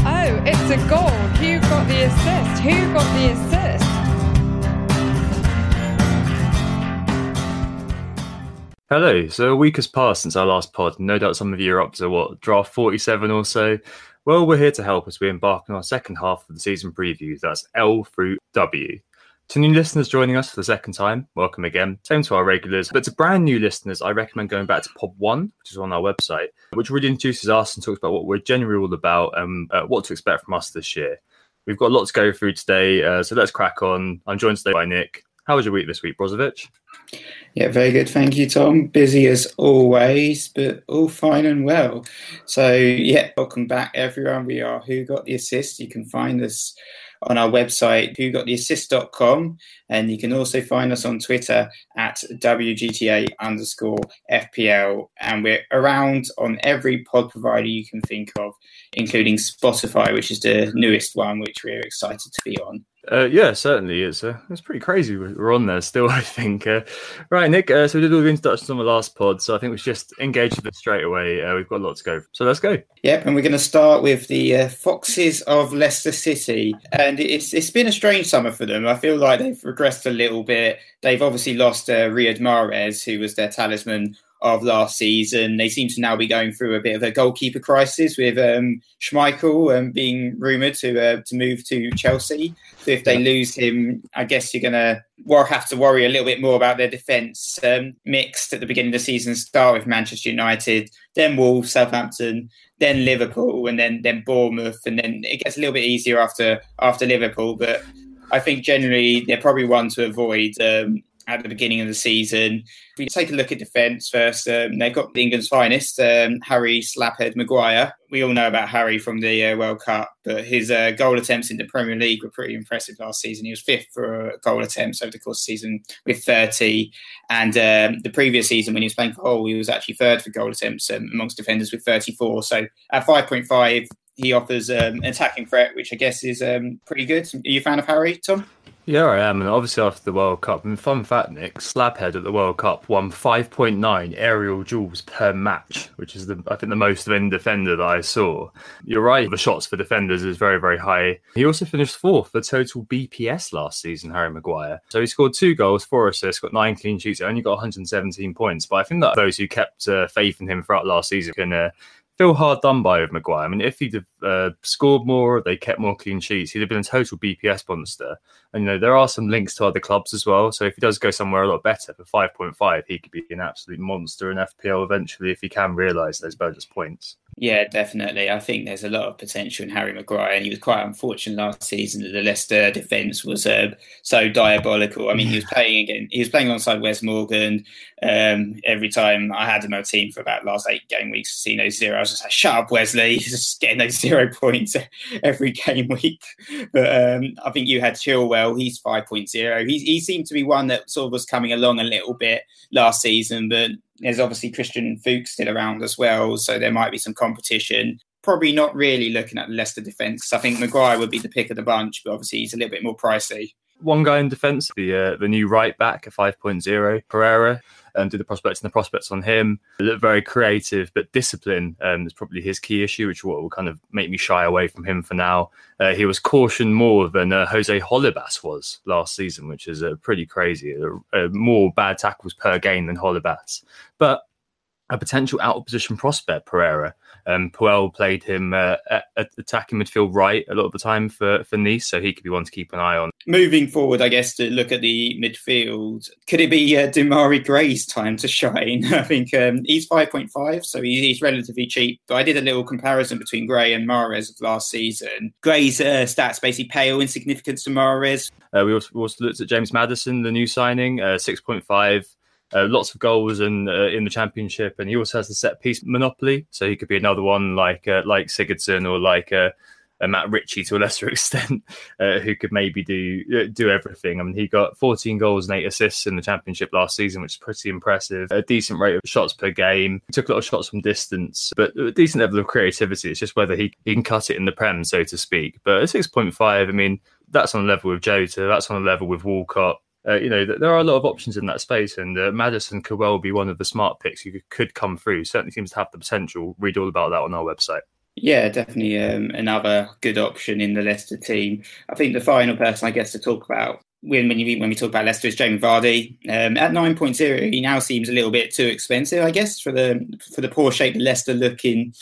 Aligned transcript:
Oh, 0.00 0.42
it's 0.46 0.70
a 0.70 0.76
goal. 0.88 1.10
Who 1.38 1.60
got 1.60 1.86
the 1.88 2.02
assist? 2.04 2.62
Who 2.62 2.92
got 2.92 3.06
the 3.14 3.32
assist? 3.32 3.84
Hello. 8.88 9.28
So 9.28 9.52
a 9.52 9.56
week 9.56 9.76
has 9.76 9.86
passed 9.86 10.22
since 10.22 10.34
our 10.34 10.46
last 10.46 10.72
pod. 10.72 10.98
No 10.98 11.18
doubt 11.18 11.36
some 11.36 11.52
of 11.52 11.60
you 11.60 11.74
are 11.74 11.82
up 11.82 11.92
to 11.94 12.08
what 12.08 12.40
draft 12.40 12.72
forty-seven 12.72 13.30
or 13.30 13.44
so. 13.44 13.78
Well, 14.24 14.46
we're 14.46 14.56
here 14.56 14.72
to 14.72 14.82
help 14.82 15.08
as 15.08 15.20
we 15.20 15.28
embark 15.28 15.64
on 15.68 15.76
our 15.76 15.82
second 15.82 16.16
half 16.16 16.48
of 16.48 16.54
the 16.54 16.60
season 16.60 16.92
preview. 16.92 17.38
That's 17.40 17.66
L 17.74 18.04
through 18.04 18.38
W. 18.54 18.98
To 19.50 19.58
new 19.58 19.72
listeners 19.72 20.10
joining 20.10 20.36
us 20.36 20.50
for 20.50 20.56
the 20.56 20.64
second 20.64 20.92
time, 20.92 21.26
welcome 21.34 21.64
again. 21.64 21.98
Same 22.02 22.22
to 22.24 22.34
our 22.34 22.44
regulars. 22.44 22.90
But 22.92 23.02
to 23.04 23.12
brand 23.12 23.46
new 23.46 23.58
listeners, 23.58 24.02
I 24.02 24.10
recommend 24.10 24.50
going 24.50 24.66
back 24.66 24.82
to 24.82 24.90
Pod 24.90 25.14
1, 25.16 25.40
which 25.58 25.70
is 25.70 25.78
on 25.78 25.90
our 25.90 26.02
website, 26.02 26.48
which 26.74 26.90
really 26.90 27.08
introduces 27.08 27.48
us 27.48 27.74
and 27.74 27.82
talks 27.82 27.96
about 27.96 28.12
what 28.12 28.26
we're 28.26 28.40
generally 28.40 28.78
all 28.78 28.92
about 28.92 29.32
and 29.38 29.72
uh, 29.72 29.84
what 29.84 30.04
to 30.04 30.12
expect 30.12 30.44
from 30.44 30.52
us 30.52 30.68
this 30.68 30.94
year. 30.94 31.18
We've 31.66 31.78
got 31.78 31.90
a 31.90 31.94
lot 31.94 32.06
to 32.06 32.12
go 32.12 32.30
through 32.30 32.52
today, 32.52 33.02
uh, 33.02 33.22
so 33.22 33.36
let's 33.36 33.50
crack 33.50 33.80
on. 33.80 34.20
I'm 34.26 34.36
joined 34.36 34.58
today 34.58 34.74
by 34.74 34.84
Nick. 34.84 35.22
How 35.46 35.56
was 35.56 35.64
your 35.64 35.72
week 35.72 35.86
this 35.86 36.02
week, 36.02 36.18
Brozovic? 36.18 36.68
Yeah, 37.54 37.68
very 37.68 37.90
good. 37.90 38.10
Thank 38.10 38.36
you, 38.36 38.50
Tom. 38.50 38.88
Busy 38.88 39.28
as 39.28 39.46
always, 39.56 40.48
but 40.48 40.84
all 40.88 41.08
fine 41.08 41.46
and 41.46 41.64
well. 41.64 42.04
So, 42.44 42.74
yeah, 42.74 43.30
welcome 43.34 43.66
back, 43.66 43.92
everyone. 43.94 44.44
We 44.44 44.60
are 44.60 44.80
Who 44.80 45.06
Got 45.06 45.24
the 45.24 45.36
Assist. 45.36 45.80
You 45.80 45.88
can 45.88 46.04
find 46.04 46.42
us 46.42 46.74
on 47.22 47.38
our 47.38 47.48
website, 47.48 48.16
who 48.16 48.30
got 48.30 48.46
the 48.46 48.54
whogottheassist.com. 48.54 49.58
And 49.88 50.10
you 50.10 50.18
can 50.18 50.32
also 50.32 50.60
find 50.60 50.92
us 50.92 51.04
on 51.04 51.18
Twitter 51.18 51.70
at 51.96 52.22
WGTA 52.32 53.28
underscore 53.40 53.98
FPL. 54.30 55.08
And 55.20 55.44
we're 55.44 55.62
around 55.72 56.26
on 56.38 56.58
every 56.62 57.04
pod 57.04 57.30
provider 57.30 57.66
you 57.66 57.86
can 57.86 58.00
think 58.02 58.32
of, 58.38 58.52
including 58.92 59.36
Spotify, 59.36 60.12
which 60.12 60.30
is 60.30 60.40
the 60.40 60.72
newest 60.74 61.16
one, 61.16 61.40
which 61.40 61.64
we're 61.64 61.80
excited 61.80 62.32
to 62.32 62.42
be 62.44 62.58
on. 62.58 62.84
Uh, 63.10 63.24
yeah, 63.24 63.52
certainly. 63.52 64.02
It's 64.02 64.22
uh, 64.22 64.36
it's 64.50 64.60
pretty 64.60 64.80
crazy. 64.80 65.16
We're 65.16 65.54
on 65.54 65.66
there 65.66 65.80
still, 65.80 66.10
I 66.10 66.20
think. 66.20 66.66
Uh, 66.66 66.80
right, 67.30 67.50
Nick. 67.50 67.70
Uh, 67.70 67.88
so 67.88 67.98
we 67.98 68.02
did 68.02 68.12
all 68.12 68.20
the 68.20 68.28
introductions 68.28 68.68
on 68.70 68.78
the 68.78 68.84
last 68.84 69.16
pod, 69.16 69.40
so 69.40 69.54
I 69.54 69.58
think 69.58 69.70
we 69.70 69.78
should 69.78 69.94
just 69.94 70.12
engage 70.20 70.56
with 70.56 70.66
it 70.66 70.74
straight 70.74 71.04
away. 71.04 71.42
Uh, 71.42 71.54
we've 71.54 71.68
got 71.68 71.80
a 71.80 71.84
lot 71.84 71.96
to 71.96 72.04
go. 72.04 72.22
So 72.32 72.44
let's 72.44 72.60
go. 72.60 72.76
Yep, 73.02 73.26
and 73.26 73.34
we're 73.34 73.42
going 73.42 73.52
to 73.52 73.58
start 73.58 74.02
with 74.02 74.28
the 74.28 74.56
uh, 74.56 74.68
Foxes 74.68 75.40
of 75.42 75.72
Leicester 75.72 76.12
City, 76.12 76.74
and 76.92 77.18
it's 77.20 77.54
it's 77.54 77.70
been 77.70 77.86
a 77.86 77.92
strange 77.92 78.26
summer 78.26 78.52
for 78.52 78.66
them. 78.66 78.86
I 78.86 78.96
feel 78.96 79.16
like 79.16 79.40
they've 79.40 79.60
regressed 79.62 80.06
a 80.06 80.10
little 80.10 80.42
bit. 80.42 80.78
They've 81.00 81.22
obviously 81.22 81.54
lost 81.54 81.88
Riyad 81.88 82.40
Mahrez, 82.40 83.04
who 83.04 83.20
was 83.20 83.34
their 83.34 83.48
talisman 83.48 84.16
of 84.40 84.62
last 84.62 84.96
season. 84.96 85.56
They 85.56 85.68
seem 85.68 85.88
to 85.88 86.00
now 86.00 86.16
be 86.16 86.26
going 86.26 86.52
through 86.52 86.76
a 86.76 86.80
bit 86.80 86.96
of 86.96 87.02
a 87.02 87.10
goalkeeper 87.10 87.58
crisis 87.58 88.16
with 88.16 88.38
um, 88.38 88.80
Schmeichel 89.00 89.76
um, 89.76 89.90
being 89.92 90.38
rumoured 90.38 90.74
to 90.76 91.00
uh, 91.00 91.22
to 91.26 91.36
move 91.36 91.64
to 91.68 91.90
Chelsea. 91.92 92.54
So 92.78 92.92
if 92.92 93.04
they 93.04 93.18
lose 93.18 93.54
him, 93.54 94.02
I 94.14 94.24
guess 94.24 94.54
you're 94.54 94.62
going 94.62 94.72
to 94.72 95.04
have 95.48 95.68
to 95.68 95.76
worry 95.76 96.06
a 96.06 96.08
little 96.08 96.24
bit 96.24 96.40
more 96.40 96.56
about 96.56 96.76
their 96.76 96.88
defence. 96.88 97.58
Um, 97.62 97.94
mixed 98.04 98.52
at 98.52 98.60
the 98.60 98.66
beginning 98.66 98.90
of 98.90 99.00
the 99.00 99.04
season, 99.04 99.34
start 99.34 99.74
with 99.74 99.86
Manchester 99.86 100.30
United, 100.30 100.90
then 101.14 101.36
Wolves, 101.36 101.72
Southampton, 101.72 102.48
then 102.78 103.04
Liverpool, 103.04 103.66
and 103.66 103.78
then 103.78 104.02
then 104.02 104.22
Bournemouth, 104.24 104.80
and 104.86 104.98
then 104.98 105.22
it 105.24 105.42
gets 105.42 105.56
a 105.56 105.60
little 105.60 105.74
bit 105.74 105.84
easier 105.84 106.18
after 106.18 106.60
after 106.80 107.06
Liverpool. 107.06 107.56
But 107.56 107.82
I 108.30 108.40
think 108.40 108.64
generally 108.64 109.24
they're 109.26 109.40
probably 109.40 109.64
one 109.64 109.88
to 109.90 110.06
avoid 110.06 110.52
um, 110.60 111.02
at 111.28 111.42
the 111.42 111.48
beginning 111.48 111.80
of 111.80 111.86
the 111.86 111.94
season. 111.94 112.64
If 112.94 112.98
we 112.98 113.06
take 113.06 113.30
a 113.30 113.34
look 113.34 113.52
at 113.52 113.58
defence 113.58 114.08
first, 114.08 114.48
um, 114.48 114.78
they've 114.78 114.92
got 114.92 115.16
England's 115.16 115.46
finest, 115.46 116.00
um, 116.00 116.40
Harry 116.42 116.80
Slaphead 116.80 117.36
Maguire. 117.36 117.92
We 118.10 118.24
all 118.24 118.32
know 118.32 118.48
about 118.48 118.70
Harry 118.70 118.98
from 118.98 119.20
the 119.20 119.44
uh, 119.44 119.56
World 119.56 119.80
Cup, 119.80 120.10
but 120.24 120.44
his 120.44 120.70
uh, 120.70 120.92
goal 120.92 121.18
attempts 121.18 121.50
in 121.50 121.58
the 121.58 121.66
Premier 121.66 121.96
League 121.96 122.22
were 122.22 122.30
pretty 122.30 122.54
impressive 122.54 122.96
last 122.98 123.20
season. 123.20 123.44
He 123.44 123.52
was 123.52 123.60
fifth 123.60 123.88
for 123.92 124.32
uh, 124.32 124.36
goal 124.42 124.62
attempts 124.62 125.02
over 125.02 125.12
the 125.12 125.18
course 125.18 125.42
of 125.42 125.46
the 125.46 125.52
season 125.52 125.80
with 126.06 126.24
30. 126.24 126.90
And 127.28 127.56
um, 127.58 128.00
the 128.00 128.10
previous 128.10 128.48
season, 128.48 128.72
when 128.72 128.82
he 128.82 128.86
was 128.86 128.94
playing 128.94 129.12
for 129.12 129.22
Hull, 129.22 129.46
he 129.46 129.54
was 129.54 129.68
actually 129.68 129.94
third 129.94 130.22
for 130.22 130.30
goal 130.30 130.50
attempts 130.50 130.90
um, 130.90 131.10
amongst 131.12 131.36
defenders 131.36 131.70
with 131.70 131.84
34. 131.84 132.42
So 132.42 132.66
at 132.90 133.06
5.5, 133.06 133.86
he 134.18 134.32
offers 134.32 134.68
um, 134.68 134.96
an 134.96 135.04
attacking 135.04 135.46
threat, 135.46 135.76
which 135.76 135.92
I 135.92 135.96
guess 135.96 136.24
is 136.24 136.42
um, 136.42 136.80
pretty 136.86 137.04
good. 137.04 137.32
Are 137.34 137.40
you 137.44 137.60
a 137.60 137.62
fan 137.62 137.78
of 137.78 137.86
Harry, 137.86 138.16
Tom? 138.16 138.46
Yeah, 138.88 139.04
I 139.04 139.18
am. 139.18 139.42
And 139.42 139.50
obviously, 139.50 139.82
after 139.82 140.02
the 140.02 140.14
World 140.14 140.40
Cup, 140.40 140.64
and 140.64 140.80
fun 140.80 141.04
fact, 141.04 141.30
Nick, 141.30 141.56
Slabhead 141.56 142.16
at 142.16 142.24
the 142.24 142.32
World 142.32 142.56
Cup 142.56 142.88
won 142.88 143.12
5.9 143.12 144.14
aerial 144.16 144.62
duels 144.62 145.02
per 145.02 145.34
match, 145.34 145.90
which 145.96 146.16
is, 146.16 146.26
the 146.26 146.42
I 146.48 146.56
think, 146.56 146.70
the 146.70 146.76
most 146.76 147.06
of 147.06 147.12
any 147.12 147.28
defender 147.28 147.76
that 147.76 147.84
I 147.86 148.00
saw. 148.00 148.48
You're 148.86 149.02
right, 149.02 149.30
the 149.30 149.36
shots 149.36 149.66
for 149.66 149.76
defenders 149.76 150.22
is 150.24 150.38
very, 150.38 150.58
very 150.58 150.78
high. 150.78 151.20
He 151.34 151.44
also 151.44 151.66
finished 151.66 151.96
fourth 151.96 152.30
for 152.30 152.40
total 152.40 152.86
BPS 152.86 153.52
last 153.52 153.82
season, 153.82 154.10
Harry 154.10 154.30
Maguire. 154.30 154.80
So 154.88 155.00
he 155.00 155.06
scored 155.06 155.34
two 155.34 155.54
goals, 155.54 155.84
four 155.84 156.08
assists, 156.08 156.40
got 156.40 156.54
nine 156.54 156.74
clean 156.74 156.98
sheets, 156.98 157.20
only 157.20 157.42
got 157.42 157.56
117 157.56 158.32
points. 158.32 158.64
But 158.64 158.76
I 158.76 158.84
think 158.84 159.02
that 159.02 159.16
those 159.16 159.36
who 159.36 159.48
kept 159.48 159.86
uh, 159.86 160.08
faith 160.08 160.40
in 160.40 160.48
him 160.48 160.62
throughout 160.62 160.86
last 160.86 161.10
season 161.10 161.34
can. 161.34 161.52
Uh, 161.52 161.70
feel 162.18 162.34
hard 162.34 162.60
done 162.60 162.82
by 162.82 163.00
with 163.00 163.12
Maguire. 163.12 163.44
I 163.44 163.48
mean, 163.48 163.60
if 163.60 163.78
he'd 163.78 163.94
have 163.94 164.04
uh, 164.22 164.50
scored 164.62 165.06
more, 165.06 165.40
they 165.40 165.56
kept 165.56 165.78
more 165.78 165.96
clean 165.96 166.18
sheets, 166.18 166.50
he'd 166.50 166.60
have 166.60 166.68
been 166.68 166.78
a 166.78 166.84
total 166.84 167.16
BPS 167.16 167.68
monster. 167.68 168.16
And, 168.52 168.64
you 168.64 168.66
know, 168.66 168.78
there 168.78 168.96
are 168.96 169.08
some 169.08 169.28
links 169.28 169.54
to 169.54 169.64
other 169.64 169.78
clubs 169.78 170.12
as 170.12 170.26
well. 170.26 170.50
So 170.50 170.64
if 170.64 170.74
he 170.74 170.80
does 170.80 170.98
go 170.98 171.12
somewhere 171.12 171.44
a 171.44 171.48
lot 171.48 171.62
better 171.62 171.94
for 171.94 172.04
5.5, 172.04 172.82
he 172.88 172.98
could 172.98 173.12
be 173.12 173.22
an 173.30 173.40
absolute 173.40 173.78
monster 173.78 174.32
in 174.32 174.38
FPL 174.38 174.84
eventually 174.84 175.30
if 175.30 175.40
he 175.40 175.48
can 175.48 175.76
realise 175.76 176.18
those 176.18 176.34
bonus 176.34 176.64
points. 176.64 177.16
Yeah, 177.40 177.68
definitely. 177.68 178.28
I 178.30 178.40
think 178.40 178.66
there's 178.66 178.82
a 178.82 178.90
lot 178.90 179.06
of 179.06 179.16
potential 179.16 179.62
in 179.62 179.70
Harry 179.70 179.92
Maguire, 179.92 180.32
and 180.32 180.42
he 180.44 180.50
was 180.50 180.58
quite 180.58 180.84
unfortunate 180.84 181.38
last 181.38 181.62
season 181.62 182.02
that 182.02 182.10
the 182.10 182.22
Leicester 182.22 182.72
defence 182.72 183.24
was 183.24 183.46
uh, 183.46 183.70
so 184.02 184.28
diabolical. 184.28 185.08
I 185.08 185.14
mean, 185.14 185.28
he 185.28 185.36
was 185.36 185.44
playing 185.44 185.84
again. 185.84 186.08
He 186.10 186.18
was 186.18 186.28
playing 186.28 186.48
alongside 186.48 186.80
Wes 186.80 187.00
Morgan. 187.00 187.64
Um, 188.02 188.56
every 188.64 188.88
time 188.88 189.30
I 189.32 189.44
had 189.44 189.62
him 189.62 189.72
on 189.72 189.84
team 189.84 190.10
for 190.10 190.20
about 190.20 190.44
last 190.44 190.66
eight 190.68 190.88
game 190.88 191.12
weeks, 191.12 191.36
seeing 191.36 191.58
those 191.58 191.78
zero, 191.78 191.98
I 191.98 192.00
was 192.00 192.10
just 192.10 192.24
like, 192.24 192.32
"Shut 192.32 192.56
up, 192.56 192.72
Wesley!" 192.72 193.14
He's 193.18 193.30
just 193.30 193.60
getting 193.60 193.78
those 193.78 194.00
zero 194.00 194.28
points 194.34 194.74
every 195.22 195.52
game 195.52 195.86
week. 195.86 196.24
But 196.72 197.14
um, 197.14 197.34
I 197.44 197.52
think 197.52 197.68
you 197.68 197.80
had 197.80 197.94
Chilwell. 197.94 198.58
He's 198.58 198.80
5.0. 198.80 199.68
He, 199.68 199.78
he 199.78 200.00
seemed 200.00 200.26
to 200.26 200.34
be 200.34 200.42
one 200.42 200.66
that 200.68 200.90
sort 200.90 201.06
of 201.06 201.12
was 201.12 201.24
coming 201.24 201.52
along 201.52 201.78
a 201.78 201.84
little 201.84 202.14
bit 202.14 202.42
last 202.72 203.00
season, 203.00 203.48
but 203.48 203.70
there's 204.00 204.20
obviously 204.20 204.50
Christian 204.50 204.98
Fuchs 204.98 205.32
still 205.32 205.48
around 205.48 205.82
as 205.82 205.98
well, 205.98 206.36
so 206.36 206.58
there 206.58 206.72
might 206.72 206.92
be 206.92 206.98
some 206.98 207.14
competition. 207.14 207.98
Probably 208.22 208.52
not 208.52 208.74
really 208.74 209.10
looking 209.10 209.38
at 209.38 209.48
the 209.48 209.54
Leicester 209.54 209.80
defence. 209.80 210.32
I 210.32 210.38
think 210.38 210.60
Maguire 210.60 210.98
would 210.98 211.10
be 211.10 211.18
the 211.18 211.28
pick 211.28 211.50
of 211.50 211.56
the 211.56 211.62
bunch, 211.62 212.02
but 212.04 212.12
obviously 212.12 212.40
he's 212.40 212.54
a 212.54 212.56
little 212.56 212.70
bit 212.70 212.82
more 212.82 212.96
pricey. 212.96 213.52
One 213.80 214.02
guy 214.02 214.18
in 214.18 214.28
defence, 214.28 214.70
the 214.76 214.94
uh, 214.94 215.16
the 215.16 215.28
new 215.28 215.46
right 215.46 215.76
back 215.78 216.06
at 216.06 216.12
5.0, 216.12 217.02
Pereira 217.08 217.60
um, 217.94 218.08
did 218.08 218.20
the 218.20 218.24
prospects 218.24 218.60
and 218.60 218.68
the 218.68 218.72
prospects 218.72 219.10
on 219.10 219.22
him. 219.22 219.60
Look 219.80 220.00
very 220.00 220.22
creative, 220.22 220.92
but 220.94 221.12
discipline 221.12 221.76
um, 221.80 222.06
is 222.06 222.12
probably 222.12 222.40
his 222.40 222.58
key 222.58 222.82
issue, 222.82 223.06
which 223.06 223.24
will 223.24 223.50
kind 223.50 223.68
of 223.68 223.80
make 223.92 224.10
me 224.10 224.16
shy 224.16 224.44
away 224.44 224.68
from 224.68 224.84
him 224.84 225.02
for 225.02 225.14
now. 225.14 225.50
Uh, 225.80 225.94
he 225.94 226.04
was 226.04 226.18
cautioned 226.18 226.74
more 226.74 227.08
than 227.08 227.32
uh, 227.32 227.46
Jose 227.46 227.80
Holebas 227.80 228.42
was 228.42 228.78
last 228.84 229.14
season, 229.14 229.48
which 229.48 229.68
is 229.68 229.82
uh, 229.82 229.94
pretty 230.02 230.26
crazy. 230.26 230.76
Uh, 231.12 231.28
more 231.30 231.72
bad 231.72 231.98
tackles 231.98 232.34
per 232.34 232.58
game 232.58 232.86
than 232.86 232.96
Holebas. 232.96 233.64
But 233.98 234.22
a 234.90 234.98
potential 234.98 235.38
out 235.42 235.56
of 235.56 235.64
position 235.64 235.96
prospect, 235.96 236.46
Pereira. 236.46 236.94
Um, 237.28 237.50
Puel 237.50 237.94
played 237.94 238.24
him 238.24 238.54
uh, 238.54 238.76
at, 238.90 239.04
at 239.18 239.30
attacking 239.36 239.78
midfield 239.78 240.14
right 240.14 240.46
a 240.50 240.54
lot 240.54 240.64
of 240.64 240.72
the 240.72 240.78
time 240.78 241.10
for, 241.10 241.44
for 241.44 241.58
Nice, 241.58 241.86
so 241.86 242.00
he 242.00 242.12
could 242.12 242.24
be 242.24 242.30
one 242.30 242.44
to 242.44 242.50
keep 242.50 242.72
an 242.72 242.80
eye 242.80 242.96
on. 242.96 243.10
Moving 243.26 243.68
forward, 243.68 244.00
I 244.00 244.08
guess 244.08 244.34
to 244.36 244.50
look 244.50 244.72
at 244.72 244.80
the 244.80 245.20
midfield, 245.22 246.08
could 246.26 246.40
it 246.40 246.50
be 246.50 246.76
uh, 246.76 246.88
Demarai 246.88 247.44
Gray's 247.44 247.84
time 247.84 248.16
to 248.16 248.28
shine? 248.28 248.84
I 248.94 249.02
think 249.02 249.34
um, 249.34 249.60
he's 249.66 249.86
five 249.86 250.10
point 250.10 250.30
five, 250.30 250.64
so 250.64 250.80
he's 250.80 251.20
relatively 251.20 251.66
cheap. 251.66 252.00
But 252.08 252.16
I 252.16 252.22
did 252.22 252.38
a 252.38 252.40
little 252.40 252.64
comparison 252.64 253.18
between 253.18 253.46
Gray 253.46 253.74
and 253.74 253.86
Mahrez 253.86 254.30
of 254.30 254.40
last 254.40 254.70
season. 254.70 255.34
Gray's 255.42 255.80
uh, 255.80 256.06
stats 256.06 256.40
basically 256.40 256.70
pale 256.70 257.00
in 257.00 257.08
significance 257.08 257.64
to 257.64 257.70
Mahrez. 257.70 258.30
Uh, 258.54 258.64
we, 258.64 258.72
also, 258.72 258.88
we 258.94 259.02
also 259.02 259.24
looked 259.24 259.40
at 259.40 259.48
James 259.48 259.72
Maddison, 259.72 260.22
the 260.22 260.32
new 260.32 260.46
signing, 260.46 261.00
uh, 261.00 261.18
six 261.18 261.42
point 261.42 261.64
five. 261.64 262.06
Uh, 262.54 262.66
lots 262.66 262.94
of 262.94 263.00
goals 263.00 263.40
and 263.40 263.68
uh, 263.68 263.88
in 263.88 264.04
the 264.04 264.10
championship, 264.10 264.78
and 264.78 264.88
he 264.88 264.96
also 264.96 265.18
has 265.18 265.28
the 265.28 265.34
set 265.34 265.60
piece 265.60 265.82
monopoly. 265.84 266.46
So 266.50 266.68
he 266.68 266.76
could 266.76 266.88
be 266.88 266.96
another 266.96 267.22
one 267.22 267.54
like 267.54 267.86
uh, 267.86 268.02
like 268.06 268.28
Sigurdsson 268.28 268.88
or 268.88 268.98
like 268.98 269.32
uh, 269.32 269.50
Matt 270.06 270.30
Ritchie 270.30 270.64
to 270.64 270.76
a 270.76 270.78
lesser 270.78 271.08
extent, 271.08 271.64
uh, 271.98 272.20
who 272.20 272.36
could 272.36 272.52
maybe 272.52 272.84
do 272.84 273.22
uh, 273.34 273.50
do 273.52 273.70
everything. 273.70 274.20
I 274.20 274.22
mean, 274.22 274.34
he 274.34 274.46
got 274.46 274.78
14 274.78 275.18
goals 275.18 275.48
and 275.48 275.58
eight 275.58 275.66
assists 275.66 276.06
in 276.06 276.16
the 276.16 276.22
championship 276.22 276.70
last 276.72 276.96
season, 276.96 277.22
which 277.22 277.34
is 277.34 277.38
pretty 277.38 277.68
impressive. 277.68 278.30
A 278.30 278.42
decent 278.42 278.78
rate 278.78 278.96
of 278.96 279.02
shots 279.04 279.32
per 279.32 279.50
game. 279.50 280.00
He 280.06 280.12
took 280.12 280.28
a 280.28 280.32
lot 280.32 280.38
of 280.38 280.44
shots 280.44 280.68
from 280.68 280.80
distance, 280.80 281.52
but 281.56 281.76
a 281.76 281.90
decent 281.90 282.20
level 282.20 282.38
of 282.38 282.46
creativity. 282.46 283.10
It's 283.10 283.20
just 283.20 283.36
whether 283.36 283.56
he, 283.56 283.72
he 283.84 283.94
can 283.94 284.02
cut 284.02 284.30
it 284.30 284.36
in 284.36 284.44
the 284.44 284.52
prem, 284.52 284.84
so 284.84 285.04
to 285.04 285.18
speak. 285.18 285.58
But 285.64 285.82
at 285.82 285.88
6.5, 285.88 286.40
I 286.40 286.70
mean, 286.70 287.00
that's 287.30 287.54
on 287.54 287.64
a 287.64 287.68
level 287.68 287.90
with 287.90 288.02
Jota. 288.02 288.42
That's 288.42 288.70
on 288.70 288.82
a 288.82 288.86
level 288.86 289.06
with 289.06 289.24
Walcott 289.24 289.80
uh, 290.06 290.14
you 290.14 290.28
know, 290.28 290.44
there 290.44 290.70
are 290.70 290.78
a 290.78 290.84
lot 290.84 290.96
of 290.96 291.04
options 291.04 291.36
in 291.36 291.46
that 291.46 291.60
space, 291.60 291.98
and 291.98 292.18
uh, 292.18 292.30
Maddison 292.32 292.82
could 292.82 292.98
well 292.98 293.18
be 293.18 293.32
one 293.32 293.48
of 293.48 293.58
the 293.58 293.64
smart 293.64 294.00
picks 294.00 294.20
who 294.20 294.32
could 294.50 294.74
come 294.74 294.96
through. 294.96 295.24
Certainly 295.24 295.52
seems 295.52 295.70
to 295.70 295.76
have 295.76 295.90
the 295.92 295.98
potential. 295.98 296.54
Read 296.58 296.76
all 296.76 296.88
about 296.88 297.10
that 297.10 297.22
on 297.22 297.34
our 297.34 297.44
website. 297.44 297.80
Yeah, 298.16 298.48
definitely 298.48 298.98
um, 298.98 299.30
another 299.30 299.88
good 300.00 300.18
option 300.18 300.60
in 300.60 300.74
the 300.74 300.82
Leicester 300.82 301.16
team. 301.16 301.62
I 301.88 301.94
think 301.94 302.14
the 302.14 302.20
final 302.20 302.56
person, 302.56 302.88
I 302.88 302.90
guess, 302.90 303.12
to 303.12 303.18
talk 303.18 303.44
about 303.44 303.80
when 304.00 304.28
when, 304.28 304.38
you, 304.38 304.58
when 304.58 304.68
we 304.68 304.74
talk 304.74 304.90
about 304.90 305.04
Leicester 305.04 305.28
is 305.28 305.34
Jamie 305.34 305.58
Vardy. 305.58 306.16
Um, 306.28 306.56
at 306.56 306.72
9.0, 306.72 307.52
he 307.52 307.60
now 307.60 307.78
seems 307.78 308.08
a 308.08 308.12
little 308.12 308.30
bit 308.30 308.54
too 308.54 308.66
expensive, 308.66 309.24
I 309.24 309.30
guess, 309.30 309.60
for 309.60 309.72
the 309.72 310.06
for 310.34 310.40
the 310.40 310.48
poor 310.48 310.72
shape 310.72 310.94
Leicester 310.96 311.34
looking 311.34 311.94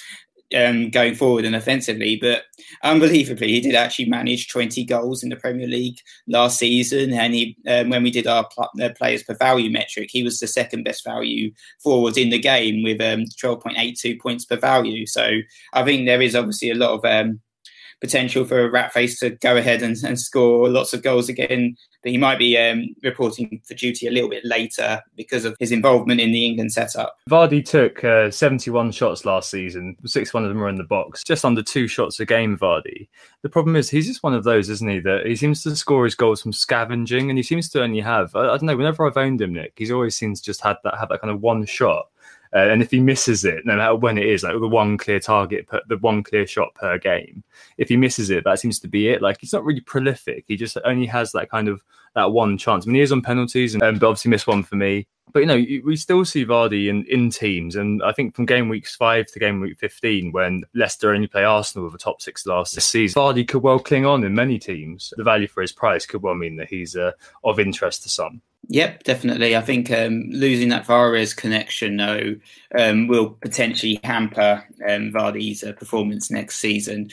um, 0.54 0.90
going 0.90 1.14
forward 1.14 1.44
and 1.44 1.56
offensively. 1.56 2.16
But 2.16 2.44
unbelievably, 2.82 3.48
he 3.48 3.60
did 3.60 3.74
actually 3.74 4.06
manage 4.06 4.48
20 4.48 4.84
goals 4.84 5.22
in 5.22 5.30
the 5.30 5.36
Premier 5.36 5.66
League 5.66 5.98
last 6.26 6.58
season. 6.58 7.12
And 7.12 7.34
he, 7.34 7.56
um, 7.66 7.90
when 7.90 8.02
we 8.02 8.10
did 8.10 8.26
our 8.26 8.46
pl- 8.48 8.70
uh, 8.80 8.90
players 8.96 9.22
per 9.22 9.34
value 9.34 9.70
metric, 9.70 10.08
he 10.10 10.22
was 10.22 10.38
the 10.38 10.46
second 10.46 10.84
best 10.84 11.04
value 11.04 11.52
forward 11.82 12.16
in 12.16 12.30
the 12.30 12.38
game 12.38 12.82
with 12.82 13.00
um, 13.00 13.24
12.82 13.42 14.20
points 14.20 14.44
per 14.44 14.56
value. 14.56 15.06
So 15.06 15.38
I 15.72 15.84
think 15.84 16.06
there 16.06 16.22
is 16.22 16.36
obviously 16.36 16.70
a 16.70 16.74
lot 16.74 16.90
of 16.90 17.04
um, 17.04 17.40
potential 18.00 18.44
for 18.44 18.70
Ratface 18.70 19.18
to 19.20 19.30
go 19.30 19.56
ahead 19.56 19.82
and, 19.82 19.96
and, 20.04 20.18
score 20.18 20.68
lots 20.68 20.92
of 20.92 21.02
goals 21.02 21.28
again. 21.28 21.76
But 22.02 22.12
he 22.12 22.18
might 22.18 22.38
be 22.38 22.56
um, 22.56 22.94
reporting 23.02 23.60
for 23.66 23.74
duty 23.74 24.06
a 24.06 24.10
little 24.10 24.28
bit 24.28 24.44
later 24.44 25.02
because 25.16 25.44
of 25.44 25.56
his 25.58 25.72
involvement 25.72 26.20
in 26.20 26.30
the 26.30 26.46
England 26.46 26.72
setup. 26.72 27.16
Vardy 27.28 27.64
took 27.64 28.04
uh, 28.04 28.30
71 28.30 28.92
shots 28.92 29.24
last 29.24 29.50
season. 29.50 29.96
Six 30.04 30.32
one 30.32 30.44
of 30.44 30.50
them 30.50 30.58
were 30.58 30.68
in 30.68 30.76
the 30.76 30.84
box, 30.84 31.24
just 31.24 31.44
under 31.44 31.62
two 31.62 31.88
shots 31.88 32.20
a 32.20 32.26
game. 32.26 32.56
Vardy. 32.56 33.08
The 33.42 33.48
problem 33.48 33.76
is 33.76 33.90
he's 33.90 34.06
just 34.06 34.22
one 34.22 34.34
of 34.34 34.44
those, 34.44 34.68
isn't 34.68 34.88
he? 34.88 35.00
That 35.00 35.26
he 35.26 35.36
seems 35.36 35.62
to 35.64 35.74
score 35.74 36.04
his 36.04 36.14
goals 36.14 36.42
from 36.42 36.52
scavenging, 36.52 37.30
and 37.30 37.38
he 37.38 37.42
seems 37.42 37.68
to 37.70 37.82
only 37.82 38.00
have. 38.00 38.34
I, 38.36 38.40
I 38.40 38.56
don't 38.56 38.64
know. 38.64 38.76
Whenever 38.76 39.06
I've 39.06 39.16
owned 39.16 39.40
him, 39.40 39.54
Nick, 39.54 39.72
he's 39.76 39.90
always 39.90 40.14
seems 40.14 40.40
just 40.40 40.60
had 40.60 40.76
that 40.84 40.98
have 40.98 41.08
that 41.08 41.20
kind 41.20 41.32
of 41.32 41.40
one 41.40 41.64
shot 41.64 42.06
uh, 42.56 42.70
and 42.70 42.80
if 42.80 42.90
he 42.90 43.00
misses 43.00 43.44
it, 43.44 43.66
no 43.66 43.76
matter 43.76 43.94
when 43.94 44.16
it 44.16 44.24
is, 44.24 44.42
like 44.42 44.58
the 44.58 44.66
one 44.66 44.96
clear 44.96 45.20
target, 45.20 45.66
per, 45.66 45.82
the 45.88 45.98
one 45.98 46.22
clear 46.22 46.46
shot 46.46 46.74
per 46.74 46.96
game, 46.96 47.44
if 47.76 47.90
he 47.90 47.98
misses 47.98 48.30
it, 48.30 48.44
that 48.44 48.58
seems 48.58 48.78
to 48.80 48.88
be 48.88 49.08
it. 49.08 49.20
Like 49.20 49.36
he's 49.40 49.52
not 49.52 49.64
really 49.64 49.82
prolific. 49.82 50.46
He 50.48 50.56
just 50.56 50.78
only 50.86 51.04
has 51.04 51.32
that 51.32 51.50
kind 51.50 51.68
of 51.68 51.82
that 52.14 52.32
one 52.32 52.56
chance. 52.56 52.86
I 52.86 52.86
mean, 52.86 52.94
he 52.94 53.02
is 53.02 53.12
on 53.12 53.20
penalties, 53.20 53.74
and 53.74 53.82
um, 53.82 53.98
but 53.98 54.06
obviously 54.06 54.30
missed 54.30 54.46
one 54.46 54.62
for 54.62 54.76
me. 54.76 55.06
But 55.34 55.40
you 55.40 55.46
know, 55.46 55.62
we 55.84 55.96
still 55.96 56.24
see 56.24 56.46
Vardy 56.46 56.88
in, 56.88 57.04
in 57.06 57.28
teams, 57.28 57.76
and 57.76 58.02
I 58.02 58.12
think 58.12 58.34
from 58.34 58.46
game 58.46 58.70
weeks 58.70 58.96
five 58.96 59.26
to 59.26 59.38
game 59.38 59.60
week 59.60 59.78
fifteen, 59.78 60.32
when 60.32 60.64
Leicester 60.74 61.12
only 61.12 61.26
play 61.26 61.44
Arsenal 61.44 61.84
with 61.84 61.94
a 61.94 61.98
top 61.98 62.22
six 62.22 62.46
last 62.46 62.80
season, 62.80 63.20
Vardy 63.20 63.46
could 63.46 63.62
well 63.62 63.78
cling 63.78 64.06
on 64.06 64.24
in 64.24 64.34
many 64.34 64.58
teams. 64.58 65.12
The 65.18 65.24
value 65.24 65.46
for 65.46 65.60
his 65.60 65.72
price 65.72 66.06
could 66.06 66.22
well 66.22 66.34
mean 66.34 66.56
that 66.56 66.70
he's 66.70 66.96
uh, 66.96 67.12
of 67.44 67.60
interest 67.60 68.04
to 68.04 68.08
some. 68.08 68.40
Yep, 68.68 69.04
definitely. 69.04 69.56
I 69.56 69.60
think 69.60 69.90
um, 69.92 70.24
losing 70.30 70.70
that 70.70 70.86
Varez 70.86 71.36
connection, 71.36 71.96
though, 71.96 72.34
um, 72.76 73.06
will 73.06 73.30
potentially 73.30 74.00
hamper 74.02 74.64
um, 74.88 75.12
Vardy's 75.12 75.62
uh, 75.62 75.72
performance 75.72 76.30
next 76.30 76.56
season. 76.56 77.10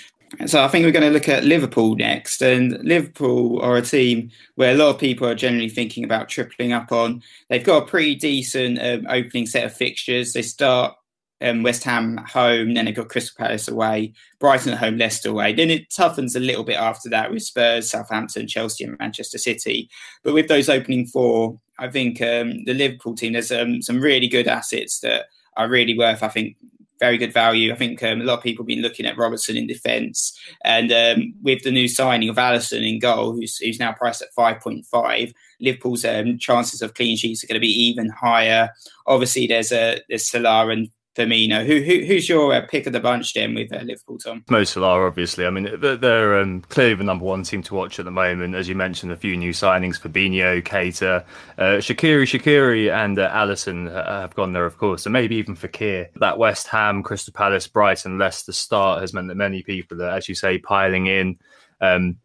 So 0.48 0.64
I 0.64 0.68
think 0.68 0.84
we're 0.84 0.92
going 0.92 1.04
to 1.04 1.12
look 1.12 1.30
at 1.30 1.44
Liverpool 1.44 1.96
next. 1.96 2.42
And 2.42 2.84
Liverpool 2.84 3.62
are 3.62 3.78
a 3.78 3.84
team 3.84 4.32
where 4.56 4.74
a 4.74 4.78
lot 4.78 4.90
of 4.90 5.00
people 5.00 5.28
are 5.28 5.36
generally 5.36 5.70
thinking 5.70 6.04
about 6.04 6.28
tripling 6.28 6.74
up 6.74 6.92
on. 6.92 7.22
They've 7.50 7.64
got 7.64 7.84
a 7.84 7.86
pretty 7.86 8.16
decent 8.16 8.82
um, 8.82 9.06
opening 9.08 9.46
set 9.46 9.66
of 9.66 9.74
fixtures. 9.76 10.34
They 10.34 10.42
start 10.42 10.96
um, 11.44 11.62
West 11.62 11.84
Ham 11.84 12.18
home, 12.18 12.74
then 12.74 12.86
they've 12.86 12.96
got 12.96 13.10
Crystal 13.10 13.36
Palace 13.38 13.68
away, 13.68 14.14
Brighton 14.40 14.74
at 14.74 14.80
home, 14.80 14.98
Leicester 14.98 15.30
away. 15.30 15.54
Then 15.54 15.70
it 15.70 15.90
toughens 15.90 16.36
a 16.36 16.40
little 16.40 16.64
bit 16.64 16.78
after 16.78 17.10
that 17.10 17.32
with 17.32 17.44
Spurs, 17.44 17.90
Southampton, 17.90 18.48
Chelsea, 18.48 18.86
and 18.86 18.98
Manchester 19.00 19.38
City. 19.38 19.90
But 20.24 20.34
with 20.34 20.48
those 20.48 20.70
opening 20.70 21.06
four, 21.06 21.60
I 21.80 21.90
think 21.90 22.22
um, 22.22 22.64
the 22.66 22.74
Liverpool 22.74 23.16
team, 23.16 23.34
there's 23.34 23.52
um, 23.52 23.82
some 23.82 24.00
really 24.00 24.28
good 24.28 24.48
assets 24.48 25.00
that 25.02 25.26
are 25.58 25.70
really 25.70 25.98
worth, 25.98 26.24
I 26.24 26.30
think, 26.30 26.56
very 27.00 27.18
good 27.18 27.34
value. 27.34 27.74
I 27.74 27.76
think 27.76 28.02
um, 28.04 28.22
a 28.22 28.24
lot 28.24 28.38
of 28.38 28.44
people 28.44 28.64
have 28.64 28.68
been 28.68 28.82
looking 28.82 29.06
at 29.06 29.18
Robertson 29.18 29.58
in 29.58 29.68
defence, 29.68 30.40
and 30.64 30.92
um, 30.92 31.34
with 31.42 31.64
the 31.64 31.72
new 31.72 31.88
signing 31.88 32.30
of 32.30 32.38
Alisson 32.38 32.88
in 32.88 33.00
goal, 33.00 33.34
who's, 33.34 33.58
who's 33.58 33.80
now 33.80 33.92
priced 33.92 34.22
at 34.22 34.34
five 34.34 34.62
point 34.62 34.86
five, 34.86 35.34
Liverpool's 35.60 36.06
um, 36.06 36.38
chances 36.38 36.82
of 36.82 36.94
clean 36.94 37.18
sheets 37.18 37.44
are 37.44 37.48
going 37.48 37.60
to 37.60 37.68
be 37.68 37.68
even 37.68 38.10
higher. 38.10 38.70
Obviously, 39.06 39.48
there's 39.48 39.74
a 39.74 40.00
there's 40.08 40.30
Salah 40.30 40.70
and 40.70 40.90
Firmino. 41.16 41.66
Who, 41.66 41.82
who 41.82 42.06
who's 42.06 42.28
your 42.28 42.54
uh, 42.54 42.66
pick 42.66 42.88
of 42.88 42.94
the 42.94 43.00
bunch 43.00 43.34
then 43.34 43.54
with 43.54 43.72
uh, 43.72 43.82
Liverpool, 43.84 44.18
Tom? 44.18 44.44
Mo 44.50 44.64
Salah, 44.64 45.06
obviously. 45.06 45.46
I 45.46 45.50
mean, 45.52 45.70
they're, 45.80 46.40
um, 46.40 46.62
clearly 46.62 46.96
the 46.96 47.04
number 47.04 47.26
one 47.26 47.44
team 47.44 47.62
to 47.64 47.76
watch 47.76 48.00
at 48.00 48.06
the 48.06 48.12
moment. 48.12 48.56
As 48.56 48.68
you 48.68 48.76
mentioned, 48.76 49.12
a 49.12 49.16
few 49.16 49.38
new 49.38 49.52
signings: 49.52 50.00
Fabinho, 50.00 50.64
Keita, 50.64 51.24
uh, 51.58 51.78
Shakiri, 51.78 52.24
Shaqiri, 52.24 52.92
and 52.92 53.20
uh, 53.20 53.30
Alisson 53.32 53.94
have 53.94 54.34
gone 54.34 54.54
there, 54.54 54.66
of 54.66 54.78
course, 54.78 55.06
and 55.06 55.14
maybe 55.14 55.36
even 55.36 55.56
Fekir. 55.56 56.08
That 56.16 56.38
West 56.38 56.68
Ham, 56.68 57.04
Crystal 57.04 57.34
Palace, 57.34 57.68
Brighton, 57.68 58.18
Leicester 58.18 58.52
start 58.52 59.02
has 59.02 59.14
meant 59.14 59.28
that 59.28 59.36
many 59.36 59.62
people 59.62 60.02
are, 60.02 60.10
as 60.10 60.28
you 60.28 60.36
say, 60.36 60.58
piling 60.58 61.08
in. 61.08 61.38
Um, 61.80 62.18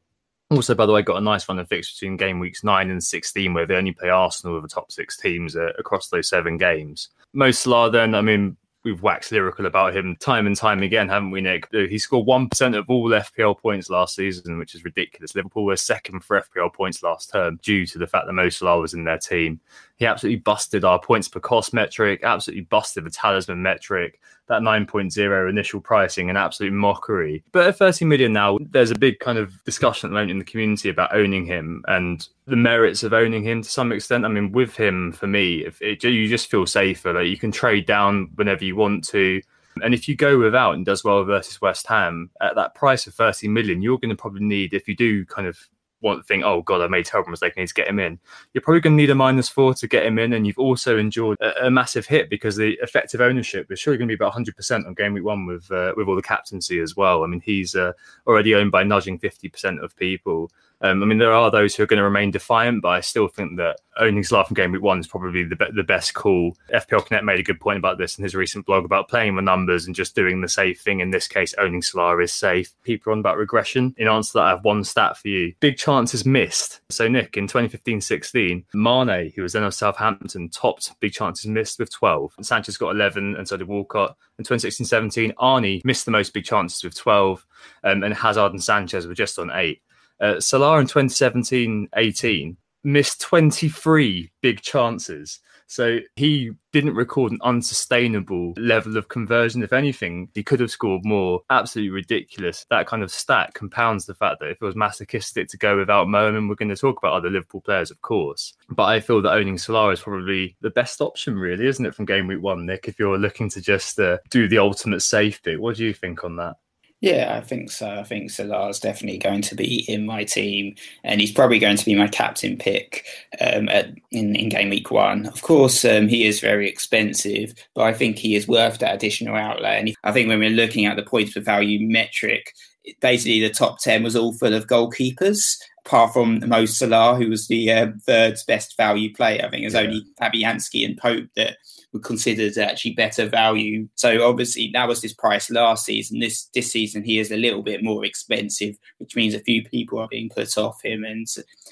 also, 0.50 0.75
by 0.75 0.87
the 0.87 0.93
way, 0.93 1.02
got 1.02 1.19
a 1.19 1.20
nice 1.20 1.47
run 1.47 1.59
of 1.59 1.68
fixtures 1.68 1.99
between 1.99 2.16
game 2.16 2.38
weeks 2.38 2.64
nine 2.64 2.88
and 2.88 3.04
sixteen, 3.04 3.52
where 3.52 3.66
they 3.66 3.75
only 3.75 3.92
play 3.92 4.09
Arsenal 4.09 4.54
with 4.54 4.62
the 4.62 4.75
top 4.75 4.90
six 4.90 5.16
teams 5.18 5.57
uh, 5.57 5.73
across 5.78 6.09
those 6.09 6.26
seven 6.26 6.57
games. 6.57 7.11
Mo 7.35 7.50
Salah, 7.50 7.90
then, 7.90 8.14
I 8.14 8.23
mean, 8.23 8.57
we've 8.88 9.02
waxed 9.02 9.33
lyrical 9.33 9.66
about 9.66 9.95
him 9.95 10.16
time 10.16 10.47
and 10.47 10.57
time 10.57 10.83
again, 10.83 11.09
haven't 11.09 11.30
we, 11.30 11.40
Nick? 11.40 11.68
Uh, 11.75 11.80
he 11.80 11.99
scored 11.99 12.26
1% 12.26 12.76
of 12.76 12.88
all 12.88 13.09
FPL 13.11 13.59
points 13.59 13.90
last 13.90 14.14
season, 14.14 14.59
which 14.59 14.75
is 14.75 14.85
ridiculous. 14.85 15.35
Liverpool 15.35 15.64
were 15.64 15.76
second 15.76 16.25
for 16.25 16.40
FPL 16.40 16.73
points 16.73 17.02
last 17.02 17.30
term 17.30 17.59
due 17.62 17.87
to 17.87 17.99
the 17.99 18.07
fact 18.07 18.26
that 18.26 18.33
Mo 18.33 18.49
Salah 18.49 18.80
was 18.80 18.95
in 18.95 19.04
their 19.04 19.18
team. 19.18 19.61
He 19.99 20.07
absolutely 20.07 20.40
busted 20.40 20.85
our 20.85 21.00
points 21.00 21.28
per 21.28 21.40
cost 21.40 21.75
metric, 21.75 22.21
absolutely 22.23 22.64
busted 22.64 23.05
the 23.05 23.11
talisman 23.11 23.61
metric. 23.61 24.21
That 24.47 24.62
9.0 24.62 25.50
initial 25.50 25.81
pricing, 25.81 26.31
an 26.31 26.37
absolute 26.37 26.73
mockery. 26.73 27.45
But 27.52 27.67
at 27.67 27.76
30 27.76 28.07
million 28.07 28.33
now, 28.33 28.59
there's 28.61 28.93
a 28.93 28.99
big 28.99 29.19
kind 29.19 29.37
of 29.37 29.62
discussion 29.64 30.07
at 30.07 30.11
the 30.11 30.14
moment 30.14 30.31
in 30.31 30.38
the 30.38 30.45
community 30.45 30.88
about 30.88 31.14
owning 31.14 31.45
him 31.45 31.85
and 31.87 32.26
the 32.47 32.57
merits 32.57 33.02
of 33.02 33.12
owning 33.12 33.43
him 33.43 33.61
to 33.61 33.69
some 33.69 33.93
extent. 33.93 34.25
I 34.25 34.28
mean, 34.28 34.52
with 34.52 34.75
him, 34.75 35.12
for 35.12 35.26
me, 35.26 35.67
if 35.67 35.83
it, 35.83 36.02
you 36.02 36.28
just 36.28 36.50
feel 36.50 36.64
safer. 36.64 37.12
Like 37.12 37.26
you 37.26 37.37
can 37.37 37.52
trade 37.52 37.85
down 37.85 38.31
whenever 38.37 38.64
you 38.64 38.75
want 38.75 39.07
to. 39.09 39.43
And 39.83 39.93
if 39.93 40.09
you 40.09 40.17
go 40.17 40.38
without 40.38 40.75
and 40.76 40.87
does 40.87 41.05
well 41.05 41.23
versus 41.25 41.61
West 41.61 41.87
Ham 41.88 42.31
at 42.40 42.55
that 42.55 42.75
price 42.75 43.07
of 43.07 43.14
30 43.14 43.49
million, 43.49 43.83
you're 43.83 43.99
going 43.99 44.09
to 44.11 44.17
probably 44.17 44.45
need, 44.45 44.73
if 44.73 44.88
you 44.88 44.97
do 44.97 45.26
kind 45.26 45.47
of 45.47 45.59
want 46.00 46.26
think, 46.26 46.45
oh 46.45 46.62
god, 46.62 46.81
I 46.81 46.87
made 46.87 47.07
a 47.07 47.09
terrible 47.09 47.31
mistake, 47.31 47.55
I 47.57 47.61
need 47.61 47.69
to 47.69 47.75
get 47.75 47.88
him 47.88 47.99
in. 47.99 48.19
You're 48.52 48.62
probably 48.62 48.81
going 48.81 48.97
to 48.97 49.02
need 49.02 49.11
a 49.11 49.14
minus 49.14 49.49
four 49.49 49.75
to 49.75 49.88
get 49.88 50.07
him 50.07 50.19
in, 50.19 50.33
and 50.33 50.47
you've 50.47 50.59
also 50.59 50.99
endured 50.99 51.38
a, 51.40 51.67
a 51.67 51.71
massive 51.71 52.07
hit 52.07 52.31
because 52.31 52.57
the 52.57 52.78
effective 52.83 53.21
ownership 53.21 53.71
is 53.71 53.78
surely 53.78 53.99
going 53.99 54.09
to 54.09 54.12
be 54.12 54.17
about 54.17 54.28
100 54.28 54.57
percent 54.57 54.87
on 54.87 54.95
game 54.95 55.14
week 55.14 55.25
one 55.25 55.47
with 55.47 55.71
uh, 55.71 55.93
with 55.97 56.09
all 56.09 56.17
the 56.17 56.23
captaincy 56.23 56.81
as 56.81 56.97
well. 56.97 57.25
I 57.25 57.26
mean, 57.26 57.40
he's 57.40 57.75
uh, 57.75 57.93
already 58.26 58.55
owned 58.55 58.73
by 58.73 58.85
nudging 58.85 59.19
50 59.19 59.49
percent 59.49 59.83
of 59.83 59.97
people. 59.97 60.50
Um, 60.80 61.02
I 61.02 61.06
mean, 61.06 61.18
there 61.18 61.32
are 61.32 61.50
those 61.50 61.75
who 61.75 61.82
are 61.82 61.87
going 61.87 61.99
to 61.99 62.04
remain 62.04 62.30
defiant, 62.30 62.82
but 62.82 62.90
I 62.90 63.00
still 63.00 63.28
think 63.28 63.56
that 63.56 63.80
owning 63.99 64.23
Salah 64.23 64.44
from 64.44 64.54
game 64.54 64.73
week 64.73 64.82
one 64.82 65.00
is 65.00 65.08
probably 65.08 65.44
the, 65.44 65.56
be- 65.56 65.73
the 65.75 65.82
best 65.82 66.14
call. 66.14 66.56
FPL 66.73 67.04
Connect 67.04 67.25
made 67.25 67.40
a 67.40 67.44
good 67.44 67.61
point 67.61 67.78
about 67.78 67.99
this 67.99 68.16
in 68.16 68.23
his 68.23 68.35
recent 68.35 68.64
blog 68.64 68.85
about 68.85 69.08
playing 69.08 69.35
the 69.35 69.42
numbers 69.42 69.87
and 69.87 69.94
just 69.94 70.14
doing 70.14 70.40
the 70.40 70.49
safe 70.49 70.80
thing. 70.80 71.00
In 71.00 71.11
this 71.11 71.26
case, 71.26 71.54
owning 71.58 71.82
Salah 71.82 72.18
is 72.18 72.32
safe. 72.32 72.73
People 72.85 73.11
are 73.11 73.12
on 73.14 73.20
about 73.20 73.38
regression. 73.38 73.94
In 73.99 74.08
answer 74.08 74.32
to 74.32 74.38
that, 74.38 74.44
I 74.44 74.50
have 74.50 74.64
one 74.64 74.85
stat 74.85 75.16
for 75.16 75.28
you. 75.28 75.52
Big 75.61 75.76
chances 75.76 76.25
missed. 76.25 76.80
So, 76.90 77.08
Nick, 77.08 77.37
in 77.37 77.49
2015-16, 77.49 78.64
Mane, 78.75 79.32
who 79.35 79.42
was 79.42 79.52
then 79.52 79.64
of 79.64 79.75
Southampton, 79.75 80.49
topped 80.49 80.92
big 81.00 81.12
chances 81.12 81.47
missed 81.47 81.78
with 81.78 81.90
12. 81.90 82.35
And 82.37 82.47
Sanchez 82.47 82.76
got 82.76 82.90
11, 82.90 83.37
and 83.37 83.49
so 83.49 83.56
did 83.56 83.66
Walcott. 83.66 84.16
In 84.38 84.44
2016-17, 84.44 85.35
Arnie 85.35 85.85
missed 85.85 86.04
the 86.04 86.12
most 86.12 86.32
big 86.32 86.44
chances 86.44 86.85
with 86.85 86.94
12, 86.94 87.44
um, 87.82 88.04
and 88.04 88.14
Hazard 88.14 88.52
and 88.52 88.62
Sanchez 88.62 89.06
were 89.06 89.14
just 89.14 89.38
on 89.38 89.50
eight. 89.52 89.82
Uh, 90.20 90.40
Salah 90.40 90.78
in 90.78 90.87
2017 90.87 91.88
18 91.96 92.56
missed 92.84 93.20
23 93.20 94.30
big 94.40 94.60
chances. 94.60 95.40
So 95.70 95.98
he 96.16 96.52
didn't 96.72 96.94
record 96.94 97.30
an 97.30 97.40
unsustainable 97.42 98.54
level 98.56 98.96
of 98.96 99.08
conversion. 99.08 99.62
If 99.62 99.75
anything, 99.75 100.30
he 100.34 100.42
could 100.42 100.60
have 100.60 100.70
scored 100.70 101.04
more. 101.04 101.42
Absolutely 101.50 101.90
ridiculous. 101.90 102.64
That 102.70 102.87
kind 102.87 103.02
of 103.02 103.10
stat 103.10 103.52
compounds 103.52 104.06
the 104.06 104.14
fact 104.14 104.40
that 104.40 104.48
if 104.48 104.62
it 104.62 104.64
was 104.64 104.75
masochistic 104.75 105.46
to 105.48 105.58
go 105.58 105.76
without 105.76 106.08
Mo, 106.08 106.28
and 106.28 106.48
we're 106.48 106.54
going 106.54 106.70
to 106.70 106.76
talk 106.76 106.96
about 106.96 107.12
other 107.12 107.28
Liverpool 107.28 107.60
players, 107.60 107.90
of 107.90 108.00
course. 108.00 108.54
But 108.70 108.84
I 108.84 109.00
feel 109.00 109.20
that 109.20 109.34
owning 109.34 109.58
Salah 109.58 109.90
is 109.90 110.00
probably 110.00 110.56
the 110.62 110.70
best 110.70 111.02
option, 111.02 111.38
really, 111.38 111.66
isn't 111.66 111.84
it, 111.84 111.94
from 111.94 112.06
game 112.06 112.26
week 112.26 112.40
one, 112.40 112.64
Nick? 112.64 112.88
If 112.88 112.98
you're 112.98 113.18
looking 113.18 113.50
to 113.50 113.60
just 113.60 114.00
uh, 114.00 114.18
do 114.30 114.48
the 114.48 114.58
ultimate 114.58 115.00
safe 115.00 115.42
bit, 115.42 115.60
what 115.60 115.76
do 115.76 115.84
you 115.84 115.92
think 115.92 116.25
on 116.25 116.37
that? 116.37 116.56
Yeah, 117.00 117.37
I 117.37 117.40
think 117.43 117.71
so. 117.71 117.88
I 117.88 118.02
think 118.02 118.31
Salah's 118.31 118.81
definitely 118.81 119.19
going 119.19 119.43
to 119.43 119.55
be 119.55 119.85
in 119.88 120.05
my 120.05 120.25
team, 120.25 120.75
and 121.05 121.21
he's 121.21 121.31
probably 121.31 121.61
going 121.61 121.76
to 121.76 121.85
be 121.85 121.95
my 121.95 122.09
captain 122.09 122.57
pick 122.57 123.07
um, 123.40 123.69
at, 123.69 123.90
in, 124.11 124.35
in 124.35 124.49
game 124.49 124.69
week 124.69 124.90
one. 124.90 125.26
Of 125.26 125.43
course, 125.43 125.85
um, 125.85 126.09
he 126.09 126.26
is 126.26 126.40
very 126.40 126.69
expensive, 126.69 127.55
but 127.75 127.85
I 127.85 127.93
think 127.93 128.19
he 128.19 128.35
is 128.35 128.49
worth 128.49 128.78
that 128.81 128.97
additional 128.97 129.37
outlay. 129.37 129.78
And 129.78 129.95
I 130.02 130.11
think 130.11 130.28
when 130.28 130.40
we're 130.40 130.50
looking 130.50 130.87
at 130.87 130.97
the 130.97 131.05
points 131.05 131.35
per 131.35 131.40
value 131.40 131.87
metric, 131.87 132.52
basically 133.00 133.40
the 133.40 133.50
top 133.50 133.78
10 133.78 134.02
was 134.02 134.17
all 134.17 134.33
full 134.33 134.55
of 134.55 134.67
goalkeepers 134.67 135.57
apart 135.88 136.12
from 136.12 136.47
Mo 136.47 136.67
Salah, 136.67 137.17
who 137.17 137.31
was 137.31 137.49
the 137.49 137.73
uh, 137.73 137.87
third 138.02 138.37
best 138.47 138.76
value 138.76 139.12
player. 139.12 139.45
I 139.45 139.49
think 139.49 139.62
it 139.62 139.67
was 139.67 139.75
yeah. 139.75 139.81
only 139.81 140.05
Fabianski 140.21 140.85
and 140.85 140.99
Pope 140.99 141.28
that 141.37 141.57
were 141.92 142.00
considered 142.00 142.57
actually 142.59 142.92
better 142.92 143.26
value. 143.26 143.88
So 143.95 144.28
obviously 144.28 144.71
that 144.75 144.88
was 144.88 145.02
his 145.02 145.14
price 145.14 145.50
last 145.50 145.85
season. 145.85 146.21
This 146.21 146.49
this 146.54 146.71
season 146.71 147.02
he 147.02 147.18
is 147.18 147.30
a 147.30 147.37
little 147.37 147.62
bit 147.62 147.83
more 147.83 148.04
expensive, 148.04 148.76
which 148.99 149.16
means 149.16 149.35
a 149.35 149.40
few 149.40 149.64
people 149.64 149.99
are 149.99 150.09
being 150.09 150.28
put 150.28 150.57
off 150.59 150.83
him 150.83 151.04
and 151.04 151.26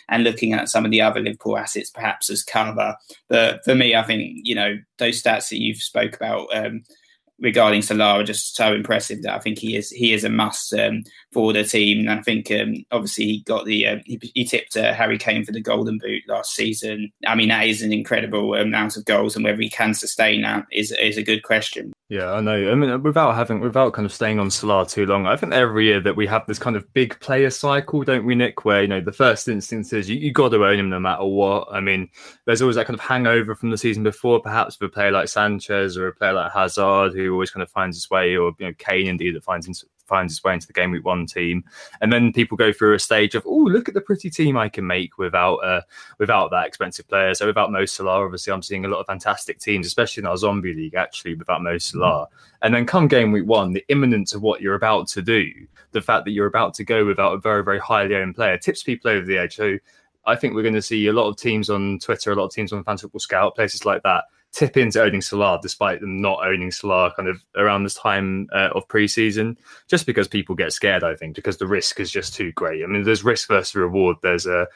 and 0.09 0.25
looking 0.25 0.53
at 0.53 0.69
some 0.69 0.85
of 0.85 0.91
the 0.91 1.03
other 1.03 1.21
Liverpool 1.21 1.59
assets 1.59 1.91
perhaps 1.91 2.31
as 2.31 2.43
cover. 2.43 2.97
But 3.29 3.65
for 3.65 3.75
me, 3.75 3.95
I 3.95 4.03
think 4.03 4.41
you 4.43 4.55
know 4.55 4.79
those 4.99 5.23
stats 5.23 5.51
that 5.51 5.61
you've 5.61 5.83
spoke 5.83 6.17
about. 6.17 6.49
Um, 6.55 6.85
regarding 7.39 7.83
Salah 7.83 8.21
are 8.21 8.25
just 8.25 8.57
so 8.57 8.73
impressive 8.73 9.23
that 9.23 9.35
I 9.35 9.39
think 9.39 9.59
he 9.59 9.77
is 9.77 9.91
he 9.91 10.13
is 10.13 10.25
a 10.25 10.31
must 10.31 10.73
um, 10.73 11.05
for 11.37 11.53
the 11.53 11.65
team. 11.65 12.01
And 12.01 12.11
I 12.19 12.23
think 12.23 12.51
um, 12.51 12.83
obviously 12.91 13.25
he 13.27 13.41
got 13.41 13.67
the 13.67 13.87
uh, 13.87 13.99
he, 14.07 14.19
he, 14.35 14.45
tipped 14.47 14.75
uh, 14.75 14.95
Harry 14.95 15.19
Kane 15.19 15.45
for 15.45 15.53
the 15.53 15.61
Golden 15.61 15.99
Boot 15.99 16.23
last 16.29 16.55
season. 16.55 17.13
I 17.27 17.35
mean 17.35 17.49
that 17.51 17.67
is 17.67 17.83
an 17.83 17.93
incredible 17.93 18.55
amount 18.55 18.97
of 18.97 19.05
goals, 19.05 19.37
and 19.37 19.45
whether 19.45 19.61
he 19.61 19.69
can 19.69 19.93
sustain 19.93 20.41
that 20.41 20.65
is 20.73 20.93
is 20.93 21.19
a 21.19 21.23
good 21.23 21.43
question. 21.43 21.93
Yeah, 22.09 22.33
I 22.33 22.41
know. 22.41 22.71
I 22.71 22.75
mean, 22.75 23.03
without 23.03 23.35
having, 23.35 23.61
without 23.61 23.93
kind 23.93 24.07
of 24.07 24.13
staying 24.13 24.39
on 24.39 24.49
Salah 24.49 24.87
too 24.87 25.05
long, 25.05 25.27
I 25.27 25.37
think 25.37 25.53
every 25.53 25.87
year 25.87 26.01
that 26.01 26.17
we 26.17 26.27
have 26.29 26.47
this 26.47 26.59
kind 26.59 26.77
of 26.77 26.91
big 26.95 27.19
player 27.21 27.51
cycle, 27.51 28.03
don't 28.03 28.25
we, 28.25 28.35
Nick? 28.35 28.65
Where 28.65 28.81
you 28.81 28.89
know 28.89 29.03
the 29.03 29.13
first 29.13 29.47
instance 29.47 29.93
is 29.93 30.09
you, 30.09 30.17
you 30.17 30.33
got 30.33 30.51
to 30.51 30.65
own 30.65 30.79
him 30.79 30.89
no 30.89 31.01
matter 31.01 31.27
what. 31.27 31.69
I 31.71 31.81
mean, 31.81 32.09
there's 32.47 32.63
always 32.63 32.77
that 32.77 32.87
kind 32.87 32.99
of 32.99 33.05
hangover 33.05 33.55
from 33.55 33.71
the 33.71 33.77
season 33.77 34.05
before, 34.05 34.41
perhaps 34.41 34.81
with 34.81 34.91
a 34.91 34.95
player 34.95 35.11
like 35.11 35.29
Sanchez 35.29 35.99
or 35.99 36.09
a 36.09 36.15
player 36.15 36.33
like 36.33 36.53
Hazard, 36.53 37.13
who 37.13 37.31
always 37.33 37.51
kind 37.51 37.63
of 37.63 37.71
finds 37.71 37.99
his 37.99 38.09
way, 38.09 38.37
or 38.37 38.53
you 38.59 38.67
know 38.67 38.73
Kane 38.79 39.09
indeed 39.09 39.35
that 39.35 39.45
finds 39.45 39.67
finds 40.07 40.33
his 40.33 40.45
way 40.45 40.55
into 40.55 40.67
the 40.67 40.73
game 40.73 40.91
week 40.91 41.05
one 41.05 41.27
team, 41.27 41.65
and 42.01 42.13
then 42.13 42.33
people 42.33 42.57
go 42.57 42.73
through 42.73 42.95
a 42.95 42.99
stage 42.99 43.35
of 43.35 43.45
oh 43.47 43.65
look 43.65 43.89
at 43.89 43.95
the 43.95 44.01
pretty 44.01 44.31
team 44.31 44.57
I 44.57 44.69
can 44.69 44.87
make 44.87 45.19
without 45.19 45.57
uh, 45.57 45.83
without 46.19 46.51
that 46.51 46.67
expensive 46.67 47.09
player. 47.09 47.35
So 47.35 47.47
without 47.47 47.73
Mo 47.73 47.85
Salah, 47.85 48.25
obviously 48.25 48.53
I'm 48.53 48.63
seeing 48.63 48.85
a 48.85 48.89
lot 48.89 49.01
of 49.01 49.07
fantastic 49.07 49.59
teams, 49.59 49.87
especially 49.87 50.23
in 50.23 50.27
our 50.27 50.37
zombie 50.37 50.75
league 50.75 50.95
actually 50.95 51.35
without 51.35 51.63
Mo 51.63 51.79
Salah. 51.79 52.29
And 52.63 52.75
then 52.75 52.87
come 52.87 53.09
game 53.09 53.33
week 53.33 53.47
one, 53.47 53.73
the 53.73 53.85
imminence 53.89 54.33
of 54.33 54.43
what 54.43 54.61
you're 54.61 54.75
about 54.75 55.09
to 55.09 55.23
do, 55.23 55.51
the 55.93 56.01
fact 56.01 56.25
that 56.25 56.33
you're 56.33 56.47
about 56.47 56.75
to 56.75 56.85
go 56.85 57.05
without 57.05 57.35
a 57.35 57.39
very 57.39 57.63
very 57.63 57.79
highly 57.79 58.17
owned 58.17 58.35
player 58.35 58.59
tips 58.59 58.83
people 58.83 59.11
over 59.11 59.25
the 59.25 59.39
edge. 59.39 59.57
So 59.57 59.79
I 60.27 60.35
think 60.35 60.55
we're 60.55 60.63
going 60.63 60.75
to 60.75 60.83
see 60.83 61.07
a 61.07 61.13
lot 61.13 61.29
of 61.29 61.37
teams 61.37 61.71
on 61.71 61.99
Twitter, 62.01 62.33
a 62.33 62.35
lot 62.35 62.47
of 62.47 62.53
teams 62.53 62.73
on 62.73 62.83
Fantasy 62.83 63.03
Football 63.03 63.21
Scout, 63.21 63.55
places 63.55 63.85
like 63.85 64.03
that, 64.03 64.25
tip 64.53 64.77
into 64.77 65.03
owning 65.03 65.21
Salah 65.21 65.59
despite 65.61 66.01
them 66.01 66.21
not 66.21 66.47
owning 66.47 66.71
Salah 66.71 67.13
kind 67.15 67.29
of 67.29 67.43
around 67.57 67.83
this 67.85 67.95
time 67.95 68.49
uh, 68.53 68.71
of 68.75 68.89
preseason, 68.89 69.57
just 69.89 70.07
because 70.07 70.29
people 70.29 70.55
get 70.55 70.73
scared, 70.73 71.05
I 71.05 71.15
think, 71.15 71.37
because 71.37 71.59
the 71.59 71.67
risk 71.67 72.01
is 72.01 72.11
just 72.11 72.35
too 72.35 72.53
great. 72.53 72.83
I 72.83 72.87
mean, 72.87 73.03
there's 73.03 73.25
risk 73.25 73.49
versus 73.49 73.75
reward. 73.75 74.17
There's 74.23 74.47
a 74.47 74.67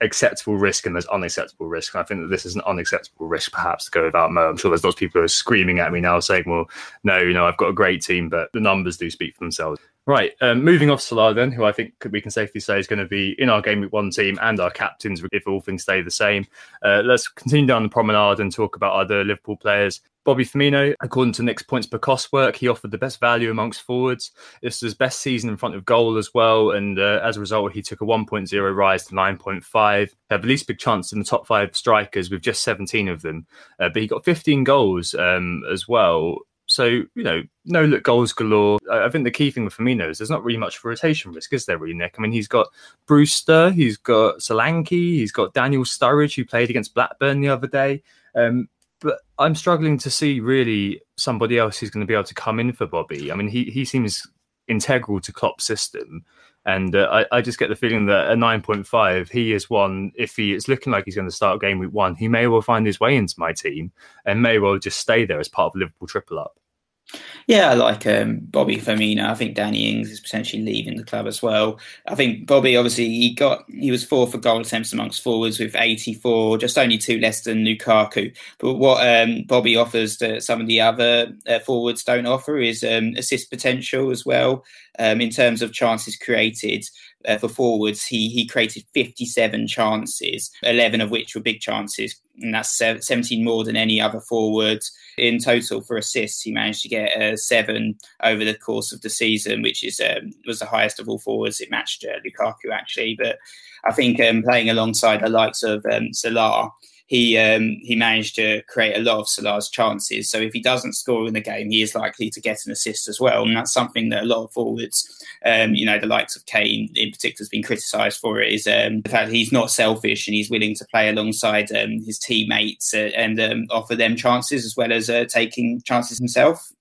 acceptable 0.00 0.56
risk 0.56 0.86
and 0.86 0.94
there's 0.94 1.06
unacceptable 1.06 1.66
risk. 1.66 1.94
And 1.94 2.00
I 2.00 2.04
think 2.04 2.20
that 2.20 2.28
this 2.28 2.46
is 2.46 2.54
an 2.54 2.62
unacceptable 2.62 3.26
risk, 3.26 3.52
perhaps, 3.52 3.86
to 3.86 3.90
go 3.90 4.04
without 4.04 4.30
Mo. 4.30 4.48
I'm 4.48 4.56
sure 4.56 4.70
there's 4.70 4.84
lots 4.84 4.94
of 4.94 5.00
people 5.00 5.20
who 5.20 5.24
are 5.24 5.28
screaming 5.28 5.80
at 5.80 5.92
me 5.92 6.00
now 6.00 6.20
saying, 6.20 6.44
well, 6.46 6.66
no, 7.02 7.18
you 7.18 7.32
know, 7.32 7.46
I've 7.46 7.56
got 7.56 7.68
a 7.68 7.74
great 7.74 8.02
team, 8.02 8.28
but 8.28 8.50
the 8.52 8.60
numbers 8.60 8.96
do 8.96 9.10
speak 9.10 9.34
for 9.34 9.44
themselves. 9.44 9.80
Right, 10.06 10.32
um, 10.42 10.62
moving 10.62 10.90
off 10.90 11.00
Salah 11.00 11.32
then, 11.32 11.50
who 11.50 11.64
I 11.64 11.72
think 11.72 11.94
we 12.10 12.20
can 12.20 12.30
safely 12.30 12.60
say 12.60 12.78
is 12.78 12.86
going 12.86 12.98
to 12.98 13.06
be 13.06 13.34
in 13.38 13.48
our 13.48 13.62
game 13.62 13.80
with 13.80 13.90
one 13.90 14.10
team 14.10 14.38
and 14.42 14.60
our 14.60 14.70
captains 14.70 15.24
if 15.32 15.46
all 15.46 15.62
things 15.62 15.82
stay 15.82 16.02
the 16.02 16.10
same. 16.10 16.46
Uh, 16.84 17.00
let's 17.02 17.26
continue 17.26 17.66
down 17.66 17.84
the 17.84 17.88
promenade 17.88 18.38
and 18.38 18.52
talk 18.52 18.76
about 18.76 18.92
other 18.92 19.24
Liverpool 19.24 19.56
players. 19.56 20.02
Bobby 20.24 20.44
Firmino, 20.44 20.94
according 21.00 21.32
to 21.34 21.42
Nick's 21.42 21.62
points 21.62 21.86
per 21.86 21.98
cost 21.98 22.32
work, 22.32 22.56
he 22.56 22.68
offered 22.68 22.90
the 22.90 22.98
best 22.98 23.18
value 23.18 23.50
amongst 23.50 23.80
forwards. 23.80 24.32
This 24.62 24.82
was 24.82 24.90
his 24.90 24.94
best 24.94 25.20
season 25.20 25.48
in 25.48 25.56
front 25.56 25.74
of 25.74 25.86
goal 25.86 26.18
as 26.18 26.32
well, 26.34 26.72
and 26.72 26.98
uh, 26.98 27.20
as 27.22 27.38
a 27.38 27.40
result, 27.40 27.72
he 27.72 27.82
took 27.82 28.02
a 28.02 28.06
1.0 28.06 28.76
rise 28.76 29.06
to 29.06 29.14
9.5. 29.14 30.10
Had 30.28 30.42
the 30.42 30.46
least 30.46 30.66
big 30.66 30.78
chance 30.78 31.12
in 31.12 31.18
the 31.18 31.24
top 31.24 31.46
five 31.46 31.74
strikers 31.74 32.30
with 32.30 32.42
just 32.42 32.62
17 32.62 33.08
of 33.08 33.22
them, 33.22 33.46
uh, 33.80 33.88
but 33.88 34.02
he 34.02 34.08
got 34.08 34.24
15 34.24 34.64
goals 34.64 35.14
um, 35.14 35.62
as 35.70 35.88
well. 35.88 36.38
So, 36.74 36.86
you 36.86 37.22
know, 37.22 37.40
no 37.64 37.84
look 37.84 38.02
goals 38.02 38.32
galore. 38.32 38.80
I 38.90 39.08
think 39.08 39.22
the 39.22 39.30
key 39.30 39.52
thing 39.52 39.64
with 39.64 39.76
Firmino 39.76 40.10
is 40.10 40.18
there's 40.18 40.28
not 40.28 40.42
really 40.42 40.58
much 40.58 40.82
rotation 40.82 41.30
risk, 41.30 41.52
is 41.52 41.66
there, 41.66 41.78
really, 41.78 41.94
Nick? 41.94 42.16
I 42.18 42.22
mean, 42.22 42.32
he's 42.32 42.48
got 42.48 42.66
Brewster, 43.06 43.70
he's 43.70 43.96
got 43.96 44.38
Solanke, 44.38 44.88
he's 44.88 45.30
got 45.30 45.54
Daniel 45.54 45.84
Sturridge, 45.84 46.34
who 46.34 46.44
played 46.44 46.70
against 46.70 46.92
Blackburn 46.92 47.40
the 47.40 47.48
other 47.48 47.68
day. 47.68 48.02
Um, 48.34 48.68
but 48.98 49.20
I'm 49.38 49.54
struggling 49.54 49.98
to 49.98 50.10
see 50.10 50.40
really 50.40 51.00
somebody 51.16 51.58
else 51.58 51.78
who's 51.78 51.90
going 51.90 52.04
to 52.04 52.10
be 52.10 52.14
able 52.14 52.24
to 52.24 52.34
come 52.34 52.58
in 52.58 52.72
for 52.72 52.86
Bobby. 52.86 53.30
I 53.30 53.36
mean, 53.36 53.46
he, 53.46 53.66
he 53.66 53.84
seems 53.84 54.26
integral 54.66 55.20
to 55.20 55.32
Klopp's 55.32 55.62
system. 55.62 56.24
And 56.66 56.96
uh, 56.96 57.24
I, 57.30 57.36
I, 57.36 57.40
just 57.40 57.58
get 57.58 57.68
the 57.68 57.76
feeling 57.76 58.06
that 58.06 58.30
at 58.30 58.38
9.5, 58.38 59.30
he 59.30 59.52
is 59.52 59.70
one, 59.70 60.10
if 60.16 60.34
he 60.34 60.54
is 60.54 60.66
looking 60.66 60.92
like 60.92 61.04
he's 61.04 61.14
going 61.14 61.28
to 61.28 61.34
start 61.34 61.60
game 61.60 61.78
week 61.78 61.92
one, 61.92 62.16
he 62.16 62.26
may 62.26 62.48
well 62.48 62.62
find 62.62 62.84
his 62.84 62.98
way 62.98 63.14
into 63.16 63.34
my 63.36 63.52
team 63.52 63.92
and 64.24 64.42
may 64.42 64.58
well 64.58 64.78
just 64.78 64.98
stay 64.98 65.24
there 65.24 65.38
as 65.38 65.48
part 65.48 65.72
of 65.72 65.76
Liverpool 65.78 66.08
triple 66.08 66.38
up. 66.38 66.58
Yeah, 67.46 67.70
I 67.70 67.74
like 67.74 68.06
um, 68.06 68.38
Bobby 68.40 68.76
Firmino. 68.76 69.24
I 69.28 69.34
think 69.34 69.54
Danny 69.54 69.90
Ings 69.90 70.10
is 70.10 70.20
potentially 70.20 70.62
leaving 70.62 70.96
the 70.96 71.04
club 71.04 71.26
as 71.26 71.42
well. 71.42 71.78
I 72.06 72.14
think 72.14 72.46
Bobby, 72.46 72.76
obviously, 72.76 73.08
he 73.08 73.34
got 73.34 73.64
he 73.68 73.90
was 73.90 74.02
fourth 74.04 74.32
for 74.32 74.38
goal 74.38 74.60
attempts 74.60 74.92
amongst 74.92 75.22
forwards 75.22 75.60
with 75.60 75.76
84, 75.76 76.58
just 76.58 76.78
only 76.78 76.96
two 76.96 77.18
less 77.18 77.42
than 77.42 77.64
Lukaku. 77.64 78.34
But 78.58 78.74
what 78.74 79.06
um, 79.06 79.42
Bobby 79.42 79.76
offers 79.76 80.16
that 80.18 80.42
some 80.42 80.60
of 80.60 80.66
the 80.66 80.80
other 80.80 81.32
uh, 81.46 81.58
forwards 81.58 82.02
don't 82.02 82.26
offer 82.26 82.58
is 82.58 82.82
um, 82.82 83.14
assist 83.16 83.50
potential 83.50 84.10
as 84.10 84.24
well. 84.24 84.64
Um, 84.98 85.20
in 85.20 85.30
terms 85.30 85.60
of 85.60 85.72
chances 85.72 86.16
created 86.16 86.84
uh, 87.26 87.38
for 87.38 87.48
forwards, 87.48 88.04
he 88.04 88.28
he 88.28 88.46
created 88.46 88.84
57 88.94 89.66
chances, 89.66 90.50
11 90.62 91.00
of 91.00 91.10
which 91.10 91.34
were 91.34 91.40
big 91.40 91.60
chances, 91.60 92.20
and 92.40 92.54
that's 92.54 92.76
17 92.76 93.44
more 93.44 93.64
than 93.64 93.76
any 93.76 94.00
other 94.00 94.20
forward 94.20 94.82
in 95.16 95.38
total 95.38 95.80
for 95.80 95.96
assists, 95.96 96.42
he 96.42 96.52
managed 96.52 96.82
to 96.82 96.88
get 96.88 97.16
uh, 97.20 97.36
seven 97.36 97.96
over 98.22 98.44
the 98.44 98.54
course 98.54 98.92
of 98.92 99.00
the 99.02 99.10
season, 99.10 99.62
which 99.62 99.84
is 99.84 100.00
um, 100.00 100.32
was 100.46 100.58
the 100.58 100.66
highest 100.66 100.98
of 100.98 101.08
all 101.08 101.18
forwards. 101.18 101.60
It 101.60 101.70
matched 101.70 102.04
uh, 102.04 102.18
Lukaku 102.26 102.72
actually, 102.72 103.16
but 103.18 103.38
I 103.84 103.92
think 103.92 104.20
um, 104.20 104.42
playing 104.42 104.70
alongside 104.70 105.20
the 105.20 105.28
likes 105.28 105.62
of 105.62 105.84
um, 105.90 106.12
Salah, 106.12 106.70
he 107.06 107.36
um, 107.36 107.76
he 107.82 107.96
managed 107.96 108.36
to 108.36 108.62
create 108.62 108.96
a 108.96 109.02
lot 109.02 109.18
of 109.20 109.28
Salah's 109.28 109.68
chances. 109.68 110.30
So 110.30 110.38
if 110.38 110.52
he 110.52 110.60
doesn't 110.60 110.94
score 110.94 111.26
in 111.26 111.34
the 111.34 111.40
game, 111.40 111.70
he 111.70 111.82
is 111.82 111.94
likely 111.94 112.30
to 112.30 112.40
get 112.40 112.64
an 112.64 112.72
assist 112.72 113.08
as 113.08 113.20
well, 113.20 113.42
and 113.42 113.56
that's 113.56 113.72
something 113.72 114.08
that 114.08 114.22
a 114.22 114.26
lot 114.26 114.44
of 114.44 114.52
forwards, 114.52 115.24
um, 115.44 115.74
you 115.74 115.84
know, 115.84 115.98
the 115.98 116.06
likes 116.06 116.36
of 116.36 116.46
Kane 116.46 116.90
in 116.94 117.10
particular, 117.10 117.42
has 117.42 117.48
been 117.48 117.62
criticised 117.62 118.20
for. 118.20 118.40
It 118.40 118.52
is 118.52 118.66
um, 118.66 119.02
the 119.02 119.10
fact 119.10 119.28
that 119.28 119.34
he's 119.34 119.52
not 119.52 119.70
selfish 119.70 120.26
and 120.26 120.34
he's 120.34 120.50
willing 120.50 120.74
to 120.76 120.86
play 120.86 121.08
alongside 121.08 121.70
um, 121.72 122.02
his 122.04 122.18
teammates 122.18 122.94
uh, 122.94 123.10
and 123.14 123.40
um, 123.40 123.66
offer 123.70 123.94
them 123.94 124.16
chances 124.16 124.64
as 124.64 124.76
well 124.76 124.92
as 124.92 125.10
uh, 125.10 125.24
taking 125.26 125.82
chances 125.82 126.18
himself. 126.18 126.72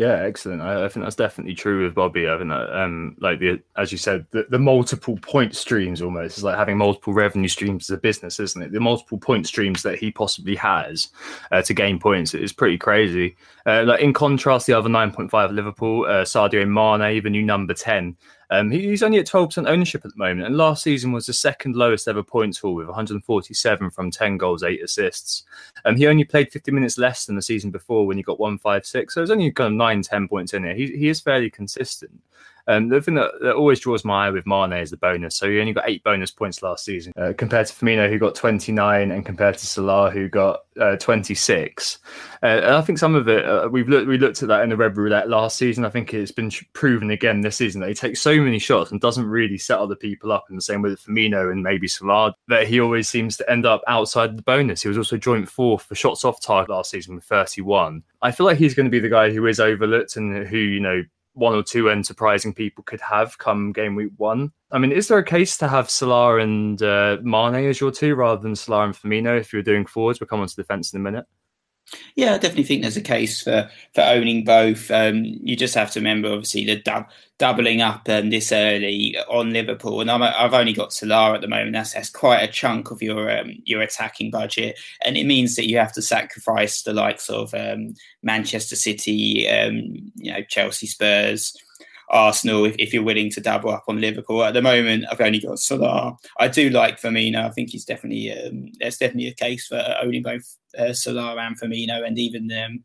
Yeah, 0.00 0.22
excellent. 0.22 0.62
I, 0.62 0.86
I, 0.86 0.88
think 0.88 1.04
that's 1.04 1.14
definitely 1.14 1.52
true 1.52 1.84
with 1.84 1.94
Bobby. 1.94 2.26
I 2.26 2.38
think 2.38 2.48
that, 2.48 2.74
um, 2.74 3.18
like 3.20 3.38
the 3.38 3.60
as 3.76 3.92
you 3.92 3.98
said, 3.98 4.24
the, 4.30 4.46
the 4.48 4.58
multiple 4.58 5.18
point 5.20 5.54
streams 5.54 6.00
almost 6.00 6.38
is 6.38 6.42
like 6.42 6.56
having 6.56 6.78
multiple 6.78 7.12
revenue 7.12 7.48
streams 7.48 7.90
as 7.90 7.98
a 7.98 8.00
business, 8.00 8.40
isn't 8.40 8.62
it? 8.62 8.72
The 8.72 8.80
multiple 8.80 9.18
point 9.18 9.46
streams 9.46 9.82
that 9.82 9.98
he 9.98 10.10
possibly 10.10 10.56
has 10.56 11.10
uh, 11.52 11.60
to 11.60 11.74
gain 11.74 11.98
points 11.98 12.32
is 12.32 12.50
pretty 12.50 12.78
crazy. 12.78 13.36
Uh, 13.70 13.84
like 13.84 14.00
in 14.00 14.12
contrast, 14.12 14.66
the 14.66 14.72
other 14.72 14.88
nine 14.88 15.12
point 15.12 15.30
five 15.30 15.52
Liverpool, 15.52 16.04
uh, 16.06 16.24
Sadio 16.24 16.66
Mane, 16.66 17.22
the 17.22 17.30
new 17.30 17.42
number 17.42 17.74
ten, 17.74 18.16
um, 18.50 18.68
he's 18.68 19.04
only 19.04 19.18
at 19.18 19.26
12% 19.26 19.68
ownership 19.68 20.04
at 20.04 20.10
the 20.10 20.18
moment, 20.18 20.44
and 20.46 20.56
last 20.56 20.82
season 20.82 21.12
was 21.12 21.26
the 21.26 21.32
second 21.32 21.76
lowest 21.76 22.08
ever 22.08 22.22
points 22.24 22.58
haul 22.58 22.74
with 22.74 22.88
147 22.88 23.90
from 23.90 24.10
10 24.10 24.38
goals, 24.38 24.64
8 24.64 24.82
assists. 24.82 25.44
Um, 25.84 25.94
he 25.94 26.08
only 26.08 26.24
played 26.24 26.50
50 26.50 26.72
minutes 26.72 26.98
less 26.98 27.26
than 27.26 27.36
the 27.36 27.42
season 27.42 27.70
before 27.70 28.08
when 28.08 28.16
he 28.16 28.24
got 28.24 28.40
156, 28.40 29.14
so 29.14 29.20
there's 29.20 29.30
only 29.30 29.52
kind 29.52 29.68
of 29.68 29.78
9, 29.78 30.02
10 30.02 30.26
points 30.26 30.52
in 30.52 30.64
it. 30.64 30.76
He, 30.76 30.86
he 30.96 31.08
is 31.08 31.20
fairly 31.20 31.48
consistent. 31.48 32.20
Um, 32.70 32.88
the 32.88 33.00
thing 33.00 33.14
that, 33.14 33.32
that, 33.40 33.56
always 33.56 33.80
draws 33.80 34.04
my 34.04 34.26
eye 34.26 34.30
with 34.30 34.46
Mane 34.46 34.74
is 34.74 34.92
the 34.92 34.96
bonus. 34.96 35.34
So 35.34 35.50
he 35.50 35.58
only 35.58 35.72
got 35.72 35.88
eight 35.88 36.04
bonus 36.04 36.30
points 36.30 36.62
last 36.62 36.84
season 36.84 37.12
uh, 37.16 37.32
compared 37.36 37.66
to 37.66 37.72
Firmino, 37.72 38.08
who 38.08 38.16
got 38.16 38.36
29, 38.36 39.10
and 39.10 39.26
compared 39.26 39.58
to 39.58 39.66
Salah, 39.66 40.12
who 40.12 40.28
got 40.28 40.60
uh, 40.80 40.94
26. 40.94 41.98
Uh, 42.40 42.46
and 42.46 42.66
I 42.66 42.80
think 42.80 42.98
some 42.98 43.16
of 43.16 43.26
it, 43.26 43.44
uh, 43.44 43.68
we've 43.68 43.88
looked, 43.88 44.06
we 44.06 44.18
looked 44.18 44.42
at 44.42 44.48
that 44.48 44.62
in 44.62 44.68
the 44.68 44.76
Red 44.76 44.96
Roulette 44.96 45.28
last 45.28 45.56
season. 45.56 45.84
I 45.84 45.90
think 45.90 46.14
it's 46.14 46.30
been 46.30 46.52
proven 46.72 47.10
again 47.10 47.40
this 47.40 47.56
season 47.56 47.80
that 47.80 47.88
he 47.88 47.94
takes 47.94 48.22
so 48.22 48.36
many 48.36 48.60
shots 48.60 48.92
and 48.92 49.00
doesn't 49.00 49.26
really 49.26 49.58
set 49.58 49.80
other 49.80 49.96
people 49.96 50.30
up 50.30 50.44
in 50.48 50.54
the 50.54 50.62
same 50.62 50.80
way 50.80 50.90
with 50.90 51.04
Firmino 51.04 51.50
and 51.50 51.64
maybe 51.64 51.88
Salah, 51.88 52.36
that 52.46 52.68
he 52.68 52.80
always 52.80 53.08
seems 53.08 53.36
to 53.38 53.50
end 53.50 53.66
up 53.66 53.82
outside 53.88 54.36
the 54.36 54.42
bonus. 54.42 54.82
He 54.82 54.88
was 54.88 54.98
also 54.98 55.16
joint 55.16 55.48
fourth 55.48 55.82
for 55.82 55.96
shots 55.96 56.24
off 56.24 56.40
target 56.40 56.70
last 56.70 56.92
season 56.92 57.16
with 57.16 57.24
31. 57.24 58.04
I 58.22 58.30
feel 58.30 58.46
like 58.46 58.58
he's 58.58 58.74
going 58.74 58.86
to 58.86 58.90
be 58.90 59.00
the 59.00 59.08
guy 59.08 59.32
who 59.32 59.44
is 59.46 59.58
overlooked 59.58 60.14
and 60.14 60.46
who, 60.46 60.58
you 60.58 60.78
know, 60.78 61.02
one 61.40 61.54
or 61.54 61.62
two 61.62 61.88
enterprising 61.88 62.52
people 62.52 62.84
could 62.84 63.00
have 63.00 63.38
come 63.38 63.72
game 63.72 63.94
week 63.94 64.12
one. 64.18 64.52
I 64.70 64.78
mean, 64.78 64.92
is 64.92 65.08
there 65.08 65.18
a 65.18 65.24
case 65.24 65.56
to 65.56 65.68
have 65.68 65.90
Salah 65.90 66.38
and 66.38 66.80
uh, 66.82 67.16
Mane 67.22 67.66
as 67.66 67.80
your 67.80 67.90
two 67.90 68.14
rather 68.14 68.40
than 68.40 68.54
Salah 68.54 68.84
and 68.84 68.94
Firmino 68.94 69.40
if 69.40 69.52
you're 69.52 69.62
doing 69.62 69.86
forwards? 69.86 70.20
We'll 70.20 70.28
come 70.28 70.40
on 70.40 70.46
to 70.46 70.54
defence 70.54 70.92
in 70.92 71.00
a 71.00 71.02
minute. 71.02 71.24
Yeah, 72.14 72.34
I 72.34 72.38
definitely 72.38 72.64
think 72.64 72.82
there's 72.82 72.96
a 72.96 73.02
case 73.02 73.42
for, 73.42 73.68
for 73.94 74.02
owning 74.02 74.44
both. 74.44 74.90
Um, 74.90 75.24
you 75.24 75.56
just 75.56 75.74
have 75.74 75.90
to 75.92 76.00
remember, 76.00 76.28
obviously, 76.28 76.64
the 76.64 76.76
dub, 76.76 77.06
doubling 77.38 77.80
up 77.80 78.08
um, 78.08 78.30
this 78.30 78.52
early 78.52 79.16
on 79.28 79.52
Liverpool, 79.52 80.00
and 80.00 80.10
i 80.10 80.30
have 80.42 80.54
only 80.54 80.72
got 80.72 80.92
Salah 80.92 81.34
at 81.34 81.40
the 81.40 81.48
moment. 81.48 81.72
That's, 81.72 81.94
that's 81.94 82.10
quite 82.10 82.42
a 82.42 82.48
chunk 82.48 82.90
of 82.90 83.02
your 83.02 83.30
um, 83.36 83.54
your 83.64 83.80
attacking 83.80 84.30
budget, 84.30 84.78
and 85.04 85.16
it 85.16 85.24
means 85.24 85.56
that 85.56 85.68
you 85.68 85.78
have 85.78 85.92
to 85.94 86.02
sacrifice 86.02 86.82
the 86.82 86.92
likes 86.92 87.28
of 87.28 87.52
um, 87.54 87.94
Manchester 88.22 88.76
City, 88.76 89.48
um, 89.48 90.12
you 90.16 90.32
know, 90.32 90.42
Chelsea, 90.48 90.86
Spurs. 90.86 91.56
Arsenal 92.10 92.64
if, 92.64 92.76
if 92.78 92.92
you're 92.92 93.02
willing 93.02 93.30
to 93.30 93.40
double 93.40 93.70
up 93.70 93.84
on 93.88 94.00
Liverpool. 94.00 94.44
At 94.44 94.54
the 94.54 94.62
moment, 94.62 95.04
I've 95.10 95.20
only 95.20 95.40
got 95.40 95.58
Salah. 95.58 96.16
I 96.38 96.48
do 96.48 96.70
like 96.70 97.00
Firmino. 97.00 97.44
I 97.44 97.50
think 97.50 97.70
he's 97.70 97.84
definitely 97.84 98.32
um, 98.32 98.70
there's 98.78 98.98
definitely 98.98 99.28
a 99.28 99.34
case 99.34 99.66
for 99.66 99.82
owning 100.02 100.22
both 100.22 100.56
uh, 100.78 100.92
Salah 100.92 101.36
and 101.36 101.58
Firmino, 101.58 102.06
and 102.06 102.18
even 102.18 102.50
um, 102.52 102.84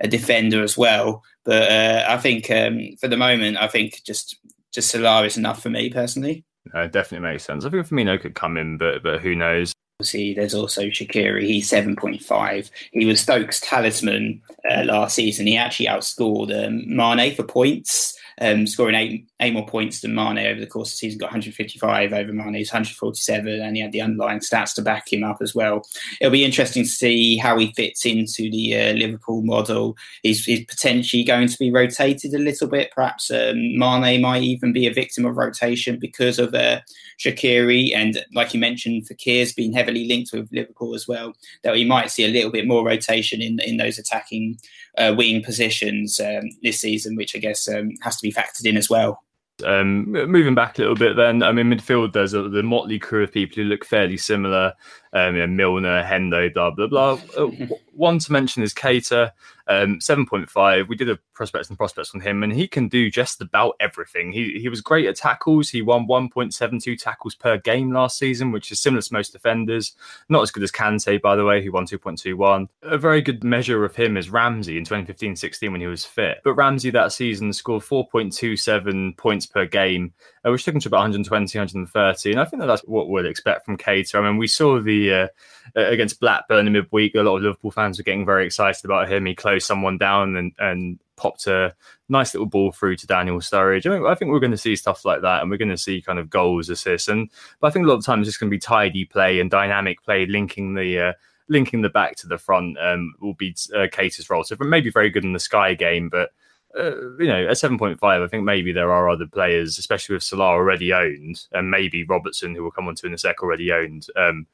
a 0.00 0.08
defender 0.08 0.62
as 0.62 0.76
well. 0.76 1.22
But 1.44 1.70
uh, 1.70 2.04
I 2.08 2.18
think 2.18 2.50
um, 2.50 2.96
for 3.00 3.08
the 3.08 3.16
moment, 3.16 3.56
I 3.58 3.68
think 3.68 4.02
just 4.04 4.36
just 4.72 4.90
Salah 4.90 5.24
is 5.24 5.36
enough 5.36 5.62
for 5.62 5.70
me 5.70 5.90
personally. 5.90 6.44
No, 6.74 6.82
it 6.82 6.92
definitely 6.92 7.28
makes 7.28 7.44
sense. 7.44 7.64
I 7.64 7.70
think 7.70 7.86
Firmino 7.86 8.20
could 8.20 8.34
come 8.34 8.56
in, 8.56 8.78
but 8.78 9.02
but 9.02 9.20
who 9.20 9.34
knows? 9.34 9.72
Obviously, 9.98 10.34
there's 10.34 10.52
also 10.52 10.88
Shaqiri. 10.88 11.44
He's 11.46 11.70
7.5. 11.70 12.70
He 12.92 13.06
was 13.06 13.18
Stokes' 13.18 13.62
talisman 13.62 14.42
uh, 14.70 14.82
last 14.84 15.14
season. 15.14 15.46
He 15.46 15.56
actually 15.56 15.86
outscored 15.86 16.52
um, 16.52 16.84
Mane 16.86 17.34
for 17.34 17.44
points 17.44 18.14
um, 18.40 18.66
scoring 18.66 18.94
eight, 18.94 19.28
eight 19.40 19.52
more 19.52 19.66
points 19.66 20.00
than 20.00 20.14
Mane 20.14 20.38
over 20.38 20.60
the 20.60 20.66
course 20.66 20.88
of 20.88 20.92
the 20.94 20.98
season. 20.98 21.18
Got 21.18 21.26
155 21.26 22.12
over 22.12 22.32
Mane's 22.32 22.72
147, 22.72 23.60
and 23.60 23.76
he 23.76 23.82
had 23.82 23.92
the 23.92 24.00
underlying 24.00 24.40
stats 24.40 24.74
to 24.74 24.82
back 24.82 25.12
him 25.12 25.24
up 25.24 25.38
as 25.40 25.54
well. 25.54 25.86
It'll 26.20 26.32
be 26.32 26.44
interesting 26.44 26.84
to 26.84 26.88
see 26.88 27.36
how 27.36 27.58
he 27.58 27.72
fits 27.72 28.06
into 28.06 28.50
the 28.50 28.76
uh, 28.76 28.92
Liverpool 28.94 29.42
model. 29.42 29.96
He's, 30.22 30.44
he's, 30.44 30.64
potentially 30.66 31.22
going 31.22 31.48
to 31.48 31.58
be 31.58 31.70
rotated 31.70 32.34
a 32.34 32.38
little 32.38 32.66
bit. 32.66 32.90
Perhaps 32.90 33.30
um, 33.30 33.78
Mane 33.78 34.20
might 34.20 34.42
even 34.42 34.72
be 34.72 34.86
a 34.86 34.92
victim 34.92 35.24
of 35.24 35.36
rotation 35.36 35.98
because 35.98 36.38
of 36.38 36.54
uh, 36.54 36.80
Shaqiri, 37.18 37.94
and 37.94 38.24
like 38.34 38.54
you 38.54 38.60
mentioned, 38.60 39.06
Fekir's 39.06 39.52
been 39.52 39.72
heavily 39.72 40.06
linked 40.06 40.32
with 40.32 40.48
Liverpool 40.50 40.94
as 40.94 41.06
well. 41.06 41.34
That 41.62 41.74
we 41.74 41.84
might 41.84 42.10
see 42.10 42.24
a 42.24 42.28
little 42.28 42.50
bit 42.50 42.66
more 42.66 42.84
rotation 42.84 43.42
in 43.42 43.60
in 43.60 43.76
those 43.76 43.98
attacking 43.98 44.58
uh, 44.98 45.14
wing 45.16 45.42
positions 45.42 46.18
um, 46.20 46.50
this 46.62 46.80
season, 46.80 47.16
which 47.16 47.36
I 47.36 47.38
guess 47.38 47.68
um, 47.68 47.90
has 48.02 48.16
to 48.16 48.22
be 48.22 48.32
factored 48.32 48.66
in 48.66 48.76
as 48.76 48.90
well. 48.90 49.22
Um, 49.64 50.12
moving 50.12 50.54
back 50.54 50.78
a 50.78 50.82
little 50.82 50.96
bit, 50.96 51.16
then 51.16 51.42
I 51.42 51.50
mean, 51.52 51.66
midfield 51.66 52.12
there's 52.12 52.34
a, 52.34 52.48
the 52.48 52.62
motley 52.62 52.98
crew 52.98 53.22
of 53.22 53.32
people 53.32 53.56
who 53.56 53.64
look 53.64 53.84
fairly 53.84 54.18
similar. 54.18 54.74
Um, 55.12 55.36
you 55.36 55.46
know, 55.46 55.46
Milner, 55.46 56.02
Hendo, 56.04 56.52
blah 56.52 56.70
blah 56.70 56.86
blah. 56.86 57.18
Uh, 57.36 57.50
one 57.92 58.18
to 58.18 58.32
mention 58.32 58.62
is 58.62 58.74
Keita, 58.74 59.32
um, 59.68 60.00
seven 60.00 60.26
point 60.26 60.48
five. 60.48 60.88
We 60.88 60.96
did 60.96 61.10
a 61.10 61.18
prospects 61.32 61.68
and 61.68 61.78
prospects 61.78 62.14
on 62.14 62.20
him, 62.20 62.42
and 62.42 62.52
he 62.52 62.66
can 62.68 62.88
do 62.88 63.10
just 63.10 63.40
about 63.40 63.76
everything. 63.80 64.32
He 64.32 64.58
he 64.58 64.68
was 64.68 64.80
great 64.80 65.06
at 65.06 65.16
tackles. 65.16 65.70
He 65.70 65.82
won 65.82 66.06
one 66.06 66.28
point 66.28 66.54
seven 66.54 66.78
two 66.78 66.96
tackles 66.96 67.34
per 67.34 67.58
game 67.58 67.92
last 67.92 68.18
season, 68.18 68.52
which 68.52 68.70
is 68.72 68.80
similar 68.80 69.02
to 69.02 69.12
most 69.12 69.32
defenders. 69.32 69.94
Not 70.28 70.42
as 70.42 70.50
good 70.50 70.62
as 70.62 70.72
Kante, 70.72 71.20
by 71.20 71.36
the 71.36 71.44
way, 71.44 71.62
who 71.62 71.72
won 71.72 71.86
two 71.86 71.98
point 71.98 72.18
two 72.18 72.36
one. 72.36 72.68
A 72.82 72.98
very 72.98 73.20
good 73.20 73.44
measure 73.44 73.84
of 73.84 73.94
him 73.94 74.16
is 74.16 74.30
Ramsey 74.30 74.78
in 74.78 74.84
2015-16 74.84 75.70
when 75.70 75.80
he 75.80 75.86
was 75.86 76.04
fit. 76.04 76.38
But 76.44 76.54
Ramsey 76.54 76.90
that 76.90 77.12
season 77.12 77.52
scored 77.52 77.84
four 77.84 78.06
point 78.08 78.32
two 78.32 78.56
seven 78.56 79.14
points 79.14 79.46
per 79.46 79.66
game, 79.66 80.12
uh, 80.44 80.50
which 80.50 80.64
took 80.64 80.74
him 80.74 80.80
to 80.80 80.88
about 80.88 80.98
120, 80.98 81.58
130. 81.58 82.30
And 82.30 82.40
I 82.40 82.44
think 82.44 82.60
that 82.60 82.66
that's 82.66 82.82
what 82.82 83.08
we'd 83.08 83.26
expect 83.26 83.64
from 83.64 83.78
Keita. 83.78 84.16
I 84.16 84.22
mean, 84.22 84.38
we 84.38 84.46
saw 84.46 84.80
the 84.80 85.05
uh, 85.12 85.28
against 85.74 86.20
Blackburn 86.20 86.66
in 86.66 86.72
midweek. 86.72 87.14
A 87.14 87.20
lot 87.20 87.36
of 87.36 87.42
Liverpool 87.42 87.70
fans 87.70 87.98
were 87.98 88.04
getting 88.04 88.26
very 88.26 88.46
excited 88.46 88.84
about 88.84 89.10
him. 89.10 89.26
He 89.26 89.34
closed 89.34 89.66
someone 89.66 89.98
down 89.98 90.36
and, 90.36 90.52
and 90.58 90.98
popped 91.16 91.46
a 91.46 91.74
nice 92.08 92.34
little 92.34 92.46
ball 92.46 92.72
through 92.72 92.96
to 92.96 93.06
Daniel 93.06 93.38
Sturridge. 93.38 93.86
I, 93.86 93.98
mean, 93.98 94.06
I 94.06 94.14
think 94.14 94.30
we're 94.30 94.40
going 94.40 94.50
to 94.52 94.58
see 94.58 94.76
stuff 94.76 95.04
like 95.04 95.22
that, 95.22 95.42
and 95.42 95.50
we're 95.50 95.56
going 95.56 95.68
to 95.70 95.76
see 95.76 96.02
kind 96.02 96.18
of 96.18 96.30
goals, 96.30 96.68
assists, 96.68 97.08
and 97.08 97.30
but 97.60 97.68
I 97.68 97.70
think 97.70 97.86
a 97.86 97.88
lot 97.88 97.96
of 97.96 98.04
times 98.04 98.28
it's 98.28 98.36
going 98.36 98.50
to 98.50 98.54
be 98.54 98.60
tidy 98.60 99.04
play 99.04 99.40
and 99.40 99.50
dynamic 99.50 100.02
play, 100.02 100.26
linking 100.26 100.74
the. 100.74 101.00
Uh, 101.00 101.12
linking 101.48 101.80
the 101.80 101.88
back 101.88 102.16
to 102.16 102.26
the 102.26 102.36
front 102.36 102.76
um, 102.80 103.14
will 103.20 103.34
be 103.34 103.54
uh, 103.72 103.86
Keita's 103.92 104.28
role. 104.28 104.42
So 104.42 104.56
maybe 104.58 104.90
very 104.90 105.10
good 105.10 105.24
in 105.24 105.32
the 105.32 105.38
Sky 105.38 105.74
game, 105.74 106.08
but 106.08 106.30
uh, 106.78 107.16
you 107.18 107.26
know, 107.26 107.46
at 107.46 107.56
7.5, 107.56 107.98
I 108.02 108.28
think 108.28 108.44
maybe 108.44 108.72
there 108.72 108.92
are 108.92 109.08
other 109.08 109.26
players, 109.26 109.78
especially 109.78 110.14
with 110.14 110.22
Salah 110.22 110.50
already 110.50 110.92
owned, 110.92 111.46
and 111.52 111.70
maybe 111.70 112.04
Robertson, 112.04 112.54
who 112.54 112.62
we'll 112.62 112.70
come 112.70 112.88
on 112.88 112.94
to 112.96 113.06
in 113.06 113.14
a 113.14 113.18
sec, 113.18 113.42
already 113.42 113.72
owned, 113.72 114.06
um, 114.16 114.46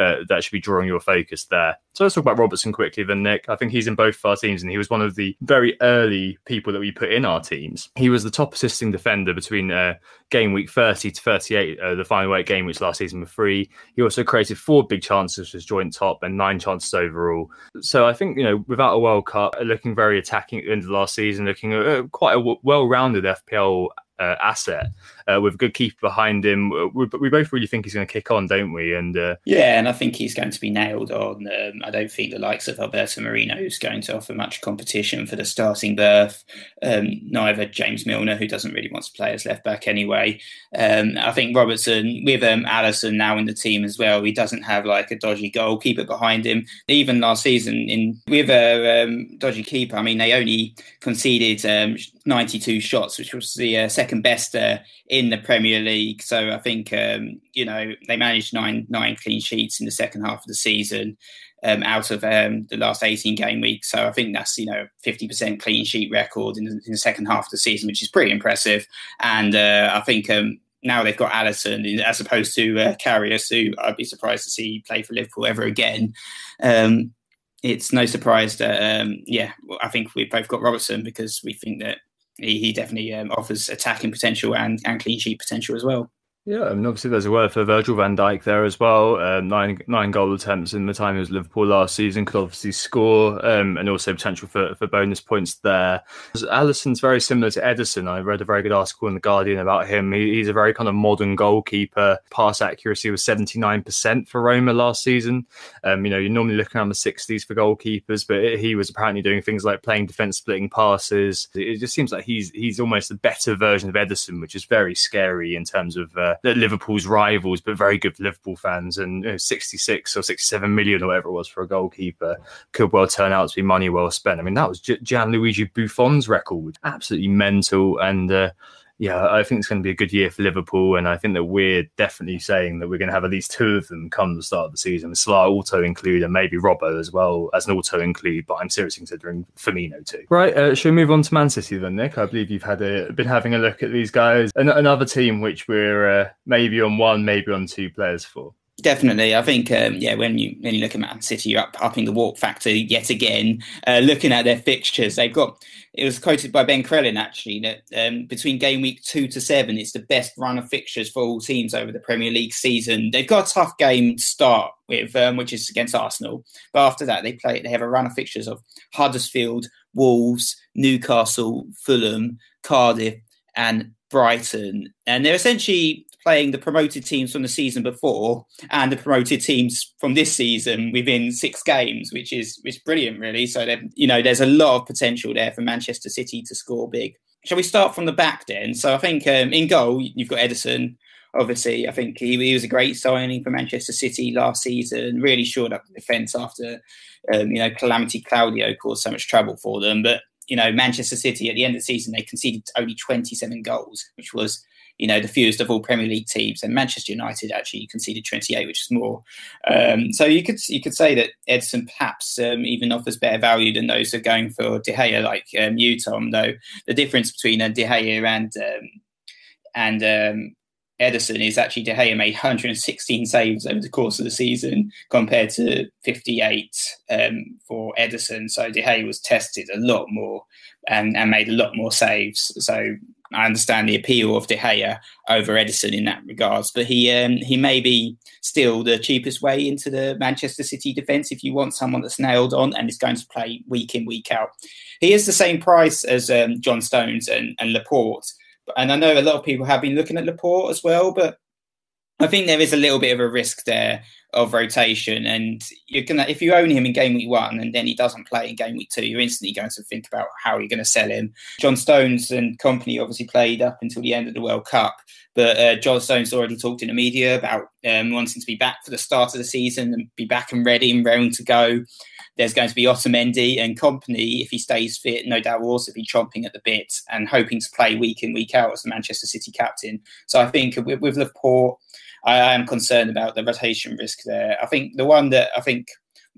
uh, 0.00 0.24
that 0.28 0.42
should 0.42 0.52
be 0.52 0.60
drawing 0.60 0.88
your 0.88 1.00
focus 1.00 1.44
there. 1.44 1.76
So 1.92 2.04
let's 2.04 2.14
talk 2.14 2.22
about 2.22 2.38
Robertson 2.38 2.72
quickly 2.72 3.02
then, 3.02 3.22
Nick. 3.22 3.48
I 3.48 3.56
think 3.56 3.72
he's 3.72 3.86
in 3.86 3.94
both 3.94 4.16
of 4.16 4.24
our 4.24 4.36
teams, 4.36 4.62
and 4.62 4.70
he 4.70 4.78
was 4.78 4.88
one 4.88 5.02
of 5.02 5.16
the 5.16 5.36
very 5.42 5.76
early 5.82 6.38
people 6.46 6.72
that 6.72 6.78
we 6.78 6.90
put 6.90 7.12
in 7.12 7.24
our 7.24 7.40
teams. 7.40 7.90
He 7.96 8.08
was 8.08 8.24
the 8.24 8.30
top 8.30 8.54
assisting 8.54 8.90
defender 8.90 9.34
between 9.34 9.70
uh, 9.70 9.94
game 10.30 10.52
week 10.52 10.70
30 10.70 11.10
to 11.10 11.20
38, 11.20 11.80
uh, 11.80 11.94
the 11.96 12.04
final 12.04 12.34
eight 12.34 12.46
game 12.46 12.64
weeks 12.64 12.80
last 12.80 12.98
season 12.98 13.20
were 13.20 13.26
free. 13.26 13.70
He 13.94 14.02
also 14.02 14.24
created 14.24 14.58
four 14.58 14.86
big 14.86 15.02
chances 15.02 15.54
as 15.54 15.64
joint 15.64 15.94
top 15.94 16.22
and 16.22 16.36
nine 16.36 16.58
chances 16.58 16.94
overall. 16.94 17.50
So 17.80 18.06
I 18.06 18.14
think, 18.14 18.38
you 18.38 18.44
know, 18.44 18.64
without 18.68 18.94
a 18.94 18.98
World 18.98 19.26
Cup, 19.26 19.54
looking 19.62 19.94
very 19.94 20.18
attacking 20.18 20.60
at 20.60 20.64
the 20.64 20.72
end 20.72 20.84
of 20.84 20.90
last 20.90 21.14
season, 21.14 21.44
looking 21.44 21.74
uh, 21.74 22.04
quite 22.12 22.32
a 22.32 22.38
w- 22.38 22.60
well 22.62 22.86
rounded 22.86 23.24
FPL 23.24 23.88
uh, 24.20 24.36
asset 24.40 24.86
uh, 25.26 25.40
with 25.40 25.54
a 25.54 25.58
good 25.58 25.74
keeper 25.74 25.98
behind 26.00 26.44
him. 26.44 26.70
We, 26.94 27.06
we, 27.20 27.28
both 27.28 27.52
really 27.52 27.66
think 27.66 27.84
he's 27.84 27.94
going 27.94 28.06
to 28.06 28.12
kick 28.12 28.30
on, 28.30 28.46
don't 28.46 28.72
we? 28.72 28.94
And 28.94 29.16
uh... 29.16 29.36
yeah, 29.44 29.78
and 29.78 29.88
I 29.88 29.92
think 29.92 30.16
he's 30.16 30.34
going 30.34 30.50
to 30.50 30.60
be 30.60 30.70
nailed 30.70 31.10
on. 31.10 31.46
Um, 31.46 31.82
I 31.84 31.90
don't 31.90 32.10
think 32.10 32.32
the 32.32 32.38
likes 32.38 32.68
of 32.68 32.78
Alberto 32.78 33.20
Moreno 33.20 33.56
is 33.56 33.78
going 33.78 34.02
to 34.02 34.16
offer 34.16 34.34
much 34.34 34.60
competition 34.60 35.26
for 35.26 35.36
the 35.36 35.44
starting 35.44 35.96
berth. 35.96 36.44
Um, 36.82 37.20
neither 37.24 37.66
James 37.66 38.06
Milner, 38.06 38.36
who 38.36 38.48
doesn't 38.48 38.72
really 38.72 38.90
want 38.90 39.04
to 39.06 39.12
play 39.12 39.32
as 39.32 39.46
left 39.46 39.64
back 39.64 39.86
anyway. 39.86 40.40
Um, 40.76 41.16
I 41.18 41.32
think 41.32 41.56
Robertson 41.56 42.22
with 42.24 42.42
um, 42.42 42.64
Alisson 42.64 43.14
now 43.14 43.36
in 43.36 43.46
the 43.46 43.54
team 43.54 43.84
as 43.84 43.98
well. 43.98 44.22
He 44.22 44.32
doesn't 44.32 44.62
have 44.62 44.84
like 44.84 45.10
a 45.10 45.18
dodgy 45.18 45.50
goalkeeper 45.50 46.04
behind 46.04 46.44
him. 46.44 46.66
Even 46.88 47.20
last 47.20 47.42
season, 47.42 47.88
in 47.88 48.20
with 48.28 48.50
a 48.50 49.04
um, 49.04 49.36
dodgy 49.38 49.62
keeper, 49.62 49.96
I 49.96 50.02
mean 50.02 50.18
they 50.18 50.32
only 50.32 50.74
conceded 51.00 51.64
um, 51.66 51.96
92 52.26 52.80
shots, 52.80 53.18
which 53.18 53.34
was 53.34 53.54
the 53.54 53.78
uh, 53.78 53.88
second 53.88 54.22
best 54.22 54.54
uh, 54.54 54.78
in 55.10 55.28
the 55.28 55.38
Premier 55.38 55.80
League. 55.80 56.22
So 56.22 56.52
I 56.52 56.58
think 56.58 56.92
um, 56.92 57.40
you 57.52 57.64
know 57.66 57.92
they 58.08 58.16
managed 58.16 58.54
nine 58.54 58.86
nine 58.88 59.16
clean 59.22 59.40
sheets 59.40 59.80
in 59.80 59.84
the 59.84 59.92
second 59.92 60.24
half 60.24 60.38
of 60.38 60.46
the 60.46 60.54
season. 60.54 61.18
Um, 61.62 61.82
out 61.82 62.10
of 62.10 62.24
um, 62.24 62.62
the 62.70 62.78
last 62.78 63.02
18 63.02 63.34
game 63.34 63.60
weeks. 63.60 63.90
So 63.90 64.06
I 64.06 64.12
think 64.12 64.34
that's, 64.34 64.56
you 64.56 64.64
know, 64.64 64.86
50% 65.04 65.60
clean 65.60 65.84
sheet 65.84 66.10
record 66.10 66.56
in 66.56 66.64
the, 66.64 66.70
in 66.70 66.92
the, 66.92 66.96
second 66.96 67.26
half 67.26 67.44
of 67.44 67.50
the 67.50 67.58
season, 67.58 67.86
which 67.86 68.00
is 68.00 68.08
pretty 68.08 68.30
impressive. 68.30 68.86
And 69.18 69.54
uh, 69.54 69.90
I 69.92 70.00
think 70.00 70.30
um, 70.30 70.58
now 70.82 71.02
they've 71.02 71.14
got 71.14 71.32
Alisson 71.32 72.00
as 72.00 72.18
opposed 72.18 72.54
to 72.54 72.80
uh, 72.80 72.94
Karius, 72.94 73.50
who 73.50 73.74
I'd 73.78 73.96
be 73.96 74.04
surprised 74.04 74.44
to 74.44 74.50
see 74.50 74.82
play 74.86 75.02
for 75.02 75.12
Liverpool 75.12 75.44
ever 75.44 75.64
again. 75.64 76.14
Um, 76.62 77.12
it's 77.62 77.92
no 77.92 78.06
surprise 78.06 78.56
that 78.56 79.02
um, 79.02 79.18
yeah, 79.26 79.52
I 79.82 79.88
think 79.88 80.14
we've 80.14 80.30
both 80.30 80.48
got 80.48 80.62
Robertson 80.62 81.04
because 81.04 81.42
we 81.44 81.52
think 81.52 81.82
that 81.82 81.98
he, 82.40 82.72
definitely 82.72 83.12
um, 83.14 83.30
offers 83.32 83.68
attacking 83.68 84.10
potential 84.10 84.56
and, 84.56 84.80
and 84.84 85.00
clean 85.00 85.18
sheet 85.18 85.38
potential 85.38 85.76
as 85.76 85.84
well. 85.84 86.10
Yeah, 86.50 86.62
I 86.62 86.70
and 86.72 86.84
obviously 86.84 87.10
there's 87.10 87.26
a 87.26 87.30
word 87.30 87.52
for 87.52 87.62
Virgil 87.62 87.94
van 87.94 88.16
Dijk 88.16 88.42
there 88.42 88.64
as 88.64 88.80
well. 88.80 89.20
Um, 89.20 89.46
nine 89.46 89.78
nine 89.86 90.10
goal 90.10 90.34
attempts 90.34 90.74
in 90.74 90.86
the 90.86 90.92
time 90.92 91.14
he 91.14 91.20
was 91.20 91.30
Liverpool 91.30 91.64
last 91.64 91.94
season 91.94 92.24
could 92.24 92.42
obviously 92.42 92.72
score, 92.72 93.34
um, 93.46 93.76
and 93.76 93.88
also 93.88 94.12
potential 94.12 94.48
for, 94.48 94.74
for 94.74 94.88
bonus 94.88 95.20
points 95.20 95.54
there. 95.58 96.02
Alisson's 96.34 96.98
very 96.98 97.20
similar 97.20 97.52
to 97.52 97.60
Ederson. 97.60 98.08
I 98.08 98.18
read 98.18 98.40
a 98.40 98.44
very 98.44 98.62
good 98.62 98.72
article 98.72 99.06
in 99.06 99.14
the 99.14 99.20
Guardian 99.20 99.60
about 99.60 99.86
him. 99.86 100.10
He, 100.12 100.34
he's 100.34 100.48
a 100.48 100.52
very 100.52 100.74
kind 100.74 100.88
of 100.88 100.94
modern 100.96 101.36
goalkeeper. 101.36 102.18
Pass 102.30 102.60
accuracy 102.60 103.12
was 103.12 103.22
79% 103.22 104.26
for 104.26 104.42
Roma 104.42 104.72
last 104.72 105.04
season. 105.04 105.46
Um, 105.84 106.04
you 106.04 106.10
know, 106.10 106.18
you're 106.18 106.30
normally 106.30 106.56
looking 106.56 106.80
around 106.80 106.88
the 106.88 106.96
60s 106.96 107.46
for 107.46 107.54
goalkeepers, 107.54 108.26
but 108.26 108.58
he 108.58 108.74
was 108.74 108.90
apparently 108.90 109.22
doing 109.22 109.40
things 109.40 109.62
like 109.62 109.84
playing 109.84 110.06
defense 110.06 110.38
splitting 110.38 110.68
passes. 110.68 111.46
It 111.54 111.78
just 111.78 111.94
seems 111.94 112.10
like 112.10 112.24
he's 112.24 112.50
he's 112.50 112.80
almost 112.80 113.12
a 113.12 113.14
better 113.14 113.54
version 113.54 113.88
of 113.88 113.94
Ederson, 113.94 114.40
which 114.40 114.56
is 114.56 114.64
very 114.64 114.96
scary 114.96 115.54
in 115.54 115.64
terms 115.64 115.96
of. 115.96 116.16
Uh, 116.16 116.34
Liverpool's 116.42 117.06
rivals, 117.06 117.60
but 117.60 117.76
very 117.76 117.98
good 117.98 118.18
Liverpool 118.20 118.56
fans. 118.56 118.98
And 118.98 119.24
you 119.24 119.30
know, 119.32 119.36
66 119.36 120.16
or 120.16 120.22
67 120.22 120.74
million 120.74 121.02
or 121.02 121.08
whatever 121.08 121.28
it 121.28 121.32
was 121.32 121.48
for 121.48 121.62
a 121.62 121.68
goalkeeper 121.68 122.36
could 122.72 122.92
well 122.92 123.06
turn 123.06 123.32
out 123.32 123.50
to 123.50 123.56
be 123.56 123.62
money 123.62 123.88
well 123.88 124.10
spent. 124.10 124.40
I 124.40 124.42
mean, 124.42 124.54
that 124.54 124.68
was 124.68 124.80
Gianluigi 124.80 125.72
Buffon's 125.72 126.28
record. 126.28 126.78
Absolutely 126.84 127.28
mental. 127.28 127.98
And 127.98 128.30
uh, 128.30 128.50
yeah, 129.00 129.28
I 129.30 129.42
think 129.42 129.60
it's 129.60 129.66
going 129.66 129.80
to 129.80 129.82
be 129.82 129.92
a 129.92 129.96
good 129.96 130.12
year 130.12 130.30
for 130.30 130.42
Liverpool, 130.42 130.96
and 130.96 131.08
I 131.08 131.16
think 131.16 131.32
that 131.32 131.44
we're 131.44 131.84
definitely 131.96 132.38
saying 132.38 132.80
that 132.80 132.88
we're 132.88 132.98
going 132.98 133.08
to 133.08 133.14
have 133.14 133.24
at 133.24 133.30
least 133.30 133.50
two 133.50 133.76
of 133.76 133.88
them 133.88 134.10
come 134.10 134.36
the 134.36 134.42
start 134.42 134.66
of 134.66 134.72
the 134.72 134.76
season. 134.76 135.14
Salah 135.14 135.50
auto 135.50 135.82
include, 135.82 136.22
and 136.22 136.34
maybe 136.34 136.58
Robbo 136.58 137.00
as 137.00 137.10
well 137.10 137.48
as 137.54 137.66
an 137.66 137.74
auto 137.74 137.98
include. 137.98 138.44
But 138.44 138.56
I'm 138.56 138.68
seriously 138.68 139.00
considering 139.00 139.46
Firmino 139.56 140.04
too. 140.04 140.26
Right, 140.28 140.54
uh, 140.54 140.74
should 140.74 140.90
we 140.90 140.96
move 140.96 141.10
on 141.10 141.22
to 141.22 141.32
Man 141.32 141.48
City 141.48 141.78
then, 141.78 141.96
Nick? 141.96 142.18
I 142.18 142.26
believe 142.26 142.50
you've 142.50 142.62
had 142.62 142.82
a, 142.82 143.10
been 143.14 143.26
having 143.26 143.54
a 143.54 143.58
look 143.58 143.82
at 143.82 143.90
these 143.90 144.10
guys. 144.10 144.52
An- 144.56 144.68
another 144.68 145.06
team 145.06 145.40
which 145.40 145.66
we're 145.66 146.20
uh, 146.20 146.28
maybe 146.44 146.82
on 146.82 146.98
one, 146.98 147.24
maybe 147.24 147.52
on 147.52 147.64
two 147.66 147.88
players 147.88 148.26
for. 148.26 148.52
Definitely, 148.82 149.34
I 149.34 149.42
think 149.42 149.70
um, 149.70 149.96
yeah. 149.96 150.14
When 150.14 150.38
you 150.38 150.56
when 150.60 150.74
you 150.74 150.80
look 150.80 150.94
at 150.94 151.00
Man 151.00 151.20
City, 151.20 151.50
you're 151.50 151.60
up 151.60 151.76
upping 151.80 152.04
the 152.04 152.12
walk 152.12 152.38
factor 152.38 152.70
yet 152.70 153.10
again. 153.10 153.62
Uh, 153.86 153.98
looking 153.98 154.32
at 154.32 154.44
their 154.44 154.58
fixtures, 154.58 155.16
they've 155.16 155.32
got. 155.32 155.62
It 155.92 156.04
was 156.04 156.18
quoted 156.20 156.52
by 156.52 156.64
Ben 156.64 156.82
Crellin 156.82 157.18
actually 157.18 157.60
that 157.60 157.82
um, 157.96 158.26
between 158.26 158.58
game 158.58 158.80
week 158.80 159.02
two 159.02 159.26
to 159.28 159.40
seven, 159.40 159.76
it's 159.76 159.92
the 159.92 159.98
best 159.98 160.32
run 160.38 160.56
of 160.56 160.68
fixtures 160.68 161.10
for 161.10 161.22
all 161.22 161.40
teams 161.40 161.74
over 161.74 161.90
the 161.90 161.98
Premier 161.98 162.30
League 162.30 162.52
season. 162.52 163.10
They've 163.10 163.26
got 163.26 163.50
a 163.50 163.52
tough 163.52 163.76
game 163.76 164.16
to 164.16 164.22
start 164.22 164.72
with, 164.88 165.14
um, 165.16 165.36
which 165.36 165.52
is 165.52 165.68
against 165.68 165.94
Arsenal, 165.94 166.44
but 166.72 166.86
after 166.86 167.04
that, 167.06 167.22
they 167.22 167.34
play. 167.34 167.60
They 167.60 167.70
have 167.70 167.82
a 167.82 167.88
run 167.88 168.06
of 168.06 168.12
fixtures 168.12 168.48
of 168.48 168.62
Huddersfield, 168.94 169.66
Wolves, 169.94 170.56
Newcastle, 170.74 171.66
Fulham, 171.84 172.38
Cardiff, 172.62 173.16
and 173.56 173.92
Brighton, 174.10 174.94
and 175.06 175.26
they're 175.26 175.34
essentially 175.34 176.06
playing 176.22 176.50
the 176.50 176.58
promoted 176.58 177.04
teams 177.04 177.32
from 177.32 177.42
the 177.42 177.48
season 177.48 177.82
before 177.82 178.46
and 178.70 178.92
the 178.92 178.96
promoted 178.96 179.40
teams 179.40 179.94
from 179.98 180.14
this 180.14 180.34
season 180.34 180.92
within 180.92 181.32
six 181.32 181.62
games, 181.62 182.10
which 182.12 182.32
is 182.32 182.58
which 182.62 182.76
is 182.76 182.82
brilliant, 182.82 183.18
really. 183.18 183.46
So 183.46 183.66
you 183.94 184.06
know, 184.06 184.22
there's 184.22 184.40
a 184.40 184.46
lot 184.46 184.80
of 184.80 184.86
potential 184.86 185.34
there 185.34 185.52
for 185.52 185.62
Manchester 185.62 186.08
City 186.08 186.42
to 186.46 186.54
score 186.54 186.88
big. 186.88 187.14
Shall 187.44 187.56
we 187.56 187.62
start 187.62 187.94
from 187.94 188.04
the 188.04 188.12
back 188.12 188.46
then? 188.46 188.74
So 188.74 188.94
I 188.94 188.98
think 188.98 189.26
um, 189.26 189.52
in 189.52 189.68
goal 189.68 190.00
you've 190.00 190.28
got 190.28 190.38
Ederson. 190.38 190.96
Obviously, 191.38 191.86
I 191.86 191.92
think 191.92 192.18
he, 192.18 192.36
he, 192.36 192.54
was 192.54 192.64
a 192.64 192.68
great 192.68 192.96
signing 192.96 193.44
for 193.44 193.50
Manchester 193.50 193.92
City 193.92 194.32
last 194.32 194.64
season. 194.64 195.20
Really 195.20 195.44
shored 195.44 195.72
up 195.72 195.86
the 195.86 195.94
defence 195.94 196.34
after 196.34 196.80
um, 197.32 197.52
you 197.52 197.60
know 197.60 197.70
Calamity 197.70 198.20
Claudio 198.20 198.74
caused 198.74 199.02
so 199.02 199.12
much 199.12 199.28
trouble 199.28 199.56
for 199.56 199.80
them. 199.80 200.02
But 200.02 200.22
you 200.48 200.56
know 200.56 200.72
Manchester 200.72 201.14
City 201.14 201.48
at 201.48 201.54
the 201.54 201.64
end 201.64 201.76
of 201.76 201.82
the 201.82 201.84
season 201.84 202.12
they 202.12 202.22
conceded 202.22 202.64
only 202.76 202.96
27 202.96 203.62
goals, 203.62 204.04
which 204.16 204.34
was 204.34 204.60
you 205.00 205.06
know, 205.06 205.18
the 205.18 205.28
fewest 205.28 205.62
of 205.62 205.70
all 205.70 205.80
Premier 205.80 206.06
League 206.06 206.26
teams. 206.26 206.62
And 206.62 206.74
Manchester 206.74 207.10
United 207.10 207.50
actually 207.52 207.86
conceded 207.86 208.26
28, 208.26 208.66
which 208.66 208.82
is 208.82 208.90
more. 208.90 209.22
Um, 209.66 210.12
so 210.12 210.26
you 210.26 210.42
could 210.42 210.58
you 210.68 210.82
could 210.82 210.94
say 210.94 211.14
that 211.14 211.30
Ederson 211.48 211.90
perhaps 211.90 212.38
um, 212.38 212.66
even 212.66 212.92
offers 212.92 213.16
better 213.16 213.38
value 213.38 213.72
than 213.72 213.86
those 213.86 214.10
who 214.10 214.18
are 214.18 214.20
going 214.20 214.50
for 214.50 214.78
De 214.78 214.92
Gea, 214.92 215.22
like 215.22 215.46
um, 215.58 215.78
you, 215.78 215.98
Tom. 215.98 216.32
Though 216.32 216.52
the 216.86 216.92
difference 216.92 217.32
between 217.32 217.62
uh, 217.62 217.68
De 217.68 217.84
Gea 217.84 218.22
and 218.26 218.52
um, 218.58 218.90
and 219.74 220.02
um, 220.02 220.54
Ederson 221.00 221.46
is 221.46 221.56
actually 221.56 221.84
De 221.84 221.94
Gea 221.94 222.14
made 222.14 222.34
116 222.34 223.24
saves 223.24 223.66
over 223.66 223.80
the 223.80 223.88
course 223.88 224.18
of 224.18 224.26
the 224.26 224.30
season 224.30 224.90
compared 225.08 225.48
to 225.50 225.86
58 226.04 226.76
um, 227.08 227.58
for 227.66 227.94
Ederson. 227.98 228.50
So 228.50 228.70
De 228.70 228.82
Gea 228.82 229.06
was 229.06 229.18
tested 229.18 229.70
a 229.72 229.80
lot 229.80 230.08
more 230.10 230.44
and, 230.88 231.16
and 231.16 231.30
made 231.30 231.48
a 231.48 231.52
lot 231.52 231.74
more 231.74 231.90
saves. 231.90 232.52
So 232.62 232.96
I 233.32 233.46
understand 233.46 233.88
the 233.88 233.96
appeal 233.96 234.36
of 234.36 234.46
De 234.46 234.56
Gea 234.56 234.98
over 235.28 235.54
Ederson 235.54 235.92
in 235.92 236.04
that 236.04 236.22
regards, 236.26 236.70
but 236.72 236.86
he 236.86 237.10
um, 237.12 237.36
he 237.36 237.56
may 237.56 237.80
be 237.80 238.16
still 238.40 238.82
the 238.82 238.98
cheapest 238.98 239.40
way 239.40 239.66
into 239.66 239.90
the 239.90 240.16
Manchester 240.18 240.62
City 240.62 240.92
defence 240.92 241.30
if 241.30 241.44
you 241.44 241.54
want 241.54 241.74
someone 241.74 242.02
that's 242.02 242.18
nailed 242.18 242.52
on 242.52 242.74
and 242.74 242.88
is 242.88 242.98
going 242.98 243.16
to 243.16 243.26
play 243.28 243.62
week 243.68 243.94
in 243.94 244.04
week 244.04 244.32
out. 244.32 244.50
He 245.00 245.12
is 245.12 245.26
the 245.26 245.32
same 245.32 245.60
price 245.60 246.02
as 246.04 246.30
um, 246.30 246.60
John 246.60 246.80
Stones 246.80 247.28
and, 247.28 247.56
and 247.60 247.72
Laporte, 247.72 248.32
and 248.76 248.90
I 248.90 248.96
know 248.96 249.18
a 249.18 249.22
lot 249.22 249.36
of 249.36 249.44
people 249.44 249.66
have 249.66 249.82
been 249.82 249.94
looking 249.94 250.16
at 250.16 250.26
Laporte 250.26 250.70
as 250.70 250.82
well, 250.82 251.12
but 251.12 251.38
I 252.18 252.26
think 252.26 252.46
there 252.46 252.60
is 252.60 252.72
a 252.72 252.76
little 252.76 252.98
bit 252.98 253.12
of 253.12 253.20
a 253.20 253.28
risk 253.28 253.64
there 253.64 254.02
of 254.32 254.52
rotation, 254.52 255.26
and 255.26 255.62
you're 255.86 256.04
gonna 256.04 256.26
if 256.28 256.40
you 256.40 256.54
own 256.54 256.70
him 256.70 256.86
in 256.86 256.92
game 256.92 257.14
week 257.14 257.28
one 257.28 257.60
and 257.60 257.74
then 257.74 257.86
he 257.86 257.94
doesn't 257.94 258.28
play 258.28 258.50
in 258.50 258.56
game 258.56 258.76
week 258.76 258.90
two, 258.90 259.06
you're 259.06 259.20
instantly 259.20 259.52
going 259.52 259.70
to 259.70 259.82
think 259.84 260.06
about 260.06 260.28
how 260.42 260.58
you're 260.58 260.68
going 260.68 260.78
to 260.78 260.84
sell 260.84 261.08
him. 261.08 261.32
John 261.58 261.76
Stones 261.76 262.30
and 262.30 262.58
company 262.58 262.98
obviously 262.98 263.26
played 263.26 263.62
up 263.62 263.78
until 263.82 264.02
the 264.02 264.14
end 264.14 264.28
of 264.28 264.34
the 264.34 264.40
World 264.40 264.66
Cup, 264.66 264.96
but 265.34 265.56
uh, 265.56 265.76
John 265.76 266.00
Stones 266.00 266.32
already 266.32 266.56
talked 266.56 266.82
in 266.82 266.88
the 266.88 266.94
media 266.94 267.38
about 267.38 267.68
um, 267.88 268.12
wanting 268.12 268.40
to 268.40 268.46
be 268.46 268.56
back 268.56 268.84
for 268.84 268.90
the 268.90 268.98
start 268.98 269.34
of 269.34 269.38
the 269.38 269.44
season 269.44 269.94
and 269.94 270.08
be 270.16 270.24
back 270.24 270.52
and 270.52 270.66
ready 270.66 270.90
and 270.90 271.04
raring 271.04 271.30
to 271.32 271.42
go. 271.42 271.84
There's 272.36 272.54
going 272.54 272.68
to 272.68 272.74
be 272.74 272.84
Otamendi 272.84 273.58
and 273.58 273.78
company, 273.78 274.40
if 274.40 274.50
he 274.50 274.58
stays 274.58 274.96
fit, 274.96 275.26
no 275.26 275.40
doubt 275.40 275.60
will 275.60 275.70
also 275.70 275.92
be 275.92 276.06
chomping 276.06 276.46
at 276.46 276.52
the 276.52 276.60
bit 276.64 276.92
and 277.10 277.28
hoping 277.28 277.60
to 277.60 277.70
play 277.74 277.96
week 277.96 278.22
in, 278.22 278.32
week 278.32 278.54
out 278.54 278.72
as 278.72 278.82
the 278.82 278.88
Manchester 278.88 279.26
City 279.26 279.50
captain. 279.50 280.00
So 280.26 280.40
I 280.40 280.46
think 280.46 280.76
with, 280.76 281.00
with 281.00 281.16
Laporte, 281.16 281.78
I 282.24 282.54
am 282.54 282.66
concerned 282.66 283.10
about 283.10 283.34
the 283.34 283.44
rotation 283.44 283.96
risk 283.98 284.20
there. 284.24 284.56
I 284.62 284.66
think 284.66 284.96
the 284.96 285.04
one 285.04 285.30
that 285.30 285.50
I 285.56 285.60
think 285.60 285.88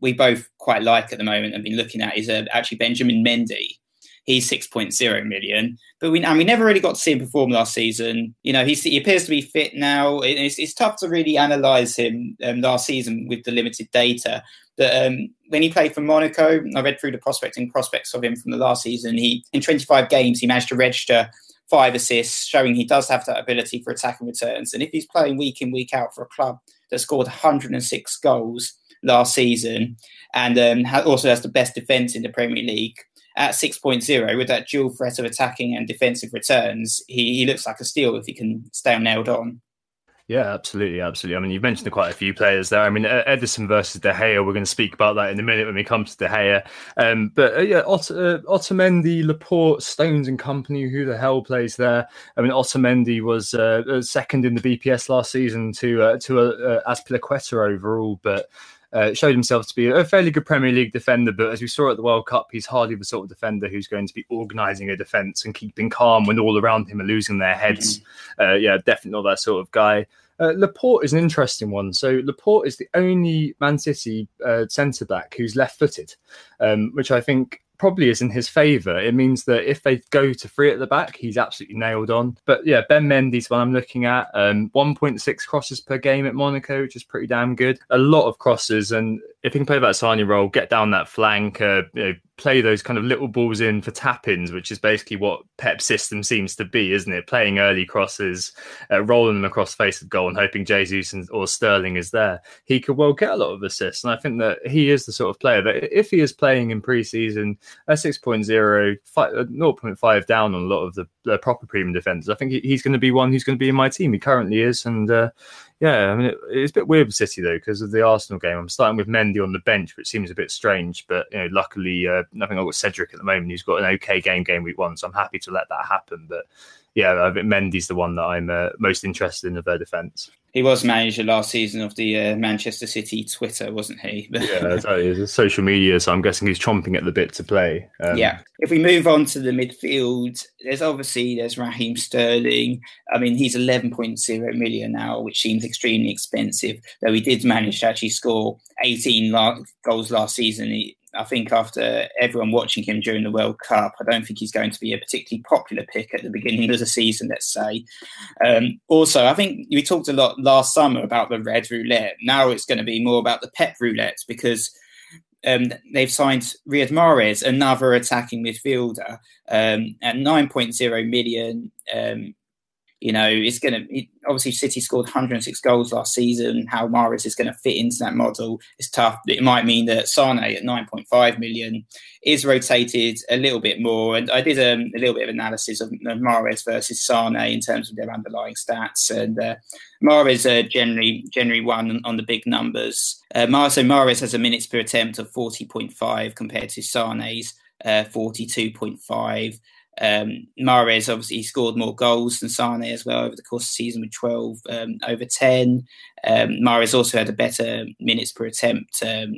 we 0.00 0.12
both 0.12 0.48
quite 0.58 0.82
like 0.82 1.12
at 1.12 1.18
the 1.18 1.24
moment 1.24 1.54
and 1.54 1.64
been 1.64 1.76
looking 1.76 2.02
at 2.02 2.16
is 2.16 2.28
uh, 2.28 2.44
actually 2.50 2.78
Benjamin 2.78 3.24
Mendy. 3.24 3.78
He's 4.24 4.48
6.0 4.48 5.26
million, 5.26 5.76
but 6.00 6.12
we 6.12 6.22
and 6.22 6.38
we 6.38 6.44
never 6.44 6.64
really 6.64 6.78
got 6.78 6.94
to 6.94 7.00
see 7.00 7.12
him 7.12 7.18
perform 7.18 7.50
last 7.50 7.74
season. 7.74 8.36
You 8.44 8.52
know, 8.52 8.64
he 8.64 8.96
appears 8.96 9.24
to 9.24 9.30
be 9.30 9.40
fit 9.40 9.74
now. 9.74 10.20
It's, 10.20 10.60
it's 10.60 10.74
tough 10.74 10.96
to 10.98 11.08
really 11.08 11.36
analyze 11.36 11.96
him 11.96 12.36
um, 12.44 12.60
last 12.60 12.86
season 12.86 13.26
with 13.28 13.42
the 13.42 13.50
limited 13.50 13.88
data. 13.92 14.44
But 14.76 15.06
um, 15.06 15.28
when 15.48 15.62
he 15.62 15.72
played 15.72 15.92
for 15.92 16.02
Monaco, 16.02 16.62
I 16.76 16.80
read 16.80 17.00
through 17.00 17.10
the 17.12 17.18
prospecting 17.18 17.68
prospects 17.68 18.14
of 18.14 18.22
him 18.22 18.36
from 18.36 18.52
the 18.52 18.58
last 18.58 18.84
season. 18.84 19.18
He 19.18 19.44
in 19.52 19.60
25 19.60 20.08
games 20.08 20.38
he 20.38 20.46
managed 20.46 20.68
to 20.68 20.76
register 20.76 21.28
five 21.72 21.94
assists, 21.94 22.46
showing 22.46 22.74
he 22.74 22.84
does 22.84 23.08
have 23.08 23.24
that 23.24 23.40
ability 23.40 23.82
for 23.82 23.92
attacking 23.92 24.26
returns. 24.26 24.74
And 24.74 24.82
if 24.82 24.90
he's 24.90 25.06
playing 25.06 25.38
week 25.38 25.62
in, 25.62 25.72
week 25.72 25.94
out 25.94 26.14
for 26.14 26.22
a 26.22 26.28
club 26.28 26.58
that 26.90 26.98
scored 26.98 27.26
106 27.26 28.16
goals 28.18 28.74
last 29.02 29.34
season 29.34 29.96
and 30.34 30.58
um, 30.58 30.84
also 31.06 31.30
has 31.30 31.40
the 31.40 31.48
best 31.48 31.74
defence 31.74 32.14
in 32.14 32.22
the 32.22 32.28
Premier 32.28 32.62
League 32.62 32.98
at 33.38 33.52
6.0 33.52 34.36
with 34.36 34.48
that 34.48 34.68
dual 34.68 34.90
threat 34.90 35.18
of 35.18 35.24
attacking 35.24 35.74
and 35.74 35.88
defensive 35.88 36.30
returns, 36.34 37.00
he, 37.08 37.38
he 37.38 37.46
looks 37.46 37.66
like 37.66 37.80
a 37.80 37.84
steal 37.84 38.16
if 38.16 38.26
he 38.26 38.34
can 38.34 38.64
stay 38.74 38.98
nailed 38.98 39.30
on. 39.30 39.62
Yeah, 40.28 40.54
absolutely, 40.54 41.00
absolutely. 41.00 41.36
I 41.36 41.40
mean, 41.40 41.50
you've 41.50 41.62
mentioned 41.62 41.90
quite 41.90 42.10
a 42.10 42.14
few 42.14 42.32
players 42.32 42.68
there. 42.68 42.80
I 42.80 42.90
mean, 42.90 43.02
Ederson 43.02 43.66
versus 43.66 44.00
De 44.00 44.12
Gea. 44.12 44.44
We're 44.44 44.52
going 44.52 44.64
to 44.64 44.70
speak 44.70 44.94
about 44.94 45.14
that 45.16 45.30
in 45.30 45.40
a 45.40 45.42
minute 45.42 45.66
when 45.66 45.74
we 45.74 45.82
come 45.82 46.04
to 46.04 46.16
De 46.16 46.28
Gea. 46.28 46.66
Um, 46.96 47.32
but 47.34 47.56
uh, 47.56 47.60
yeah, 47.60 47.82
Ot- 47.82 48.10
uh, 48.10 48.38
Otamendi, 48.48 49.24
Laporte, 49.24 49.82
Stones, 49.82 50.28
and 50.28 50.38
company. 50.38 50.88
Who 50.88 51.04
the 51.04 51.18
hell 51.18 51.42
plays 51.42 51.74
there? 51.76 52.06
I 52.36 52.40
mean, 52.40 52.52
Otamendi 52.52 53.20
was 53.20 53.52
uh, 53.52 53.82
uh 53.90 54.00
second 54.00 54.44
in 54.44 54.54
the 54.54 54.60
BPS 54.60 55.08
last 55.08 55.32
season 55.32 55.72
to 55.74 56.02
uh, 56.02 56.18
to 56.20 56.40
uh, 56.40 56.94
overall, 57.66 58.20
but. 58.22 58.46
Uh, 58.92 59.14
showed 59.14 59.32
himself 59.32 59.66
to 59.66 59.74
be 59.74 59.88
a 59.88 60.04
fairly 60.04 60.30
good 60.30 60.44
Premier 60.44 60.70
League 60.70 60.92
defender, 60.92 61.32
but 61.32 61.50
as 61.50 61.62
we 61.62 61.66
saw 61.66 61.90
at 61.90 61.96
the 61.96 62.02
World 62.02 62.26
Cup, 62.26 62.48
he's 62.52 62.66
hardly 62.66 62.94
the 62.94 63.06
sort 63.06 63.24
of 63.24 63.30
defender 63.30 63.66
who's 63.66 63.88
going 63.88 64.06
to 64.06 64.12
be 64.12 64.26
organising 64.28 64.90
a 64.90 64.96
defence 64.98 65.46
and 65.46 65.54
keeping 65.54 65.88
calm 65.88 66.26
when 66.26 66.38
all 66.38 66.60
around 66.60 66.88
him 66.88 67.00
are 67.00 67.04
losing 67.04 67.38
their 67.38 67.54
heads. 67.54 68.00
Mm-hmm. 68.00 68.42
Uh, 68.42 68.54
yeah, 68.56 68.76
definitely 68.76 69.12
not 69.12 69.22
that 69.22 69.38
sort 69.38 69.62
of 69.62 69.70
guy. 69.70 70.04
Uh, 70.38 70.52
Laporte 70.56 71.04
is 71.04 71.14
an 71.14 71.20
interesting 71.20 71.70
one. 71.70 71.94
So 71.94 72.20
Laporte 72.24 72.66
is 72.66 72.76
the 72.76 72.88
only 72.92 73.54
Man 73.60 73.78
City 73.78 74.28
uh, 74.44 74.66
centre 74.68 75.06
back 75.06 75.36
who's 75.38 75.56
left-footed, 75.56 76.14
um, 76.60 76.90
which 76.92 77.10
I 77.10 77.22
think 77.22 77.61
probably 77.82 78.10
is 78.10 78.22
in 78.22 78.30
his 78.30 78.48
favour. 78.48 78.96
It 78.96 79.12
means 79.12 79.42
that 79.46 79.68
if 79.68 79.82
they 79.82 79.96
go 80.10 80.32
to 80.32 80.48
three 80.48 80.70
at 80.70 80.78
the 80.78 80.86
back, 80.86 81.16
he's 81.16 81.36
absolutely 81.36 81.76
nailed 81.76 82.12
on. 82.12 82.38
But 82.46 82.64
yeah, 82.64 82.82
Ben 82.88 83.08
Mendy's 83.08 83.50
one 83.50 83.60
I'm 83.60 83.72
looking 83.72 84.04
at. 84.04 84.28
Um, 84.34 84.70
1.6 84.70 85.46
crosses 85.48 85.80
per 85.80 85.98
game 85.98 86.24
at 86.24 86.36
Monaco, 86.36 86.82
which 86.82 86.94
is 86.94 87.02
pretty 87.02 87.26
damn 87.26 87.56
good. 87.56 87.80
A 87.90 87.98
lot 87.98 88.28
of 88.28 88.38
crosses, 88.38 88.92
and 88.92 89.20
if 89.42 89.52
he 89.52 89.58
can 89.58 89.66
play 89.66 89.80
that 89.80 89.96
Sane 89.96 90.24
role, 90.24 90.48
get 90.48 90.70
down 90.70 90.92
that 90.92 91.08
flank, 91.08 91.60
uh, 91.60 91.82
you 91.94 92.04
know, 92.04 92.14
play 92.36 92.60
those 92.60 92.82
kind 92.82 92.98
of 92.98 93.04
little 93.04 93.28
balls 93.28 93.60
in 93.60 93.82
for 93.82 93.90
tap-ins, 93.90 94.52
which 94.52 94.72
is 94.72 94.78
basically 94.78 95.16
what 95.16 95.42
Pep's 95.58 95.84
system 95.84 96.22
seems 96.22 96.56
to 96.56 96.64
be, 96.64 96.92
isn't 96.92 97.12
it? 97.12 97.26
Playing 97.26 97.58
early 97.58 97.84
crosses, 97.84 98.52
uh, 98.90 99.02
rolling 99.02 99.34
them 99.34 99.44
across 99.44 99.74
the 99.74 99.84
face 99.84 100.02
of 100.02 100.08
goal, 100.08 100.28
and 100.28 100.36
hoping 100.36 100.64
Jesus 100.64 101.12
and, 101.12 101.28
or 101.30 101.46
Sterling 101.46 101.96
is 101.96 102.10
there. 102.10 102.40
He 102.64 102.80
could 102.80 102.96
well 102.96 103.12
get 103.12 103.30
a 103.30 103.36
lot 103.36 103.52
of 103.52 103.62
assists, 103.62 104.04
and 104.04 104.12
I 104.12 104.16
think 104.16 104.38
that 104.38 104.58
he 104.66 104.90
is 104.90 105.04
the 105.04 105.12
sort 105.12 105.30
of 105.30 105.40
player 105.40 105.62
that 105.62 105.96
if 105.96 106.10
he 106.10 106.20
is 106.20 106.32
playing 106.32 106.70
in 106.70 106.80
pre-season, 106.80 107.58
a 107.88 107.94
6.0, 107.94 108.96
5, 109.04 109.32
0.5 109.32 110.26
down 110.26 110.54
on 110.54 110.62
a 110.62 110.66
lot 110.66 110.84
of 110.84 110.94
the, 110.94 111.06
the 111.24 111.38
proper 111.38 111.66
premium 111.66 111.92
defenders, 111.92 112.28
I 112.28 112.34
think 112.34 112.52
he's 112.52 112.82
going 112.82 112.92
to 112.92 112.98
be 112.98 113.10
one 113.10 113.32
who's 113.32 113.44
going 113.44 113.56
to 113.56 113.62
be 113.62 113.68
in 113.68 113.74
my 113.74 113.88
team. 113.88 114.12
He 114.12 114.18
currently 114.18 114.60
is, 114.60 114.86
and 114.86 115.10
uh, 115.10 115.30
yeah, 115.80 116.12
I 116.12 116.14
mean, 116.14 116.26
it, 116.26 116.38
it's 116.48 116.70
a 116.70 116.74
bit 116.74 116.88
weird 116.88 117.08
with 117.08 117.16
City 117.16 117.42
though 117.42 117.56
because 117.56 117.82
of 117.82 117.90
the 117.90 118.02
Arsenal 118.02 118.38
game. 118.38 118.56
I'm 118.56 118.68
starting 118.68 118.96
with 118.96 119.08
Mendy 119.08 119.42
on 119.42 119.52
the 119.52 119.58
bench, 119.60 119.96
which 119.96 120.08
seems 120.08 120.30
a 120.30 120.34
bit 120.34 120.50
strange. 120.50 121.06
But 121.08 121.26
you 121.32 121.38
know, 121.38 121.48
luckily, 121.50 122.06
uh, 122.06 122.22
I 122.22 122.46
think 122.46 122.52
I've 122.52 122.64
got 122.64 122.74
Cedric 122.74 123.12
at 123.12 123.18
the 123.18 123.24
moment. 123.24 123.50
Who's 123.50 123.62
got 123.62 123.82
an 123.82 123.86
okay 123.94 124.20
game, 124.20 124.44
game 124.44 124.62
week 124.62 124.78
one, 124.78 124.96
so 124.96 125.08
I'm 125.08 125.12
happy 125.12 125.40
to 125.40 125.50
let 125.50 125.68
that 125.70 125.86
happen. 125.86 126.26
But 126.28 126.46
yeah, 126.94 127.24
I 127.24 127.32
think 127.32 127.46
Mendy's 127.46 127.86
the 127.86 127.94
one 127.94 128.16
that 128.16 128.22
I'm 128.22 128.50
uh, 128.50 128.70
most 128.78 129.04
interested 129.04 129.48
in 129.48 129.56
of 129.56 129.64
their 129.64 129.78
defence. 129.78 130.30
He 130.52 130.62
was 130.62 130.84
manager 130.84 131.22
last 131.22 131.50
season 131.50 131.80
of 131.80 131.94
the 131.94 132.18
uh, 132.18 132.36
Manchester 132.36 132.86
City 132.86 133.24
Twitter, 133.24 133.72
wasn't 133.72 134.00
he? 134.00 134.28
yeah, 134.32 134.74
exactly. 134.74 135.26
social 135.26 135.64
media, 135.64 135.98
so 135.98 136.12
I'm 136.12 136.20
guessing 136.20 136.46
he's 136.46 136.58
chomping 136.58 136.94
at 136.94 137.04
the 137.04 137.12
bit 137.12 137.32
to 137.34 137.44
play. 137.44 137.88
Um, 138.04 138.18
yeah. 138.18 138.40
If 138.58 138.70
we 138.70 138.78
move 138.78 139.06
on 139.06 139.24
to 139.26 139.40
the 139.40 139.52
midfield, 139.52 140.44
there's 140.62 140.82
obviously 140.82 141.36
there's 141.36 141.56
Raheem 141.56 141.96
Sterling. 141.96 142.82
I 143.14 143.18
mean, 143.18 143.36
he's 143.36 143.56
11.0 143.56 144.58
million 144.58 144.92
now, 144.92 145.20
which 145.20 145.40
seems 145.40 145.64
extremely 145.64 146.10
expensive. 146.10 146.76
Though 147.00 147.14
he 147.14 147.22
did 147.22 147.44
manage 147.44 147.80
to 147.80 147.86
actually 147.86 148.10
score 148.10 148.58
18 148.84 149.32
goals 149.86 150.10
last 150.10 150.34
season. 150.34 150.66
He, 150.66 150.98
I 151.14 151.24
think 151.24 151.52
after 151.52 152.08
everyone 152.20 152.52
watching 152.52 152.84
him 152.84 153.00
during 153.00 153.24
the 153.24 153.30
World 153.30 153.58
Cup, 153.58 153.94
I 154.00 154.10
don't 154.10 154.26
think 154.26 154.38
he's 154.38 154.52
going 154.52 154.70
to 154.70 154.80
be 154.80 154.92
a 154.92 154.98
particularly 154.98 155.42
popular 155.42 155.84
pick 155.92 156.14
at 156.14 156.22
the 156.22 156.30
beginning 156.30 156.70
of 156.70 156.78
the 156.78 156.86
season, 156.86 157.28
let's 157.28 157.52
say. 157.52 157.84
Um, 158.44 158.80
also, 158.88 159.26
I 159.26 159.34
think 159.34 159.66
we 159.70 159.82
talked 159.82 160.08
a 160.08 160.12
lot 160.12 160.40
last 160.40 160.74
summer 160.74 161.02
about 161.02 161.28
the 161.28 161.42
red 161.42 161.70
roulette. 161.70 162.16
Now 162.22 162.50
it's 162.50 162.64
going 162.64 162.78
to 162.78 162.84
be 162.84 163.04
more 163.04 163.18
about 163.18 163.42
the 163.42 163.50
pep 163.54 163.76
roulette 163.80 164.18
because 164.26 164.70
um, 165.46 165.72
they've 165.92 166.12
signed 166.12 166.54
Riyad 166.68 166.90
Mahrez, 166.90 167.42
another 167.42 167.92
attacking 167.92 168.44
midfielder, 168.44 169.18
um, 169.48 169.96
at 170.02 170.16
9.0 170.16 171.08
million. 171.10 171.72
Um, 171.92 172.34
you 173.02 173.12
know, 173.12 173.28
it's 173.28 173.58
going 173.58 173.74
to 173.74 174.06
obviously 174.28 174.52
City 174.52 174.80
scored 174.80 175.06
106 175.06 175.60
goals 175.60 175.92
last 175.92 176.14
season. 176.14 176.68
How 176.68 176.86
Mahrez 176.86 177.26
is 177.26 177.34
going 177.34 177.52
to 177.52 177.58
fit 177.58 177.76
into 177.76 177.96
that 177.98 178.14
model 178.14 178.60
is 178.78 178.88
tough. 178.88 179.18
It 179.26 179.42
might 179.42 179.64
mean 179.64 179.86
that 179.86 180.06
Sane 180.06 180.38
at 180.38 180.62
9.5 180.62 181.38
million 181.40 181.84
is 182.24 182.46
rotated 182.46 183.18
a 183.28 183.36
little 183.38 183.58
bit 183.58 183.80
more. 183.80 184.16
And 184.16 184.30
I 184.30 184.40
did 184.40 184.56
um, 184.60 184.92
a 184.94 185.00
little 185.00 185.16
bit 185.16 185.24
of 185.24 185.34
analysis 185.34 185.80
of 185.80 185.90
Mahrez 185.90 186.64
versus 186.64 187.04
Sane 187.04 187.34
in 187.34 187.58
terms 187.58 187.90
of 187.90 187.96
their 187.96 188.12
underlying 188.12 188.54
stats. 188.54 189.10
And 189.10 189.36
uh, 189.36 189.56
Mahrez 190.00 190.46
uh, 190.46 190.68
generally 190.68 191.26
generally 191.30 191.60
won 191.60 192.00
on 192.04 192.16
the 192.16 192.22
big 192.22 192.46
numbers. 192.46 193.20
Uh, 193.34 193.46
so 193.68 193.82
Mahrez 193.82 194.20
has 194.20 194.32
a 194.32 194.38
minutes 194.38 194.68
per 194.68 194.78
attempt 194.78 195.18
of 195.18 195.32
40.5 195.32 196.36
compared 196.36 196.68
to 196.68 196.82
Sane's 196.82 197.54
uh, 197.84 198.04
42.5. 198.04 199.58
Um, 200.00 200.46
Mahrez 200.58 201.10
obviously 201.10 201.42
scored 201.42 201.76
more 201.76 201.94
goals 201.94 202.40
than 202.40 202.48
Sane 202.48 202.82
as 202.84 203.04
well 203.04 203.24
over 203.24 203.36
the 203.36 203.42
course 203.42 203.64
of 203.64 203.68
the 203.68 203.72
season 203.72 204.00
with 204.00 204.12
12 204.12 204.58
um, 204.70 204.98
over 205.06 205.24
10. 205.24 205.84
Um, 206.24 206.48
Mahrez 206.62 206.94
also 206.94 207.18
had 207.18 207.28
a 207.28 207.32
better 207.32 207.84
minutes 208.00 208.32
per 208.32 208.46
attempt, 208.46 209.02
um, 209.02 209.34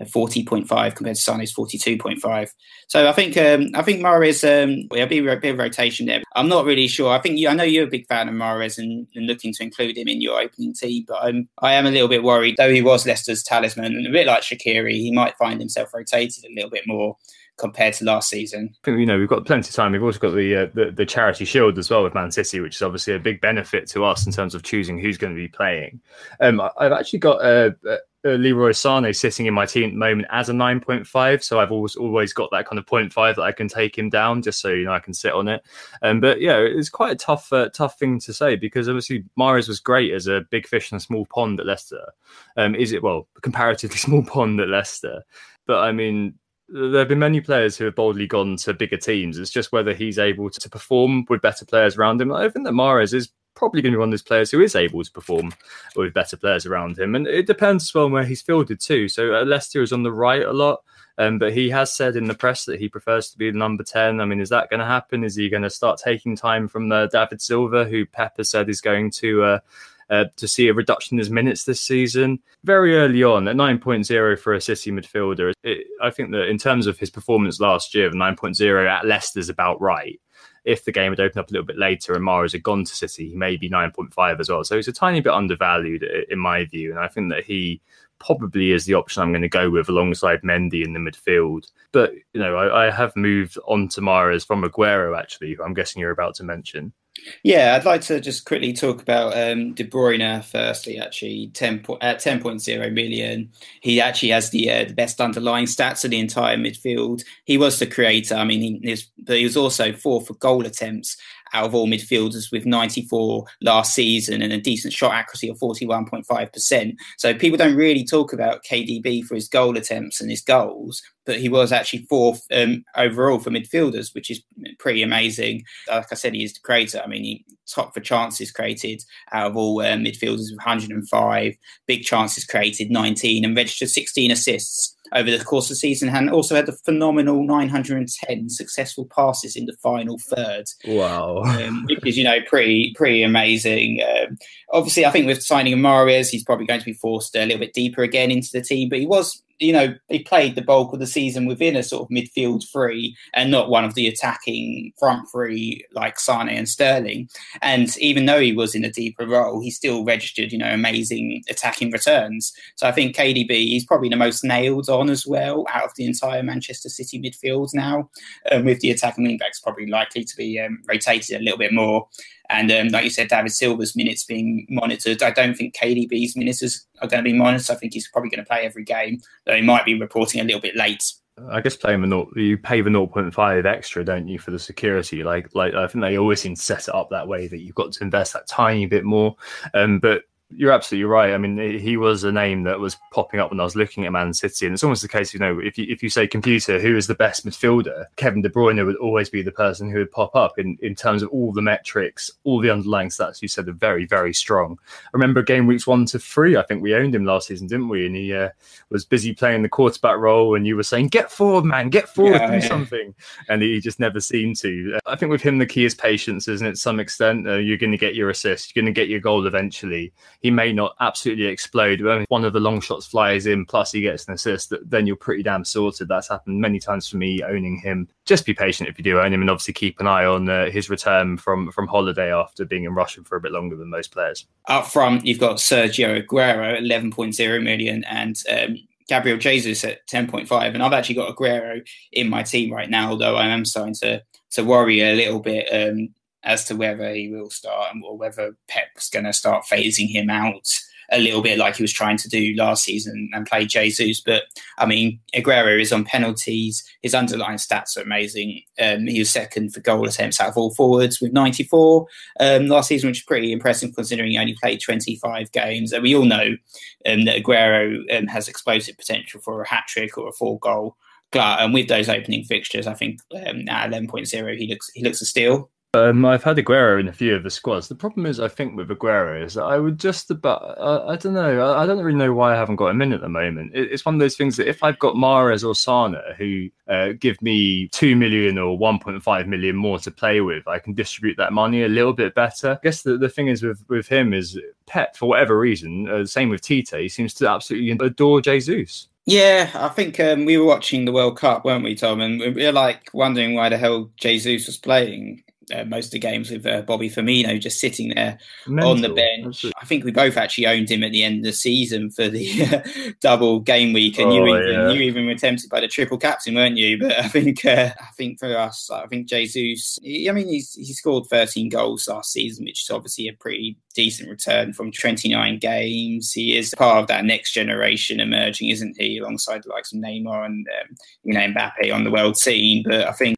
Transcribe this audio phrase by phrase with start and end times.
[0.00, 2.50] 40.5 compared to Sane's 42.5.
[2.86, 6.22] So I think um, I think Mahrez um, there'll be a bit of rotation there.
[6.36, 7.12] I'm not really sure.
[7.12, 9.62] I think you, I know you're a big fan of Mahrez and, and, looking to
[9.62, 12.56] include him in your opening team, but I'm I am a little bit worried.
[12.56, 16.44] Though he was Leicester's talisman, and a bit like Shaqiri, he might find himself rotated
[16.44, 17.16] a little bit more
[17.58, 18.70] compared to last season.
[18.72, 19.92] I think you know we've got plenty of time.
[19.92, 22.76] We've also got the, uh, the, the charity shield as well with Man City, which
[22.76, 25.48] is obviously a big benefit to us in terms of choosing who's going to be
[25.48, 26.00] playing.
[26.40, 27.70] Um, I've actually got uh,
[28.24, 31.42] uh, Leroy Sane sitting in my team at the moment as a nine point five,
[31.44, 34.08] so I've always always got that kind of point five that I can take him
[34.08, 35.64] down just so you know I can sit on it.
[36.02, 39.68] Um, but yeah, it's quite a tough uh, tough thing to say because obviously Mahrez
[39.68, 42.12] was great as a big fish in a small pond at Leicester.
[42.56, 45.22] Um, is it well a comparatively small pond at Leicester?
[45.66, 46.34] But I mean,
[46.68, 49.38] there have been many players who have boldly gone to bigger teams.
[49.38, 52.32] It's just whether he's able to perform with better players around him.
[52.32, 54.76] I think that Mahrez is probably going to be one of those players who is
[54.76, 55.52] able to perform
[55.96, 57.14] with better players around him.
[57.14, 59.08] And it depends as well on where he's fielded too.
[59.08, 60.82] So uh, Leicester is on the right a lot.
[61.18, 63.82] Um, but he has said in the press that he prefers to be the number
[63.82, 64.20] 10.
[64.20, 65.24] I mean, is that going to happen?
[65.24, 68.80] Is he going to start taking time from uh, David Silva, who Pepper said is
[68.80, 69.58] going to uh,
[70.10, 72.38] uh, to see a reduction in his minutes this season.
[72.64, 76.86] Very early on at 9.0 for a City midfielder, it, I think that in terms
[76.86, 80.20] of his performance last year, 9.0 at Leicester is about right.
[80.64, 82.94] If the game had opened up a little bit later and Mahrez had gone to
[82.94, 84.64] City, he may be 9.5 as well.
[84.64, 86.90] So he's a tiny bit undervalued in my view.
[86.90, 87.80] And I think that he
[88.18, 91.70] probably is the option I'm going to go with alongside Mendy in the midfield.
[91.92, 95.74] But, you know, I, I have moved on to Mahrez from Aguero, actually, who I'm
[95.74, 96.92] guessing you're about to mention.
[97.42, 100.98] Yeah, I'd like to just quickly talk about um, De Bruyne firstly.
[100.98, 103.50] Actually, 10 po- at ten point zero million,
[103.80, 107.22] he actually has the uh, the best underlying stats of the entire midfield.
[107.44, 108.34] He was the creator.
[108.34, 111.16] I mean, he, he was, but he was also fourth for goal attempts
[111.52, 116.96] out of all midfielders with 94 last season and a decent shot accuracy of 41.5%.
[117.16, 121.38] So people don't really talk about KDB for his goal attempts and his goals, but
[121.38, 124.42] he was actually fourth um, overall for midfielders, which is
[124.78, 125.62] pretty amazing.
[125.88, 127.00] Like I said, he is the creator.
[127.04, 131.54] I mean, he top for chances created out of all uh, midfielders with 105,
[131.86, 136.30] big chances created 19, and registered 16 assists over the course of the season and
[136.30, 140.64] also had a phenomenal 910 successful passes in the final third.
[140.86, 141.42] Wow.
[141.44, 144.02] Um, which is, you know, pretty pretty amazing.
[144.02, 144.38] Um,
[144.72, 147.74] obviously, I think with signing Mahrez, he's probably going to be forced a little bit
[147.74, 151.00] deeper again into the team, but he was you know, he played the bulk of
[151.00, 155.28] the season within a sort of midfield three and not one of the attacking front
[155.30, 157.28] three like Sane and Sterling.
[157.60, 161.42] And even though he was in a deeper role, he still registered, you know, amazing
[161.48, 162.52] attacking returns.
[162.76, 166.06] So I think KDB, he's probably the most nailed on as well out of the
[166.06, 168.08] entire Manchester City midfield now,
[168.52, 171.72] um, with the attacking wing backs probably likely to be um, rotated a little bit
[171.72, 172.08] more.
[172.50, 175.22] And um, like you said, David Silva's minutes being monitored.
[175.22, 177.70] I don't think KDB's minutes are going to be monitored.
[177.70, 180.44] I think he's probably going to play every game, though he might be reporting a
[180.44, 181.02] little bit late.
[181.50, 185.22] I guess playing the naught, you pay the 0.5 extra, don't you, for the security?
[185.22, 187.74] Like, like I think they always seem to set it up that way that you've
[187.74, 189.36] got to invest that tiny bit more.
[189.74, 191.34] Um, but you're absolutely right.
[191.34, 194.12] I mean, he was a name that was popping up when I was looking at
[194.12, 196.80] Man City, and it's almost the case, you know, if you if you say computer,
[196.80, 200.10] who is the best midfielder, Kevin De Bruyne would always be the person who would
[200.10, 203.42] pop up in, in terms of all the metrics, all the underlying stats.
[203.42, 204.78] You said are very very strong.
[205.04, 206.56] I remember game weeks one to three.
[206.56, 208.06] I think we owned him last season, didn't we?
[208.06, 208.48] And he uh,
[208.88, 212.40] was busy playing the quarterback role, and you were saying, "Get forward, man, get forward,
[212.40, 212.68] yeah, do yeah.
[212.68, 213.14] something,"
[213.50, 214.98] and he just never seemed to.
[215.04, 216.70] I think with him, the key is patience, isn't it?
[216.70, 219.20] To some extent, uh, you're going to get your assist, you're going to get your
[219.20, 220.12] goal eventually.
[220.40, 222.00] He may not absolutely explode.
[222.00, 225.16] When one of the long shots flies in, plus he gets an assist, then you're
[225.16, 226.08] pretty damn sorted.
[226.08, 228.08] That's happened many times for me owning him.
[228.24, 230.70] Just be patient if you do own him, and obviously keep an eye on uh,
[230.70, 234.12] his return from from holiday after being in Russia for a bit longer than most
[234.12, 234.46] players.
[234.68, 238.76] Up front, you've got Sergio Aguero, 11.0 million, and um,
[239.08, 240.74] Gabriel Jesus at 10.5.
[240.74, 244.22] And I've actually got Aguero in my team right now, although I am starting to
[244.50, 246.08] to worry a little bit um,
[246.44, 250.68] as to whether he will start or whether Pep's going to start phasing him out
[251.10, 254.20] a little bit like he was trying to do last season and play Jesus.
[254.20, 254.44] But
[254.76, 256.84] I mean, Aguero is on penalties.
[257.02, 258.60] His underlying stats are amazing.
[258.80, 262.06] Um, he was second for goal attempts out of all forwards with 94
[262.40, 265.92] um, last season, which is pretty impressive considering he only played 25 games.
[265.92, 266.56] And we all know
[267.06, 270.96] um, that Aguero um, has explosive potential for a hat trick or a four goal.
[271.32, 275.26] And with those opening fixtures, I think um, at 11.0, he looks he looks a
[275.26, 275.70] steal.
[275.94, 277.88] Um, I've had Aguero in a few of the squads.
[277.88, 281.16] The problem is, I think with Aguero is that I would just about, I, I
[281.16, 283.28] don't know, I, I, don't really know why I haven't got him in at the
[283.30, 283.72] moment.
[283.74, 287.14] It, it's one of those things that if I've got Mahrez or Sané who uh,
[287.18, 291.54] give me 2 million or 1.5 million more to play with, I can distribute that
[291.54, 292.72] money a little bit better.
[292.72, 296.26] I guess the, the thing is with, with him is Pep, for whatever reason, uh,
[296.26, 299.08] same with Tite, he seems to absolutely adore Jesus.
[299.24, 302.20] Yeah, I think um, we were watching the World Cup, weren't we, Tom?
[302.20, 306.18] And we were like wondering why the hell Jesus was playing uh, most of the
[306.18, 308.90] games with uh, Bobby Firmino just sitting there Mental.
[308.90, 309.64] on the bench.
[309.80, 312.64] I think we both actually owned him at the end of the season for the
[312.64, 314.90] uh, double game week, and oh, you even yeah.
[314.90, 316.98] you even were tempted by the triple captain, weren't you?
[316.98, 319.98] But I think uh, I think for us, I think Jesus.
[320.04, 324.30] I mean, he's he scored 13 goals last season, which is obviously a pretty decent
[324.30, 326.32] return from 29 games.
[326.32, 329.18] He is part of that next generation emerging, isn't he?
[329.18, 333.06] Alongside the likes of Neymar and um, you know Mbappe on the world scene, but
[333.06, 333.37] I think